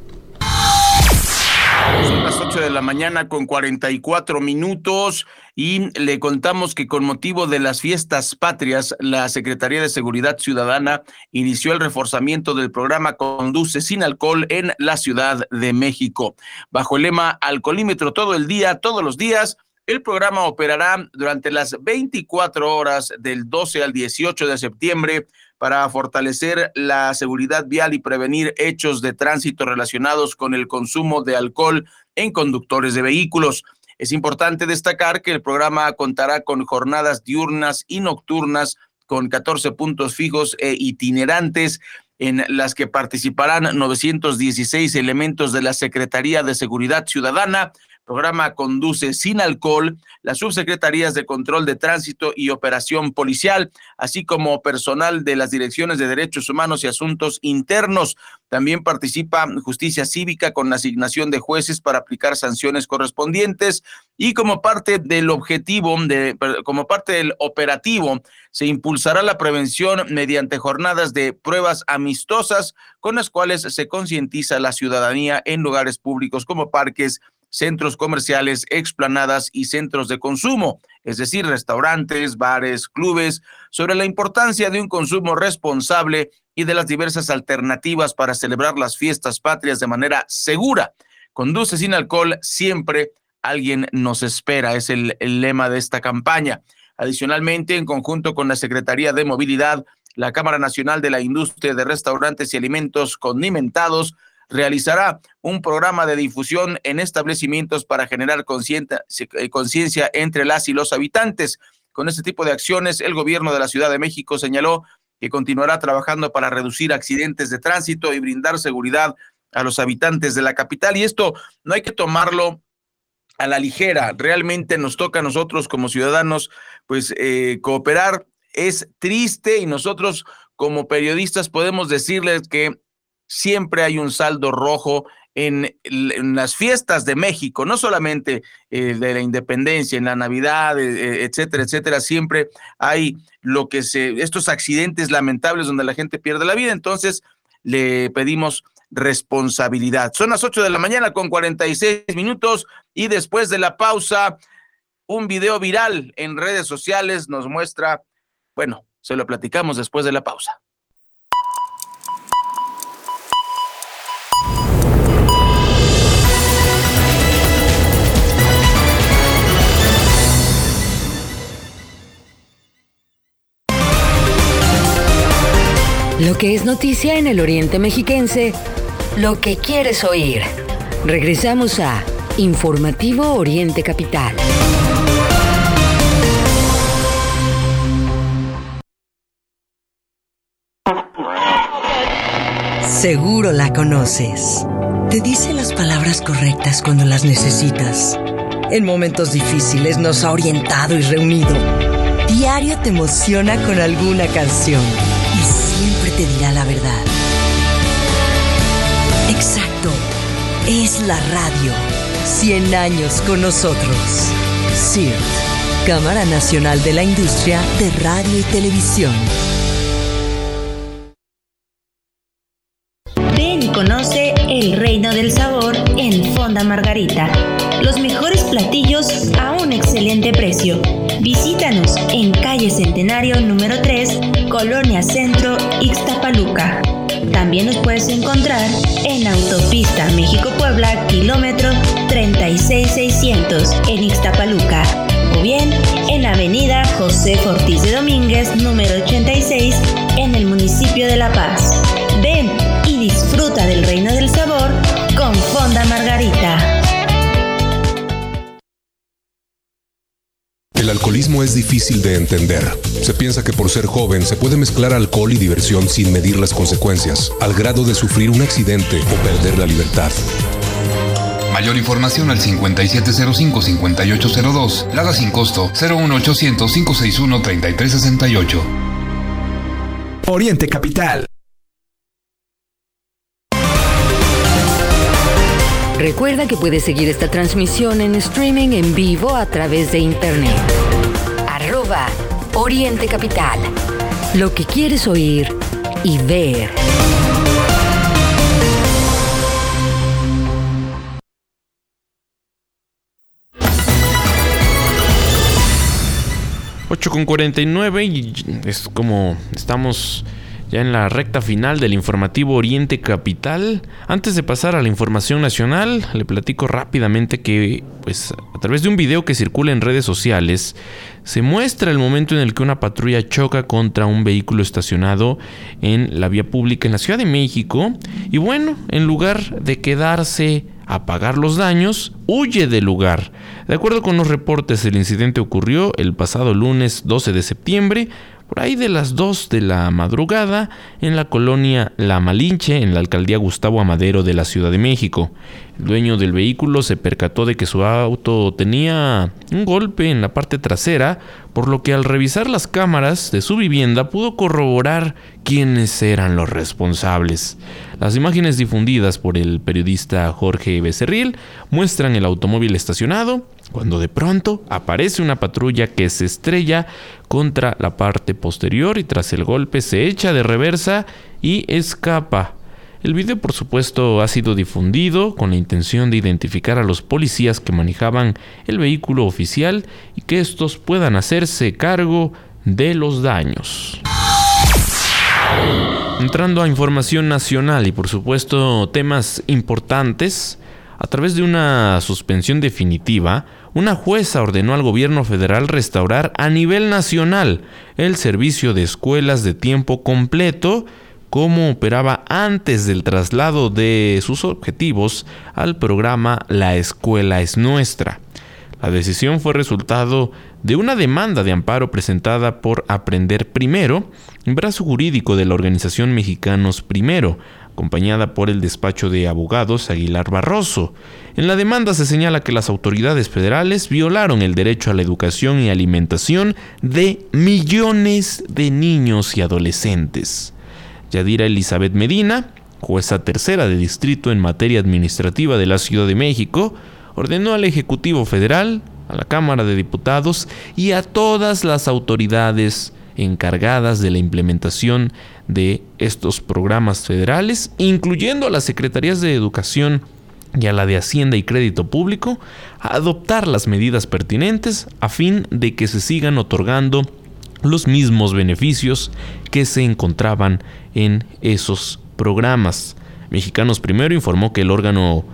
Son 2.06 2.22
las 2.22 2.38
8 2.40 2.60
de 2.60 2.70
la 2.70 2.82
mañana 2.82 3.28
con 3.28 3.46
44 3.46 4.40
minutos 4.40 5.26
y 5.60 5.90
le 5.98 6.20
contamos 6.20 6.72
que 6.72 6.86
con 6.86 7.02
motivo 7.02 7.48
de 7.48 7.58
las 7.58 7.80
fiestas 7.80 8.36
patrias, 8.36 8.94
la 9.00 9.28
Secretaría 9.28 9.82
de 9.82 9.88
Seguridad 9.88 10.38
Ciudadana 10.38 11.02
inició 11.32 11.72
el 11.72 11.80
reforzamiento 11.80 12.54
del 12.54 12.70
programa 12.70 13.14
Conduce 13.14 13.80
sin 13.80 14.04
alcohol 14.04 14.46
en 14.50 14.72
la 14.78 14.96
Ciudad 14.96 15.48
de 15.50 15.72
México. 15.72 16.36
Bajo 16.70 16.96
el 16.96 17.02
lema 17.02 17.30
Alcoholímetro 17.40 18.12
todo 18.12 18.36
el 18.36 18.46
día, 18.46 18.76
todos 18.76 19.02
los 19.02 19.16
días, 19.16 19.56
el 19.88 20.00
programa 20.00 20.44
operará 20.44 21.08
durante 21.12 21.50
las 21.50 21.74
24 21.80 22.76
horas 22.76 23.12
del 23.18 23.50
12 23.50 23.82
al 23.82 23.92
18 23.92 24.46
de 24.46 24.58
septiembre 24.58 25.26
para 25.58 25.88
fortalecer 25.88 26.70
la 26.76 27.12
seguridad 27.14 27.66
vial 27.66 27.94
y 27.94 27.98
prevenir 27.98 28.54
hechos 28.58 29.00
de 29.00 29.12
tránsito 29.12 29.64
relacionados 29.64 30.36
con 30.36 30.54
el 30.54 30.68
consumo 30.68 31.24
de 31.24 31.34
alcohol 31.34 31.84
en 32.14 32.30
conductores 32.32 32.94
de 32.94 33.02
vehículos. 33.02 33.64
Es 33.98 34.12
importante 34.12 34.66
destacar 34.66 35.22
que 35.22 35.32
el 35.32 35.42
programa 35.42 35.92
contará 35.92 36.42
con 36.42 36.64
jornadas 36.64 37.24
diurnas 37.24 37.84
y 37.88 38.00
nocturnas 38.00 38.76
con 39.06 39.28
14 39.28 39.72
puntos 39.72 40.14
fijos 40.14 40.56
e 40.60 40.76
itinerantes 40.78 41.80
en 42.20 42.44
las 42.48 42.74
que 42.74 42.86
participarán 42.86 43.76
916 43.76 44.94
elementos 44.94 45.52
de 45.52 45.62
la 45.62 45.72
Secretaría 45.72 46.42
de 46.42 46.54
Seguridad 46.54 47.06
Ciudadana, 47.06 47.72
programa 48.08 48.54
Conduce 48.54 49.12
sin 49.12 49.40
alcohol, 49.40 49.98
las 50.22 50.38
subsecretarías 50.38 51.12
de 51.12 51.26
control 51.26 51.66
de 51.66 51.76
tránsito 51.76 52.32
y 52.34 52.48
operación 52.48 53.12
policial, 53.12 53.70
así 53.98 54.24
como 54.24 54.62
personal 54.62 55.24
de 55.24 55.36
las 55.36 55.50
direcciones 55.50 55.98
de 55.98 56.08
derechos 56.08 56.48
humanos 56.48 56.82
y 56.82 56.86
asuntos 56.86 57.38
internos. 57.42 58.16
También 58.48 58.82
participa 58.82 59.46
Justicia 59.62 60.06
Cívica 60.06 60.52
con 60.52 60.70
la 60.70 60.76
asignación 60.76 61.30
de 61.30 61.38
jueces 61.38 61.82
para 61.82 61.98
aplicar 61.98 62.34
sanciones 62.34 62.86
correspondientes 62.86 63.82
y 64.16 64.32
como 64.32 64.62
parte 64.62 64.98
del 64.98 65.28
objetivo, 65.28 65.94
de, 66.06 66.36
como 66.64 66.86
parte 66.86 67.12
del 67.12 67.34
operativo, 67.38 68.22
se 68.50 68.64
impulsará 68.66 69.22
la 69.22 69.36
prevención 69.36 70.02
mediante 70.08 70.56
jornadas 70.56 71.12
de 71.12 71.34
pruebas 71.34 71.84
amistosas 71.86 72.74
con 73.00 73.16
las 73.16 73.28
cuales 73.28 73.62
se 73.62 73.86
concientiza 73.86 74.58
la 74.58 74.72
ciudadanía 74.72 75.42
en 75.44 75.60
lugares 75.60 75.98
públicos 75.98 76.46
como 76.46 76.70
parques, 76.70 77.20
centros 77.50 77.96
comerciales, 77.96 78.66
explanadas 78.70 79.50
y 79.52 79.66
centros 79.66 80.08
de 80.08 80.18
consumo, 80.18 80.80
es 81.04 81.16
decir, 81.16 81.46
restaurantes, 81.46 82.36
bares, 82.36 82.88
clubes, 82.88 83.42
sobre 83.70 83.94
la 83.94 84.04
importancia 84.04 84.70
de 84.70 84.80
un 84.80 84.88
consumo 84.88 85.34
responsable 85.34 86.30
y 86.54 86.64
de 86.64 86.74
las 86.74 86.86
diversas 86.86 87.30
alternativas 87.30 88.14
para 88.14 88.34
celebrar 88.34 88.78
las 88.78 88.96
fiestas 88.96 89.40
patrias 89.40 89.80
de 89.80 89.86
manera 89.86 90.24
segura. 90.28 90.92
Conduce 91.32 91.76
sin 91.78 91.94
alcohol, 91.94 92.38
siempre 92.42 93.12
alguien 93.42 93.86
nos 93.92 94.22
espera, 94.22 94.74
es 94.74 94.90
el, 94.90 95.16
el 95.20 95.40
lema 95.40 95.70
de 95.70 95.78
esta 95.78 96.00
campaña. 96.00 96.62
Adicionalmente, 96.96 97.76
en 97.76 97.86
conjunto 97.86 98.34
con 98.34 98.48
la 98.48 98.56
Secretaría 98.56 99.12
de 99.12 99.24
Movilidad, 99.24 99.86
la 100.16 100.32
Cámara 100.32 100.58
Nacional 100.58 101.00
de 101.00 101.10
la 101.10 101.20
Industria 101.20 101.74
de 101.74 101.84
Restaurantes 101.84 102.52
y 102.52 102.56
Alimentos 102.56 103.16
Condimentados, 103.16 104.14
realizará 104.48 105.20
un 105.42 105.60
programa 105.60 106.06
de 106.06 106.16
difusión 106.16 106.78
en 106.82 107.00
establecimientos 107.00 107.84
para 107.84 108.06
generar 108.06 108.40
eh, 108.40 109.50
conciencia 109.50 110.10
entre 110.12 110.44
las 110.44 110.68
y 110.68 110.72
los 110.72 110.92
habitantes. 110.92 111.58
Con 111.92 112.08
este 112.08 112.22
tipo 112.22 112.44
de 112.44 112.52
acciones, 112.52 113.00
el 113.00 113.14
gobierno 113.14 113.52
de 113.52 113.58
la 113.58 113.68
Ciudad 113.68 113.90
de 113.90 113.98
México 113.98 114.38
señaló 114.38 114.84
que 115.20 115.28
continuará 115.28 115.78
trabajando 115.78 116.32
para 116.32 116.50
reducir 116.50 116.92
accidentes 116.92 117.50
de 117.50 117.58
tránsito 117.58 118.14
y 118.14 118.20
brindar 118.20 118.58
seguridad 118.58 119.16
a 119.52 119.62
los 119.62 119.78
habitantes 119.78 120.34
de 120.34 120.42
la 120.42 120.54
capital. 120.54 120.96
Y 120.96 121.02
esto 121.02 121.34
no 121.64 121.74
hay 121.74 121.82
que 121.82 121.92
tomarlo 121.92 122.62
a 123.38 123.46
la 123.46 123.58
ligera. 123.58 124.12
Realmente 124.16 124.78
nos 124.78 124.96
toca 124.96 125.20
a 125.20 125.22
nosotros 125.22 125.68
como 125.68 125.88
ciudadanos, 125.88 126.50
pues, 126.86 127.14
eh, 127.16 127.58
cooperar. 127.62 128.26
Es 128.52 128.88
triste 128.98 129.58
y 129.58 129.66
nosotros 129.66 130.24
como 130.56 130.88
periodistas 130.88 131.48
podemos 131.48 131.88
decirles 131.88 132.48
que 132.48 132.80
siempre 133.28 133.84
hay 133.84 133.98
un 133.98 134.10
saldo 134.10 134.50
rojo 134.50 135.06
en, 135.34 135.76
las 136.34 136.56
fiestas 136.56 137.04
de 137.04 137.14
México, 137.14 137.64
no 137.64 137.76
solamente 137.76 138.42
eh, 138.70 138.94
de 138.94 139.14
la 139.14 139.20
independencia, 139.20 139.96
en 139.96 140.06
la 140.06 140.16
Navidad, 140.16 140.78
eh, 140.80 140.88
eh, 140.88 141.24
etcétera, 141.24 141.62
etcétera, 141.62 142.00
siempre 142.00 142.48
hay 142.78 143.16
lo 143.40 143.68
que 143.68 143.84
se, 143.84 144.20
estos 144.20 144.48
accidentes 144.48 145.12
lamentables 145.12 145.68
donde 145.68 145.84
la 145.84 145.94
gente 145.94 146.18
pierde 146.18 146.44
la 146.44 146.56
vida, 146.56 146.72
entonces 146.72 147.22
le 147.62 148.10
pedimos 148.10 148.64
responsabilidad. 148.90 150.12
Son 150.14 150.30
las 150.30 150.42
8 150.42 150.62
de 150.62 150.70
la 150.70 150.78
mañana 150.78 151.12
con 151.12 151.28
46 151.28 152.16
minutos 152.16 152.66
y 152.92 153.06
después 153.06 153.48
de 153.48 153.58
la 153.58 153.76
pausa, 153.76 154.38
un 155.06 155.28
video 155.28 155.60
viral 155.60 156.12
en 156.16 156.36
redes 156.36 156.66
sociales 156.66 157.28
nos 157.28 157.46
muestra, 157.46 158.02
bueno, 158.56 158.84
se 159.00 159.14
lo 159.14 159.24
platicamos 159.26 159.76
después 159.76 160.04
de 160.04 160.12
la 160.12 160.24
pausa. 160.24 160.60
Lo 176.18 176.36
que 176.36 176.56
es 176.56 176.64
noticia 176.64 177.16
en 177.16 177.28
el 177.28 177.38
Oriente 177.38 177.78
Mexiquense, 177.78 178.52
lo 179.16 179.40
que 179.40 179.56
quieres 179.56 180.02
oír. 180.02 180.42
Regresamos 181.04 181.78
a 181.78 182.02
Informativo 182.38 183.34
Oriente 183.34 183.84
Capital. 183.84 184.34
Seguro 192.84 193.52
la 193.52 193.72
conoces. 193.72 194.66
Te 195.10 195.20
dice 195.20 195.52
las 195.52 195.72
palabras 195.72 196.20
correctas 196.20 196.82
cuando 196.82 197.04
las 197.04 197.24
necesitas. 197.24 198.18
En 198.72 198.84
momentos 198.84 199.32
difíciles 199.32 199.98
nos 199.98 200.24
ha 200.24 200.32
orientado 200.32 200.96
y 200.96 201.02
reunido. 201.02 201.54
Diario 202.26 202.76
te 202.80 202.88
emociona 202.88 203.54
con 203.64 203.78
alguna 203.78 204.26
canción 204.26 204.82
la 211.08 211.18
radio. 211.30 211.72
100 212.26 212.74
años 212.74 213.22
con 213.22 213.40
nosotros. 213.40 213.96
CIRT, 214.74 215.86
Cámara 215.86 216.26
Nacional 216.26 216.82
de 216.82 216.92
la 216.92 217.02
Industria 217.02 217.62
de 217.78 217.90
Radio 218.02 218.38
y 218.38 218.42
Televisión. 218.42 219.14
Ven 223.34 223.62
y 223.62 223.68
conoce 223.68 224.34
el 224.50 224.76
reino 224.76 225.10
del 225.14 225.32
sabor 225.32 225.78
en 225.96 226.34
Fonda 226.34 226.62
Margarita. 226.62 227.32
Los 227.82 227.98
mejores 227.98 228.42
platillos 228.42 229.32
a 229.38 229.52
un 229.52 229.72
excelente 229.72 230.32
precio. 230.32 230.82
Visítanos 231.22 231.96
en 232.10 232.32
calle 232.32 232.68
Centenario 232.68 233.40
número 233.40 233.80
3, 233.80 234.20
Colonia 234.50 235.02
Centro, 235.02 235.56
Ixtapaluca. 235.80 236.82
También 237.32 237.66
nos 237.66 237.76
puedes 237.78 238.08
encontrar 238.08 238.60
en 239.04 239.26
Autopista 239.26 240.08
México-Puebla, 240.10 241.06
kilómetro 241.08 241.70
36600 242.08 243.82
en 243.88 244.04
Ixtapaluca. 244.04 244.82
O 245.36 245.42
bien 245.42 245.70
en 246.08 246.26
Avenida 246.26 246.84
José 246.98 247.36
Fortís 247.36 247.82
de 247.82 247.92
Domínguez, 247.92 248.56
número 248.56 249.02
86, 249.04 249.76
en 250.16 250.34
el 250.34 250.46
municipio 250.46 251.06
de 251.06 251.16
La 251.16 251.32
Paz. 251.32 251.82
Ven 252.22 252.50
y 252.86 252.98
disfruta 252.98 253.66
del 253.66 253.84
reino 253.84 254.12
del 254.12 254.28
sabor 254.28 254.47
alcoholismo 260.98 261.44
es 261.44 261.54
difícil 261.54 262.02
de 262.02 262.16
entender. 262.16 262.76
Se 263.02 263.14
piensa 263.14 263.44
que 263.44 263.52
por 263.52 263.70
ser 263.70 263.86
joven 263.86 264.26
se 264.26 264.34
puede 264.34 264.56
mezclar 264.56 264.92
alcohol 264.92 265.32
y 265.32 265.36
diversión 265.36 265.88
sin 265.88 266.12
medir 266.12 266.40
las 266.40 266.52
consecuencias, 266.52 267.30
al 267.40 267.54
grado 267.54 267.84
de 267.84 267.94
sufrir 267.94 268.30
un 268.30 268.42
accidente 268.42 269.00
o 269.00 269.14
perder 269.22 269.58
la 269.58 269.66
libertad. 269.66 270.10
Mayor 271.52 271.76
información 271.76 272.30
al 272.30 272.40
5705-5802, 272.40 274.92
Lada 274.92 275.12
sin 275.12 275.30
costo 275.30 275.70
01800-561-3368. 275.72 278.60
Oriente 280.26 280.66
Capital. 280.66 281.26
Recuerda 285.96 286.48
que 286.48 286.56
puedes 286.56 286.82
seguir 286.82 287.08
esta 287.08 287.30
transmisión 287.30 288.00
en 288.00 288.16
streaming 288.16 288.70
en 288.70 288.96
vivo 288.96 289.36
a 289.36 289.46
través 289.46 289.92
de 289.92 289.98
internet. 289.98 290.87
Oriente 292.54 293.06
Capital. 293.06 293.58
Lo 294.34 294.52
que 294.52 294.64
quieres 294.64 295.06
oír 295.06 295.48
y 296.04 296.18
ver. 296.18 296.70
Con 307.10 307.24
49 307.24 308.04
y 308.04 308.34
es 308.66 308.86
como 308.92 309.38
estamos 309.56 310.24
ya 310.70 310.80
en 310.80 310.92
la 310.92 311.08
recta 311.08 311.40
final 311.40 311.80
del 311.80 311.94
informativo 311.94 312.54
Oriente 312.54 313.00
Capital. 313.00 313.82
Antes 314.06 314.34
de 314.34 314.42
pasar 314.42 314.76
a 314.76 314.82
la 314.82 314.88
información 314.88 315.40
nacional, 315.40 316.06
le 316.12 316.24
platico 316.24 316.66
rápidamente 316.66 317.40
que, 317.40 317.84
pues, 318.02 318.34
a 318.54 318.60
través 318.60 318.82
de 318.82 318.88
un 318.88 318.96
video 318.96 319.24
que 319.24 319.34
circula 319.34 319.72
en 319.72 319.80
redes 319.80 320.04
sociales, 320.04 320.76
se 321.24 321.42
muestra 321.42 321.90
el 321.90 321.98
momento 321.98 322.34
en 322.34 322.40
el 322.40 322.54
que 322.54 322.62
una 322.62 322.80
patrulla 322.80 323.26
choca 323.28 323.64
contra 323.64 324.06
un 324.06 324.24
vehículo 324.24 324.62
estacionado 324.62 325.38
en 325.80 326.20
la 326.20 326.28
vía 326.28 326.50
pública 326.50 326.88
en 326.88 326.92
la 326.92 326.98
Ciudad 326.98 327.18
de 327.18 327.26
México. 327.26 327.92
Y 328.30 328.38
bueno, 328.38 328.76
en 328.88 329.06
lugar 329.06 329.62
de 329.62 329.80
quedarse 329.80 330.64
a 330.86 331.04
pagar 331.04 331.36
los 331.36 331.56
daños, 331.56 332.14
huye 332.26 332.66
del 332.66 332.84
lugar. 332.84 333.30
De 333.68 333.74
acuerdo 333.74 334.00
con 334.00 334.16
los 334.16 334.28
reportes, 334.28 334.86
el 334.86 334.96
incidente 334.96 335.40
ocurrió 335.40 335.92
el 335.98 336.14
pasado 336.14 336.54
lunes 336.54 337.02
12 337.04 337.32
de 337.32 337.42
septiembre 337.42 338.08
por 338.48 338.60
ahí 338.60 338.76
de 338.76 338.88
las 338.88 339.14
2 339.14 339.50
de 339.50 339.60
la 339.60 339.90
madrugada 339.90 340.70
en 341.00 341.16
la 341.16 341.26
colonia 341.26 341.92
La 341.96 342.18
Malinche, 342.18 342.82
en 342.82 342.94
la 342.94 343.00
alcaldía 343.00 343.36
Gustavo 343.36 343.80
Amadero 343.80 344.22
de 344.22 344.32
la 344.34 344.44
Ciudad 344.46 344.70
de 344.70 344.78
México. 344.78 345.30
El 345.78 345.84
dueño 345.84 346.16
del 346.16 346.32
vehículo 346.32 346.82
se 346.82 346.96
percató 346.96 347.44
de 347.44 347.56
que 347.56 347.66
su 347.66 347.84
auto 347.84 348.54
tenía 348.54 349.32
un 349.52 349.64
golpe 349.64 350.10
en 350.10 350.22
la 350.22 350.32
parte 350.32 350.58
trasera, 350.58 351.18
por 351.52 351.68
lo 351.68 351.82
que 351.82 351.92
al 351.92 352.04
revisar 352.04 352.48
las 352.48 352.66
cámaras 352.66 353.30
de 353.30 353.42
su 353.42 353.56
vivienda 353.56 354.10
pudo 354.10 354.34
corroborar 354.34 355.14
quiénes 355.44 356.02
eran 356.02 356.34
los 356.34 356.48
responsables. 356.48 357.58
Las 358.00 358.16
imágenes 358.16 358.56
difundidas 358.56 359.18
por 359.18 359.36
el 359.36 359.60
periodista 359.60 360.32
Jorge 360.32 360.80
Becerril 360.80 361.36
muestran 361.70 362.16
el 362.16 362.24
automóvil 362.24 362.74
estacionado, 362.74 363.46
cuando 363.72 363.98
de 363.98 364.08
pronto 364.08 364.64
aparece 364.68 365.22
una 365.22 365.36
patrulla 365.36 365.88
que 365.88 366.08
se 366.10 366.24
estrella 366.24 366.86
contra 367.28 367.76
la 367.78 367.96
parte 367.96 368.34
posterior 368.34 368.98
y 368.98 369.04
tras 369.04 369.32
el 369.32 369.44
golpe 369.44 369.80
se 369.82 370.06
echa 370.06 370.32
de 370.32 370.42
reversa 370.42 371.06
y 371.42 371.64
escapa. 371.68 372.54
El 373.02 373.14
video 373.14 373.36
por 373.36 373.52
supuesto 373.52 374.20
ha 374.22 374.28
sido 374.28 374.56
difundido 374.56 375.36
con 375.36 375.50
la 375.50 375.56
intención 375.56 376.10
de 376.10 376.16
identificar 376.16 376.78
a 376.78 376.82
los 376.82 377.00
policías 377.00 377.60
que 377.60 377.72
manejaban 377.72 378.34
el 378.66 378.78
vehículo 378.78 379.24
oficial 379.24 379.86
y 380.16 380.22
que 380.22 380.40
estos 380.40 380.78
puedan 380.78 381.14
hacerse 381.14 381.76
cargo 381.76 382.32
de 382.64 382.94
los 382.94 383.22
daños. 383.22 384.00
Entrando 386.20 386.62
a 386.62 386.68
información 386.68 387.28
nacional 387.28 387.86
y 387.86 387.92
por 387.92 388.08
supuesto 388.08 388.88
temas 388.88 389.44
importantes, 389.46 390.58
a 390.98 391.06
través 391.06 391.36
de 391.36 391.42
una 391.42 392.00
suspensión 392.00 392.60
definitiva, 392.60 393.46
una 393.72 393.94
jueza 393.94 394.42
ordenó 394.42 394.74
al 394.74 394.82
gobierno 394.82 395.22
federal 395.22 395.68
restaurar 395.68 396.32
a 396.36 396.50
nivel 396.50 396.90
nacional 396.90 397.62
el 397.96 398.16
servicio 398.16 398.74
de 398.74 398.82
escuelas 398.82 399.44
de 399.44 399.54
tiempo 399.54 400.02
completo 400.02 400.86
como 401.30 401.70
operaba 401.70 402.24
antes 402.28 402.86
del 402.86 403.04
traslado 403.04 403.70
de 403.70 404.18
sus 404.22 404.44
objetivos 404.44 405.24
al 405.54 405.76
programa 405.76 406.40
La 406.48 406.76
Escuela 406.76 407.42
es 407.42 407.56
Nuestra. 407.56 408.20
La 408.82 408.90
decisión 408.90 409.40
fue 409.40 409.52
resultado 409.52 410.32
de 410.62 410.76
una 410.76 410.96
demanda 410.96 411.44
de 411.44 411.52
amparo 411.52 411.90
presentada 411.90 412.60
por 412.60 412.84
Aprender 412.88 413.50
Primero, 413.50 414.10
brazo 414.46 414.84
jurídico 414.84 415.36
de 415.36 415.44
la 415.44 415.54
organización 415.54 416.14
Mexicanos 416.14 416.82
Primero, 416.82 417.38
acompañada 417.78 418.34
por 418.34 418.50
el 418.50 418.60
despacho 418.60 419.08
de 419.08 419.28
abogados 419.28 419.88
Aguilar 419.88 420.28
Barroso. 420.32 420.94
En 421.36 421.46
la 421.46 421.54
demanda 421.54 421.94
se 421.94 422.06
señala 422.06 422.40
que 422.40 422.50
las 422.50 422.68
autoridades 422.68 423.28
federales 423.28 423.88
violaron 423.88 424.42
el 424.42 424.56
derecho 424.56 424.90
a 424.90 424.94
la 424.94 425.02
educación 425.02 425.60
y 425.60 425.70
alimentación 425.70 426.56
de 426.82 427.24
millones 427.30 428.42
de 428.48 428.72
niños 428.72 429.36
y 429.36 429.42
adolescentes. 429.42 430.54
Yadira 431.12 431.46
Elizabeth 431.46 431.92
Medina, 431.92 432.50
jueza 432.80 433.22
tercera 433.22 433.68
de 433.68 433.76
distrito 433.76 434.32
en 434.32 434.40
materia 434.40 434.80
administrativa 434.80 435.56
de 435.56 435.66
la 435.66 435.78
Ciudad 435.78 436.08
de 436.08 436.16
México, 436.16 436.74
ordenó 437.14 437.54
al 437.54 437.62
Ejecutivo 437.62 438.24
Federal, 438.24 438.82
a 439.08 439.14
la 439.14 439.24
Cámara 439.24 439.62
de 439.62 439.76
Diputados 439.76 440.48
y 440.74 440.90
a 440.90 441.04
todas 441.04 441.62
las 441.62 441.86
autoridades 441.86 442.92
encargadas 443.18 444.00
de 444.00 444.10
la 444.10 444.18
implementación 444.18 445.12
de 445.48 445.82
estos 445.98 446.40
programas 446.40 447.06
federales, 447.06 447.72
incluyendo 447.76 448.46
a 448.46 448.50
las 448.50 448.64
Secretarías 448.64 449.20
de 449.20 449.34
Educación 449.34 450.02
y 450.58 450.66
a 450.66 450.72
la 450.72 450.86
de 450.86 450.96
Hacienda 450.96 451.36
y 451.36 451.42
Crédito 451.42 451.88
Público, 451.88 452.38
a 452.80 452.94
adoptar 452.94 453.46
las 453.46 453.66
medidas 453.66 454.06
pertinentes 454.06 454.86
a 455.00 455.08
fin 455.10 455.46
de 455.50 455.74
que 455.74 455.88
se 455.88 456.00
sigan 456.00 456.38
otorgando 456.38 457.02
los 457.62 457.86
mismos 457.86 458.32
beneficios 458.32 459.10
que 459.50 459.66
se 459.66 459.84
encontraban 459.84 460.62
en 460.94 461.24
esos 461.42 462.00
programas. 462.16 462.96
Mexicanos 463.30 463.80
Primero 463.80 464.14
informó 464.14 464.52
que 464.52 464.62
el 464.62 464.70
órgano 464.70 465.24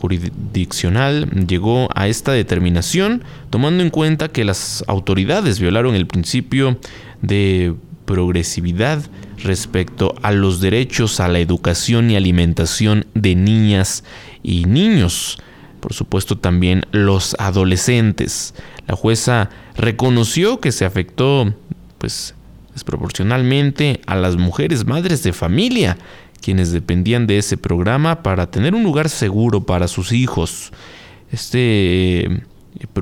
jurisdiccional 0.00 1.30
llegó 1.46 1.88
a 1.94 2.08
esta 2.08 2.32
determinación 2.32 3.22
tomando 3.48 3.82
en 3.82 3.88
cuenta 3.88 4.28
que 4.28 4.44
las 4.44 4.84
autoridades 4.86 5.60
violaron 5.60 5.94
el 5.94 6.06
principio 6.06 6.78
de 7.26 7.74
progresividad 8.04 9.02
respecto 9.42 10.14
a 10.22 10.32
los 10.32 10.60
derechos 10.60 11.20
a 11.20 11.28
la 11.28 11.38
educación 11.38 12.10
y 12.10 12.16
alimentación 12.16 13.06
de 13.14 13.34
niñas 13.34 14.04
y 14.42 14.64
niños. 14.64 15.38
Por 15.80 15.92
supuesto 15.92 16.38
también 16.38 16.82
los 16.92 17.36
adolescentes. 17.38 18.54
La 18.86 18.96
jueza 18.96 19.50
reconoció 19.76 20.60
que 20.60 20.72
se 20.72 20.84
afectó 20.84 21.54
pues 21.98 22.34
desproporcionalmente 22.72 24.00
a 24.06 24.16
las 24.16 24.36
mujeres 24.36 24.86
madres 24.86 25.22
de 25.22 25.32
familia 25.32 25.96
quienes 26.44 26.72
dependían 26.72 27.26
de 27.26 27.38
ese 27.38 27.56
programa 27.56 28.22
para 28.22 28.50
tener 28.50 28.74
un 28.74 28.82
lugar 28.82 29.08
seguro 29.08 29.64
para 29.64 29.88
sus 29.88 30.12
hijos. 30.12 30.72
Este, 31.32 32.42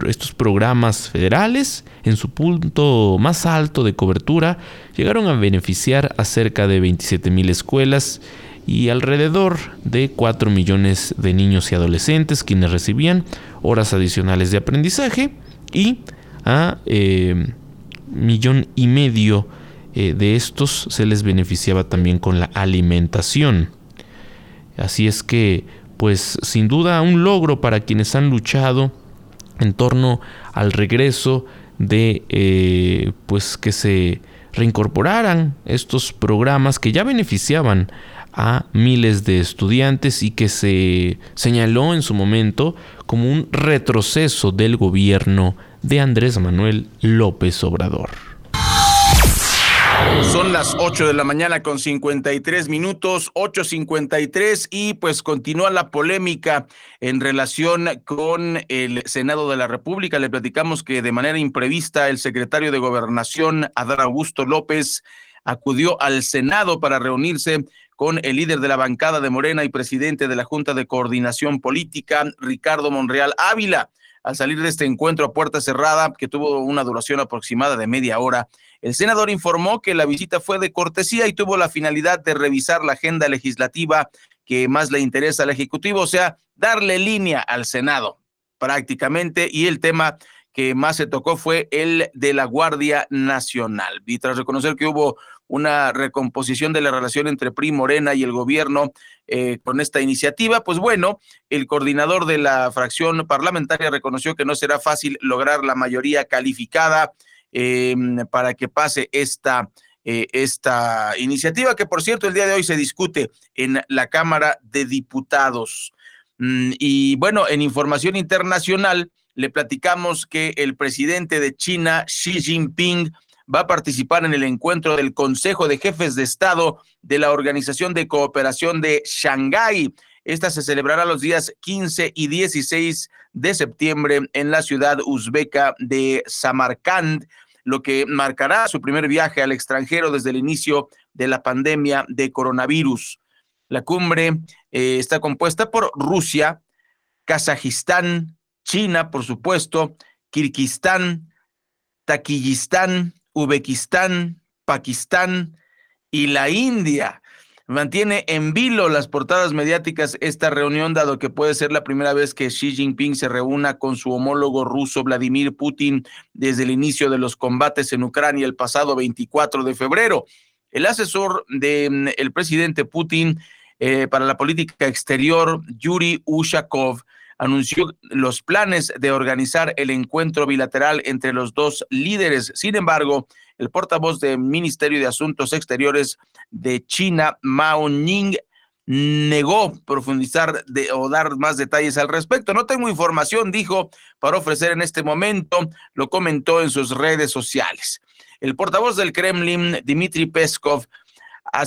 estos 0.06 0.32
programas 0.32 1.08
federales, 1.08 1.84
en 2.04 2.16
su 2.16 2.30
punto 2.30 3.16
más 3.18 3.46
alto 3.46 3.84
de 3.84 3.94
cobertura, 3.94 4.58
llegaron 4.96 5.26
a 5.26 5.34
beneficiar 5.34 6.14
a 6.18 6.24
cerca 6.24 6.66
de 6.66 6.80
27 6.80 7.30
mil 7.30 7.48
escuelas 7.48 8.20
y 8.66 8.90
alrededor 8.90 9.58
de 9.84 10.10
4 10.10 10.50
millones 10.50 11.14
de 11.18 11.34
niños 11.34 11.72
y 11.72 11.74
adolescentes 11.74 12.44
quienes 12.44 12.70
recibían 12.70 13.24
horas 13.62 13.92
adicionales 13.92 14.50
de 14.50 14.58
aprendizaje 14.58 15.32
y 15.72 15.98
a 16.44 16.78
eh, 16.86 17.54
millón 18.10 18.68
y 18.74 18.86
medio 18.86 19.48
eh, 19.94 20.14
de 20.16 20.36
estos 20.36 20.86
se 20.90 21.06
les 21.06 21.22
beneficiaba 21.22 21.84
también 21.84 22.18
con 22.18 22.40
la 22.40 22.50
alimentación. 22.54 23.70
Así 24.76 25.06
es 25.06 25.22
que, 25.22 25.64
pues 25.96 26.38
sin 26.42 26.68
duda 26.68 27.00
un 27.02 27.24
logro 27.24 27.60
para 27.60 27.80
quienes 27.80 28.14
han 28.14 28.30
luchado 28.30 28.92
en 29.60 29.74
torno 29.74 30.20
al 30.52 30.72
regreso 30.72 31.46
de, 31.78 32.22
eh, 32.28 33.12
pues 33.26 33.56
que 33.56 33.72
se 33.72 34.20
reincorporaran 34.52 35.54
estos 35.64 36.12
programas 36.12 36.78
que 36.78 36.92
ya 36.92 37.04
beneficiaban 37.04 37.90
a 38.32 38.66
miles 38.72 39.24
de 39.24 39.40
estudiantes 39.40 40.22
y 40.22 40.30
que 40.30 40.48
se 40.48 41.18
señaló 41.34 41.94
en 41.94 42.02
su 42.02 42.14
momento 42.14 42.74
como 43.06 43.30
un 43.30 43.48
retroceso 43.52 44.52
del 44.52 44.76
gobierno 44.76 45.54
de 45.82 46.00
Andrés 46.00 46.38
Manuel 46.38 46.88
López 47.00 47.62
Obrador. 47.64 48.31
Son 50.32 50.52
las 50.52 50.74
8 50.78 51.06
de 51.06 51.12
la 51.12 51.24
mañana 51.24 51.62
con 51.62 51.78
53 51.78 52.68
minutos, 52.68 53.30
8.53 53.34 54.68
y 54.70 54.94
pues 54.94 55.22
continúa 55.22 55.70
la 55.70 55.90
polémica 55.90 56.66
en 57.00 57.20
relación 57.20 57.88
con 58.04 58.60
el 58.68 59.02
Senado 59.04 59.50
de 59.50 59.56
la 59.56 59.68
República. 59.68 60.18
Le 60.18 60.30
platicamos 60.30 60.82
que 60.82 61.02
de 61.02 61.12
manera 61.12 61.38
imprevista 61.38 62.08
el 62.08 62.18
secretario 62.18 62.72
de 62.72 62.78
Gobernación, 62.78 63.70
Adán 63.74 64.00
Augusto 64.00 64.46
López, 64.46 65.02
acudió 65.44 66.00
al 66.00 66.22
Senado 66.22 66.80
para 66.80 66.98
reunirse 66.98 67.64
con 67.96 68.18
el 68.24 68.36
líder 68.36 68.60
de 68.60 68.68
la 68.68 68.76
bancada 68.76 69.20
de 69.20 69.30
Morena 69.30 69.64
y 69.64 69.68
presidente 69.68 70.28
de 70.28 70.36
la 70.36 70.44
Junta 70.44 70.74
de 70.74 70.86
Coordinación 70.86 71.60
Política, 71.60 72.24
Ricardo 72.38 72.90
Monreal 72.90 73.34
Ávila. 73.38 73.90
Al 74.24 74.36
salir 74.36 74.60
de 74.62 74.68
este 74.68 74.84
encuentro 74.84 75.26
a 75.26 75.32
puerta 75.32 75.60
cerrada, 75.60 76.12
que 76.16 76.28
tuvo 76.28 76.60
una 76.60 76.84
duración 76.84 77.20
aproximada 77.20 77.76
de 77.76 77.88
media 77.88 78.20
hora, 78.20 78.48
el 78.82 78.94
senador 78.94 79.30
informó 79.30 79.80
que 79.80 79.94
la 79.94 80.04
visita 80.04 80.40
fue 80.40 80.58
de 80.58 80.72
cortesía 80.72 81.28
y 81.28 81.32
tuvo 81.32 81.56
la 81.56 81.68
finalidad 81.68 82.18
de 82.18 82.34
revisar 82.34 82.84
la 82.84 82.94
agenda 82.94 83.28
legislativa 83.28 84.10
que 84.44 84.68
más 84.68 84.90
le 84.90 84.98
interesa 84.98 85.44
al 85.44 85.50
Ejecutivo, 85.50 86.00
o 86.00 86.06
sea, 86.06 86.36
darle 86.56 86.98
línea 86.98 87.40
al 87.40 87.64
Senado 87.64 88.18
prácticamente 88.58 89.48
y 89.50 89.66
el 89.66 89.80
tema 89.80 90.18
que 90.52 90.74
más 90.74 90.96
se 90.96 91.06
tocó 91.06 91.36
fue 91.36 91.68
el 91.70 92.10
de 92.12 92.34
la 92.34 92.44
Guardia 92.44 93.06
Nacional. 93.08 94.02
Y 94.04 94.18
tras 94.18 94.36
reconocer 94.36 94.76
que 94.76 94.86
hubo 94.86 95.16
una 95.46 95.92
recomposición 95.92 96.72
de 96.72 96.80
la 96.80 96.90
relación 96.90 97.26
entre 97.26 97.52
PRI 97.52 97.72
Morena 97.72 98.14
y 98.14 98.22
el 98.22 98.32
gobierno 98.32 98.92
eh, 99.26 99.58
con 99.64 99.80
esta 99.80 100.00
iniciativa, 100.00 100.64
pues 100.64 100.78
bueno, 100.78 101.20
el 101.50 101.66
coordinador 101.66 102.26
de 102.26 102.38
la 102.38 102.70
fracción 102.72 103.26
parlamentaria 103.26 103.90
reconoció 103.90 104.34
que 104.34 104.44
no 104.44 104.54
será 104.54 104.78
fácil 104.78 105.18
lograr 105.20 105.64
la 105.64 105.74
mayoría 105.74 106.24
calificada 106.24 107.12
Em, 107.52 108.16
para 108.30 108.54
que 108.54 108.66
pase 108.66 109.10
esta, 109.12 109.70
eh, 110.04 110.26
esta 110.32 111.12
iniciativa, 111.18 111.76
que 111.76 111.84
por 111.84 112.02
cierto 112.02 112.26
el 112.26 112.32
día 112.32 112.46
de 112.46 112.54
hoy 112.54 112.64
se 112.64 112.76
discute 112.76 113.30
en 113.54 113.82
la 113.88 114.06
Cámara 114.06 114.58
de 114.62 114.86
Diputados. 114.86 115.92
Mm, 116.38 116.72
y 116.78 117.16
bueno, 117.16 117.46
en 117.46 117.60
información 117.60 118.16
internacional 118.16 119.10
le 119.34 119.50
platicamos 119.50 120.24
que 120.24 120.54
el 120.56 120.76
presidente 120.76 121.40
de 121.40 121.54
China, 121.54 122.06
Xi 122.06 122.40
Jinping, 122.40 123.12
va 123.54 123.60
a 123.60 123.66
participar 123.66 124.24
en 124.24 124.32
el 124.32 124.44
encuentro 124.44 124.96
del 124.96 125.12
Consejo 125.12 125.68
de 125.68 125.76
Jefes 125.76 126.14
de 126.14 126.22
Estado 126.22 126.78
de 127.02 127.18
la 127.18 127.32
Organización 127.32 127.92
de 127.92 128.08
Cooperación 128.08 128.80
de 128.80 129.02
Shanghái 129.04 129.94
Esta 130.24 130.50
se 130.50 130.62
celebrará 130.62 131.04
los 131.04 131.20
días 131.20 131.52
15 131.60 132.12
y 132.14 132.28
16 132.28 133.10
de 133.32 133.54
septiembre 133.54 134.20
en 134.32 134.50
la 134.50 134.62
ciudad 134.62 134.98
uzbeca 135.04 135.74
de 135.78 136.22
Samarkand, 136.26 137.26
lo 137.64 137.82
que 137.82 138.06
marcará 138.06 138.68
su 138.68 138.80
primer 138.80 139.08
viaje 139.08 139.42
al 139.42 139.52
extranjero 139.52 140.10
desde 140.10 140.30
el 140.30 140.36
inicio 140.36 140.88
de 141.12 141.28
la 141.28 141.42
pandemia 141.42 142.04
de 142.08 142.32
coronavirus. 142.32 143.18
La 143.68 143.82
cumbre 143.82 144.40
eh, 144.70 144.98
está 144.98 145.20
compuesta 145.20 145.70
por 145.70 145.90
Rusia, 145.94 146.60
Kazajistán, 147.24 148.36
China, 148.64 149.10
por 149.10 149.24
supuesto, 149.24 149.96
Kirguistán, 150.30 151.32
Taquillistán, 152.04 153.14
Uzbekistán, 153.32 154.42
Pakistán 154.64 155.56
y 156.10 156.28
la 156.28 156.50
India. 156.50 157.21
Mantiene 157.68 158.24
en 158.26 158.52
vilo 158.54 158.88
las 158.88 159.06
portadas 159.06 159.52
mediáticas 159.52 160.16
esta 160.20 160.50
reunión, 160.50 160.94
dado 160.94 161.18
que 161.18 161.30
puede 161.30 161.54
ser 161.54 161.70
la 161.70 161.84
primera 161.84 162.12
vez 162.12 162.34
que 162.34 162.48
Xi 162.48 162.72
Jinping 162.72 163.14
se 163.14 163.28
reúna 163.28 163.78
con 163.78 163.96
su 163.96 164.12
homólogo 164.12 164.64
ruso 164.64 165.04
Vladimir 165.04 165.56
Putin 165.56 166.04
desde 166.32 166.64
el 166.64 166.70
inicio 166.70 167.08
de 167.08 167.18
los 167.18 167.36
combates 167.36 167.92
en 167.92 168.02
Ucrania 168.02 168.46
el 168.46 168.56
pasado 168.56 168.96
24 168.96 169.62
de 169.62 169.74
febrero. 169.74 170.24
El 170.72 170.86
asesor 170.86 171.44
del 171.48 172.12
mm, 172.16 172.32
presidente 172.32 172.84
Putin 172.84 173.38
eh, 173.78 174.08
para 174.08 174.24
la 174.24 174.36
política 174.36 174.86
exterior, 174.86 175.60
Yuri 175.78 176.22
Ushakov, 176.24 177.02
anunció 177.38 177.96
los 178.02 178.42
planes 178.42 178.92
de 178.98 179.10
organizar 179.10 179.74
el 179.76 179.90
encuentro 179.90 180.46
bilateral 180.46 181.02
entre 181.04 181.32
los 181.32 181.54
dos 181.54 181.84
líderes. 181.90 182.52
Sin 182.54 182.76
embargo, 182.76 183.26
el 183.62 183.70
portavoz 183.70 184.18
del 184.18 184.38
Ministerio 184.38 184.98
de 184.98 185.06
Asuntos 185.06 185.52
Exteriores 185.52 186.18
de 186.50 186.84
China, 186.84 187.38
Mao 187.42 187.88
Ning, 187.88 188.34
negó 188.86 189.72
profundizar 189.84 190.64
o 190.92 191.08
dar 191.08 191.36
más 191.36 191.56
detalles 191.56 191.96
al 191.96 192.08
respecto. 192.08 192.54
No 192.54 192.66
tengo 192.66 192.88
información, 192.88 193.52
dijo, 193.52 193.90
para 194.18 194.38
ofrecer 194.38 194.72
en 194.72 194.82
este 194.82 195.04
momento, 195.04 195.70
lo 195.94 196.08
comentó 196.08 196.60
en 196.60 196.70
sus 196.70 196.90
redes 196.90 197.30
sociales. 197.30 198.00
El 198.40 198.56
portavoz 198.56 198.96
del 198.96 199.12
Kremlin, 199.12 199.78
Dmitry 199.84 200.26
Peskov, 200.26 200.86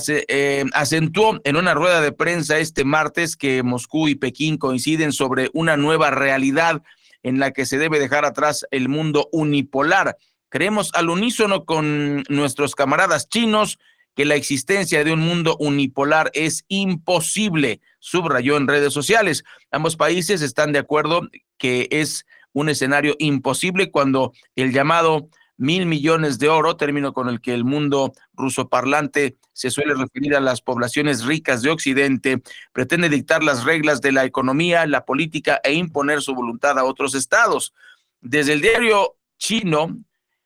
eh, 0.08 0.66
acentuó 0.74 1.40
en 1.46 1.56
una 1.56 1.74
rueda 1.74 2.02
de 2.02 2.12
prensa 2.12 2.58
este 2.58 2.84
martes 2.84 3.38
que 3.38 3.64
Moscú 3.64 4.10
y 4.10 4.16
Pekín 4.16 4.58
coinciden 4.58 5.14
sobre 5.14 5.50
una 5.54 5.78
nueva 5.78 6.12
realidad 6.12 6.84
en 7.24 7.40
la 7.40 7.52
que 7.52 7.66
se 7.66 7.78
debe 7.78 8.00
dejar 8.00 8.26
atrás 8.26 8.68
el 8.72 8.90
mundo 8.90 9.30
unipolar. 9.32 10.18
Creemos 10.56 10.90
al 10.94 11.10
unísono 11.10 11.66
con 11.66 12.24
nuestros 12.30 12.76
camaradas 12.76 13.28
chinos 13.28 13.78
que 14.16 14.24
la 14.24 14.36
existencia 14.36 15.04
de 15.04 15.12
un 15.12 15.20
mundo 15.20 15.58
unipolar 15.60 16.32
es 16.34 16.64
imposible, 16.70 17.82
subrayó 18.00 18.56
en 18.56 18.66
redes 18.66 18.94
sociales. 18.94 19.44
Ambos 19.70 19.98
países 19.98 20.42
están 20.42 20.72
de 20.72 20.80
acuerdo 20.80 21.28
que 21.58 21.90
es 21.92 22.26
un 22.54 22.70
escenario 22.70 23.18
imposible 23.20 23.92
cuando 23.92 24.32
el 24.56 24.72
llamado 24.72 25.28
mil 25.58 25.88
millones 25.88 26.40
de 26.40 26.48
oro, 26.48 26.78
término 26.78 27.12
con 27.12 27.28
el 27.28 27.42
que 27.42 27.54
el 27.54 27.66
mundo 27.66 28.14
ruso 28.32 28.70
parlante 28.70 29.36
se 29.52 29.70
suele 29.72 29.94
referir 29.94 30.38
a 30.38 30.40
las 30.40 30.62
poblaciones 30.62 31.26
ricas 31.26 31.64
de 31.64 31.72
Occidente, 31.72 32.42
pretende 32.72 33.10
dictar 33.10 33.44
las 33.44 33.66
reglas 33.66 34.00
de 34.00 34.14
la 34.14 34.24
economía, 34.24 34.86
la 34.86 35.04
política 35.04 35.60
e 35.66 35.74
imponer 35.74 36.22
su 36.22 36.34
voluntad 36.34 36.80
a 36.80 36.86
otros 36.86 37.14
estados. 37.14 37.74
Desde 38.22 38.54
el 38.54 38.62
diario 38.62 39.18
chino, 39.38 39.98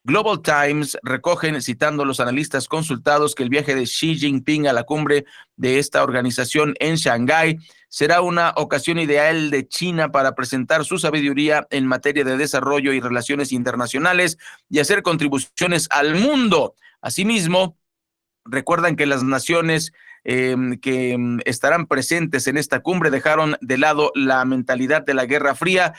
Global 0.09 0.41
Times 0.41 0.97
recogen, 1.03 1.61
citando 1.61 2.01
a 2.01 2.05
los 2.07 2.19
analistas 2.19 2.67
consultados, 2.67 3.35
que 3.35 3.43
el 3.43 3.49
viaje 3.49 3.75
de 3.75 3.83
Xi 3.83 4.17
Jinping 4.17 4.67
a 4.67 4.73
la 4.73 4.81
cumbre 4.81 5.25
de 5.55 5.77
esta 5.77 6.01
organización 6.03 6.73
en 6.79 6.95
Shanghái 6.95 7.59
será 7.89 8.21
una 8.21 8.53
ocasión 8.55 8.97
ideal 8.97 9.51
de 9.51 9.67
China 9.67 10.11
para 10.11 10.33
presentar 10.33 10.83
su 10.83 10.97
sabiduría 10.97 11.67
en 11.69 11.85
materia 11.85 12.23
de 12.23 12.37
desarrollo 12.37 12.91
y 12.91 12.99
relaciones 12.99 13.51
internacionales 13.51 14.39
y 14.67 14.79
hacer 14.79 15.03
contribuciones 15.03 15.87
al 15.91 16.15
mundo. 16.15 16.73
Asimismo, 17.01 17.77
recuerdan 18.45 18.95
que 18.95 19.05
las 19.05 19.23
naciones 19.23 19.93
em, 20.23 20.79
que 20.79 21.11
em, 21.11 21.39
estarán 21.45 21.85
presentes 21.85 22.47
en 22.47 22.57
esta 22.57 22.79
cumbre 22.79 23.11
dejaron 23.11 23.57
de 23.61 23.77
lado 23.77 24.11
la 24.15 24.43
mentalidad 24.43 25.05
de 25.05 25.13
la 25.13 25.27
Guerra 25.27 25.53
Fría, 25.53 25.93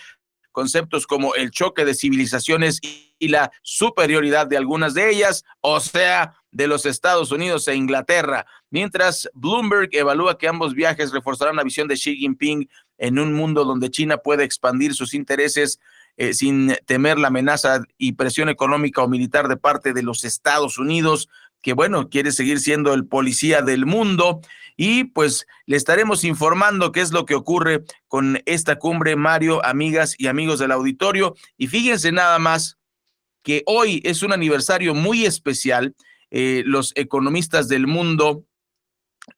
conceptos 0.60 1.06
como 1.06 1.34
el 1.36 1.50
choque 1.50 1.86
de 1.86 1.94
civilizaciones 1.94 2.80
y 3.18 3.28
la 3.28 3.50
superioridad 3.62 4.46
de 4.46 4.58
algunas 4.58 4.92
de 4.92 5.08
ellas, 5.08 5.42
o 5.62 5.80
sea, 5.80 6.34
de 6.50 6.66
los 6.66 6.84
Estados 6.84 7.32
Unidos 7.32 7.66
e 7.66 7.74
Inglaterra, 7.74 8.44
mientras 8.68 9.30
Bloomberg 9.32 9.88
evalúa 9.92 10.36
que 10.36 10.48
ambos 10.48 10.74
viajes 10.74 11.12
reforzarán 11.12 11.56
la 11.56 11.64
visión 11.64 11.88
de 11.88 11.94
Xi 11.94 12.14
Jinping 12.14 12.68
en 12.98 13.18
un 13.18 13.32
mundo 13.32 13.64
donde 13.64 13.90
China 13.90 14.18
puede 14.18 14.44
expandir 14.44 14.92
sus 14.92 15.14
intereses 15.14 15.80
eh, 16.18 16.34
sin 16.34 16.76
temer 16.84 17.18
la 17.18 17.28
amenaza 17.28 17.82
y 17.96 18.12
presión 18.12 18.50
económica 18.50 19.02
o 19.02 19.08
militar 19.08 19.48
de 19.48 19.56
parte 19.56 19.94
de 19.94 20.02
los 20.02 20.24
Estados 20.24 20.76
Unidos, 20.76 21.30
que 21.62 21.72
bueno, 21.72 22.08
quiere 22.08 22.32
seguir 22.32 22.60
siendo 22.60 22.94
el 22.94 23.06
policía 23.06 23.62
del 23.62 23.86
mundo. 23.86 24.40
Y 24.76 25.04
pues 25.04 25.46
le 25.66 25.76
estaremos 25.76 26.24
informando 26.24 26.92
qué 26.92 27.00
es 27.00 27.12
lo 27.12 27.26
que 27.26 27.34
ocurre 27.34 27.84
con 28.08 28.40
esta 28.46 28.78
cumbre, 28.78 29.14
Mario, 29.14 29.64
amigas 29.64 30.14
y 30.16 30.26
amigos 30.26 30.58
del 30.58 30.72
auditorio. 30.72 31.34
Y 31.58 31.66
fíjense 31.66 32.12
nada 32.12 32.38
más 32.38 32.78
que 33.42 33.62
hoy 33.66 34.00
es 34.04 34.22
un 34.22 34.32
aniversario 34.32 34.94
muy 34.94 35.26
especial. 35.26 35.94
Eh, 36.30 36.62
los 36.64 36.92
economistas 36.94 37.68
del 37.68 37.86
mundo 37.86 38.46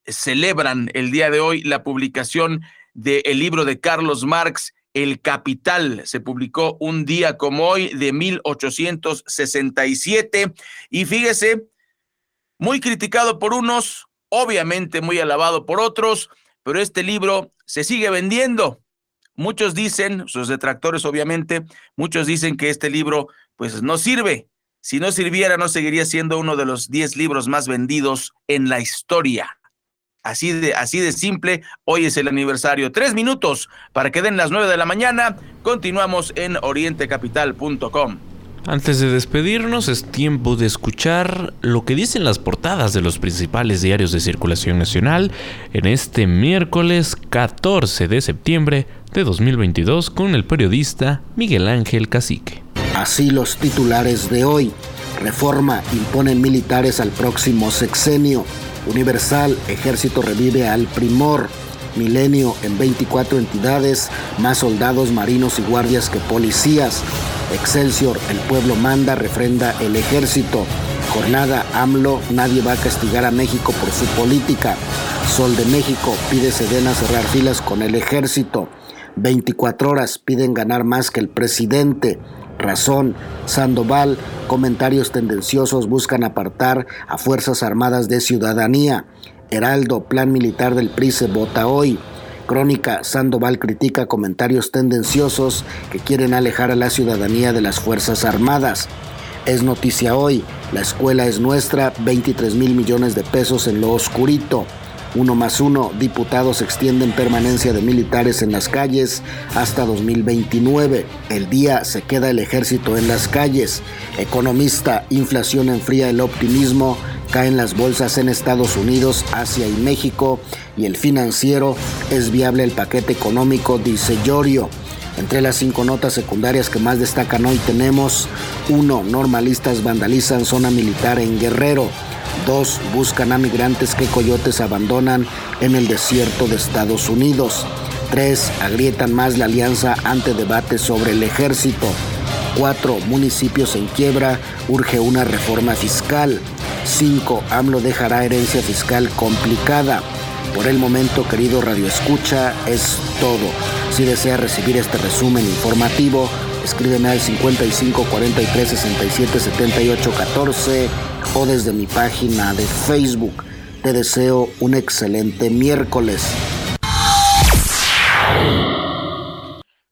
celebran 0.07 0.91
el 0.95 1.11
día 1.11 1.29
de 1.31 1.41
hoy 1.41 1.63
la 1.63 1.83
publicación 1.83 2.63
del 2.95 3.39
libro 3.39 3.65
de 3.65 3.81
Carlos 3.81 4.25
Marx, 4.25 4.75
El 4.95 5.21
Capital. 5.21 6.03
Se 6.05 6.21
publicó 6.21 6.77
un 6.81 7.05
día 7.05 7.37
como 7.37 7.69
hoy 7.69 7.89
de 7.95 8.13
1867. 8.13 10.53
Y 10.91 11.05
fíjese, 11.05 11.65
muy 12.63 12.79
criticado 12.79 13.41
por 13.41 13.55
unos, 13.55 14.07
obviamente 14.29 15.01
muy 15.01 15.19
alabado 15.19 15.67
por 15.67 15.81
otros, 15.81 16.31
pero 16.63 16.81
este 16.81 17.03
libro 17.03 17.53
se 17.67 17.83
sigue 17.83 18.09
vendiendo. 18.09 18.81
Muchos 19.35 19.75
dicen, 19.75 20.29
sus 20.29 20.47
detractores 20.47 21.05
obviamente, 21.05 21.65
muchos 21.97 22.29
dicen 22.29 22.57
que 22.57 22.71
este 22.71 22.89
libro 22.89 23.27
pues 23.57 23.83
no 23.83 23.99
sirve. 23.99 24.47
Si 24.81 25.01
no 25.01 25.11
sirviera, 25.11 25.57
no 25.57 25.69
seguiría 25.69 26.07
siendo 26.07 26.39
uno 26.39 26.55
de 26.55 26.65
los 26.65 26.89
10 26.89 27.17
libros 27.17 27.49
más 27.49 27.67
vendidos 27.67 28.33
en 28.47 28.69
la 28.69 28.79
historia. 28.79 29.59
Así 30.23 30.53
de, 30.53 30.75
así 30.75 31.01
de 31.01 31.11
simple, 31.11 31.65
hoy 31.85 32.05
es 32.07 32.17
el 32.17 32.29
aniversario. 32.29 32.93
Tres 32.93 33.13
minutos 33.13 33.71
para 33.93 34.13
que 34.13 34.23
den 34.23 34.37
las 34.37 34.53
nueve 34.53 34.69
de 34.69 34.77
la 34.77 34.87
mañana. 34.87 35.37
Continuamos 35.65 36.33
en 36.37 36.59
orientecapital.com. 36.63 38.32
Antes 38.67 39.01
de 39.01 39.11
despedirnos, 39.11 39.89
es 39.89 40.05
tiempo 40.05 40.55
de 40.55 40.67
escuchar 40.67 41.53
lo 41.63 41.85
que 41.85 41.97
dicen 41.97 42.23
las 42.23 42.39
portadas 42.39 42.93
de 42.93 43.01
los 43.01 43.19
principales 43.19 43.83
diarios 43.83 44.13
de 44.13 44.21
circulación 44.21 44.79
nacional 44.79 45.33
en 45.73 45.87
este 45.87 46.29
miércoles 46.29 47.17
14 47.31 48.07
de 48.07 48.21
septiembre 48.21 48.87
de 49.13 49.25
2022 49.25 50.11
con 50.11 50.37
el 50.37 50.45
periodista 50.45 51.23
Miguel 51.35 51.67
Ángel 51.67 52.09
Cacique. 52.09 52.63
Así 52.95 53.31
los 53.31 53.57
titulares 53.57 54.31
de 54.31 54.45
hoy. 54.45 54.71
Reforma 55.21 55.83
imponen 55.93 56.41
militares 56.41 57.01
al 57.01 57.11
próximo 57.11 57.73
sexenio. 57.73 58.45
Universal, 58.87 59.59
ejército 59.67 60.23
revive 60.23 60.69
al 60.69 60.87
primor. 60.87 61.49
Milenio 61.97 62.55
en 62.63 62.79
24 62.79 63.39
entidades, 63.39 64.09
más 64.39 64.59
soldados, 64.59 65.11
marinos 65.11 65.59
y 65.59 65.63
guardias 65.63 66.11
que 66.11 66.19
policías. 66.21 67.03
Excelsior, 67.53 68.19
el 68.31 68.39
pueblo 68.41 68.75
manda, 68.77 69.15
refrenda 69.15 69.75
el 69.81 69.97
ejército. 69.97 70.65
Jornada 71.13 71.67
AMLO, 71.75 72.21
nadie 72.31 72.63
va 72.63 72.73
a 72.73 72.77
castigar 72.77 73.25
a 73.25 73.31
México 73.31 73.73
por 73.73 73.91
su 73.91 74.07
política. 74.19 74.77
Sol 75.29 75.55
de 75.57 75.65
México 75.67 76.15
pide 76.31 76.51
Sedena 76.51 76.95
cerrar 76.95 77.23
filas 77.25 77.61
con 77.61 77.83
el 77.83 77.95
ejército. 77.95 78.69
24 79.17 79.91
horas 79.91 80.19
piden 80.19 80.55
ganar 80.55 80.85
más 80.85 81.11
que 81.11 81.21
el 81.21 81.29
presidente. 81.29 82.19
Razón, 82.59 83.15
Sandoval, 83.45 84.17
comentarios 84.47 85.11
tendenciosos 85.11 85.89
buscan 85.89 86.25
apartar 86.25 86.87
a 87.09 87.19
Fuerzas 87.19 87.63
Armadas 87.63 88.09
de 88.09 88.21
ciudadanía. 88.21 89.07
Heraldo, 89.53 90.05
plan 90.05 90.33
militar 90.33 90.75
del 90.75 90.89
PRI 90.89 91.13
se 91.13 91.27
vota 91.27 91.67
hoy. 91.67 91.99
Crónica, 92.47 93.05
Sandoval 93.05 93.59
critica 93.59 94.07
comentarios 94.07 94.73
tendenciosos 94.73 95.67
que 95.91 95.99
quieren 95.99 96.33
alejar 96.33 96.71
a 96.71 96.77
la 96.77 96.89
ciudadanía 96.89 97.53
de 97.53 97.61
las 97.61 97.79
Fuerzas 97.79 98.25
Armadas. 98.25 98.89
Es 99.45 99.63
noticia 99.63 100.17
hoy, 100.17 100.43
la 100.73 100.81
escuela 100.81 101.27
es 101.27 101.39
nuestra, 101.39 101.93
23 101.99 102.55
mil 102.55 102.75
millones 102.75 103.15
de 103.15 103.25
pesos 103.25 103.67
en 103.67 103.83
lo 103.83 103.91
oscurito. 103.91 104.65
Uno 105.15 105.35
más 105.35 105.61
uno, 105.61 105.93
diputados 105.99 106.63
extienden 106.63 107.13
permanencia 107.13 107.75
de 107.75 107.83
militares 107.83 108.41
en 108.41 108.53
las 108.53 108.71
calles 108.71 109.23
hasta 109.55 109.85
2029. 109.85 111.05
El 111.29 111.51
día 111.51 111.85
se 111.85 112.01
queda 112.01 112.31
el 112.31 112.39
ejército 112.39 112.97
en 112.97 113.09
las 113.09 113.29
calles. 113.29 113.83
Economista, 114.17 115.05
inflación 115.11 115.69
enfría 115.69 116.09
el 116.09 116.23
optimismo 116.23 116.97
Caen 117.33 117.57
las 117.57 117.75
bolsas 117.75 118.19
en 118.19 118.29
Estados 118.29 118.77
Unidos, 118.77 119.25
Asia 119.33 119.67
y 119.67 119.73
México 119.73 120.39
y 120.77 120.85
el 120.85 120.99
financiero 120.99 121.77
es 122.11 122.31
viable 122.31 122.63
el 122.63 122.73
paquete 122.73 123.15
económico, 123.15 123.79
dice 123.79 124.19
Llorio. 124.23 124.69
Entre 125.17 125.41
las 125.41 125.57
cinco 125.57 125.83
notas 125.83 126.13
secundarias 126.13 126.69
que 126.69 126.79
más 126.79 126.99
destacan 126.99 127.47
hoy 127.47 127.57
tenemos 127.65 128.29
1. 128.69 129.05
Normalistas 129.05 129.83
vandalizan 129.83 130.45
zona 130.45 130.71
militar 130.71 131.19
en 131.19 131.41
Guerrero. 131.41 131.89
2. 132.47 132.81
Buscan 132.95 133.33
a 133.33 133.39
migrantes 133.39 133.95
que 133.95 134.05
coyotes 134.05 134.61
abandonan 134.61 135.27
en 135.63 135.75
el 135.75 135.89
desierto 135.89 136.47
de 136.49 136.57
Estados 136.57 137.09
Unidos. 137.09 137.65
3. 138.11 138.53
Agrietan 138.63 139.15
más 139.15 139.39
la 139.39 139.47
alianza 139.47 139.95
ante 140.05 140.35
debate 140.35 140.77
sobre 140.77 141.13
el 141.13 141.23
ejército. 141.23 141.87
4. 142.59 142.99
Municipios 143.07 143.75
en 143.75 143.87
quiebra, 143.87 144.39
urge 144.69 145.01
una 145.01 145.25
reforma 145.25 145.73
fiscal. 145.73 146.39
5. 146.85 147.45
AMLO 147.51 147.81
dejará 147.81 148.25
herencia 148.25 148.63
fiscal 148.63 149.09
complicada. 149.11 150.03
Por 150.55 150.67
el 150.67 150.79
momento, 150.79 151.27
querido 151.27 151.61
Radio 151.61 151.87
Escucha, 151.87 152.53
es 152.67 152.99
todo. 153.21 153.51
Si 153.91 154.05
desea 154.05 154.37
recibir 154.37 154.77
este 154.77 154.99
resumen 154.99 155.45
informativo, 155.45 156.29
escríbeme 156.65 157.11
al 157.11 157.21
55 157.21 158.05
43 158.05 158.69
67 158.69 159.41
78 159.41 160.11
14 160.11 160.89
o 161.35 161.47
desde 161.47 161.73
mi 161.73 161.87
página 161.87 162.53
de 162.55 162.65
Facebook. 162.65 163.45
Te 163.83 163.93
deseo 163.93 164.49
un 164.61 164.75
excelente 164.75 165.51
miércoles. 165.51 166.23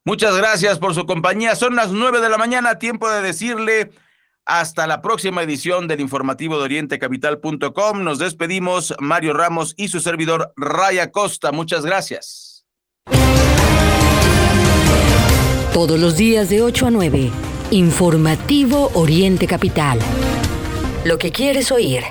Muchas 0.05 0.37
gracias 0.37 0.79
por 0.79 0.95
su 0.95 1.07
compañía. 1.07 1.55
Son 1.55 1.77
las 1.77 1.93
nueve 1.93 2.21
de 2.21 2.29
la 2.29 2.39
mañana, 2.39 2.79
tiempo 2.79 3.11
de 3.11 3.23
decirle 3.23 3.91
hasta 4.51 4.87
la 4.87 5.01
próxima 5.01 5.43
edición 5.43 5.87
del 5.87 6.01
informativo 6.01 6.59
de 6.59 6.65
orientecapital.com. 6.65 8.03
Nos 8.03 8.19
despedimos, 8.19 8.95
Mario 8.99 9.33
Ramos 9.33 9.75
y 9.77 9.89
su 9.89 10.01
servidor 10.01 10.53
Raya 10.57 11.13
Costa. 11.13 11.53
Muchas 11.53 11.87
gracias. 11.87 12.65
Todos 15.73 16.01
los 16.01 16.17
días 16.17 16.51
de 16.51 16.63
8 16.63 16.87
a 16.87 16.91
9, 16.91 17.31
Informativo 17.71 18.91
Oriente 18.95 19.47
Capital. 19.47 20.01
Lo 21.05 21.17
que 21.17 21.31
quieres 21.31 21.71
oír. 21.71 22.03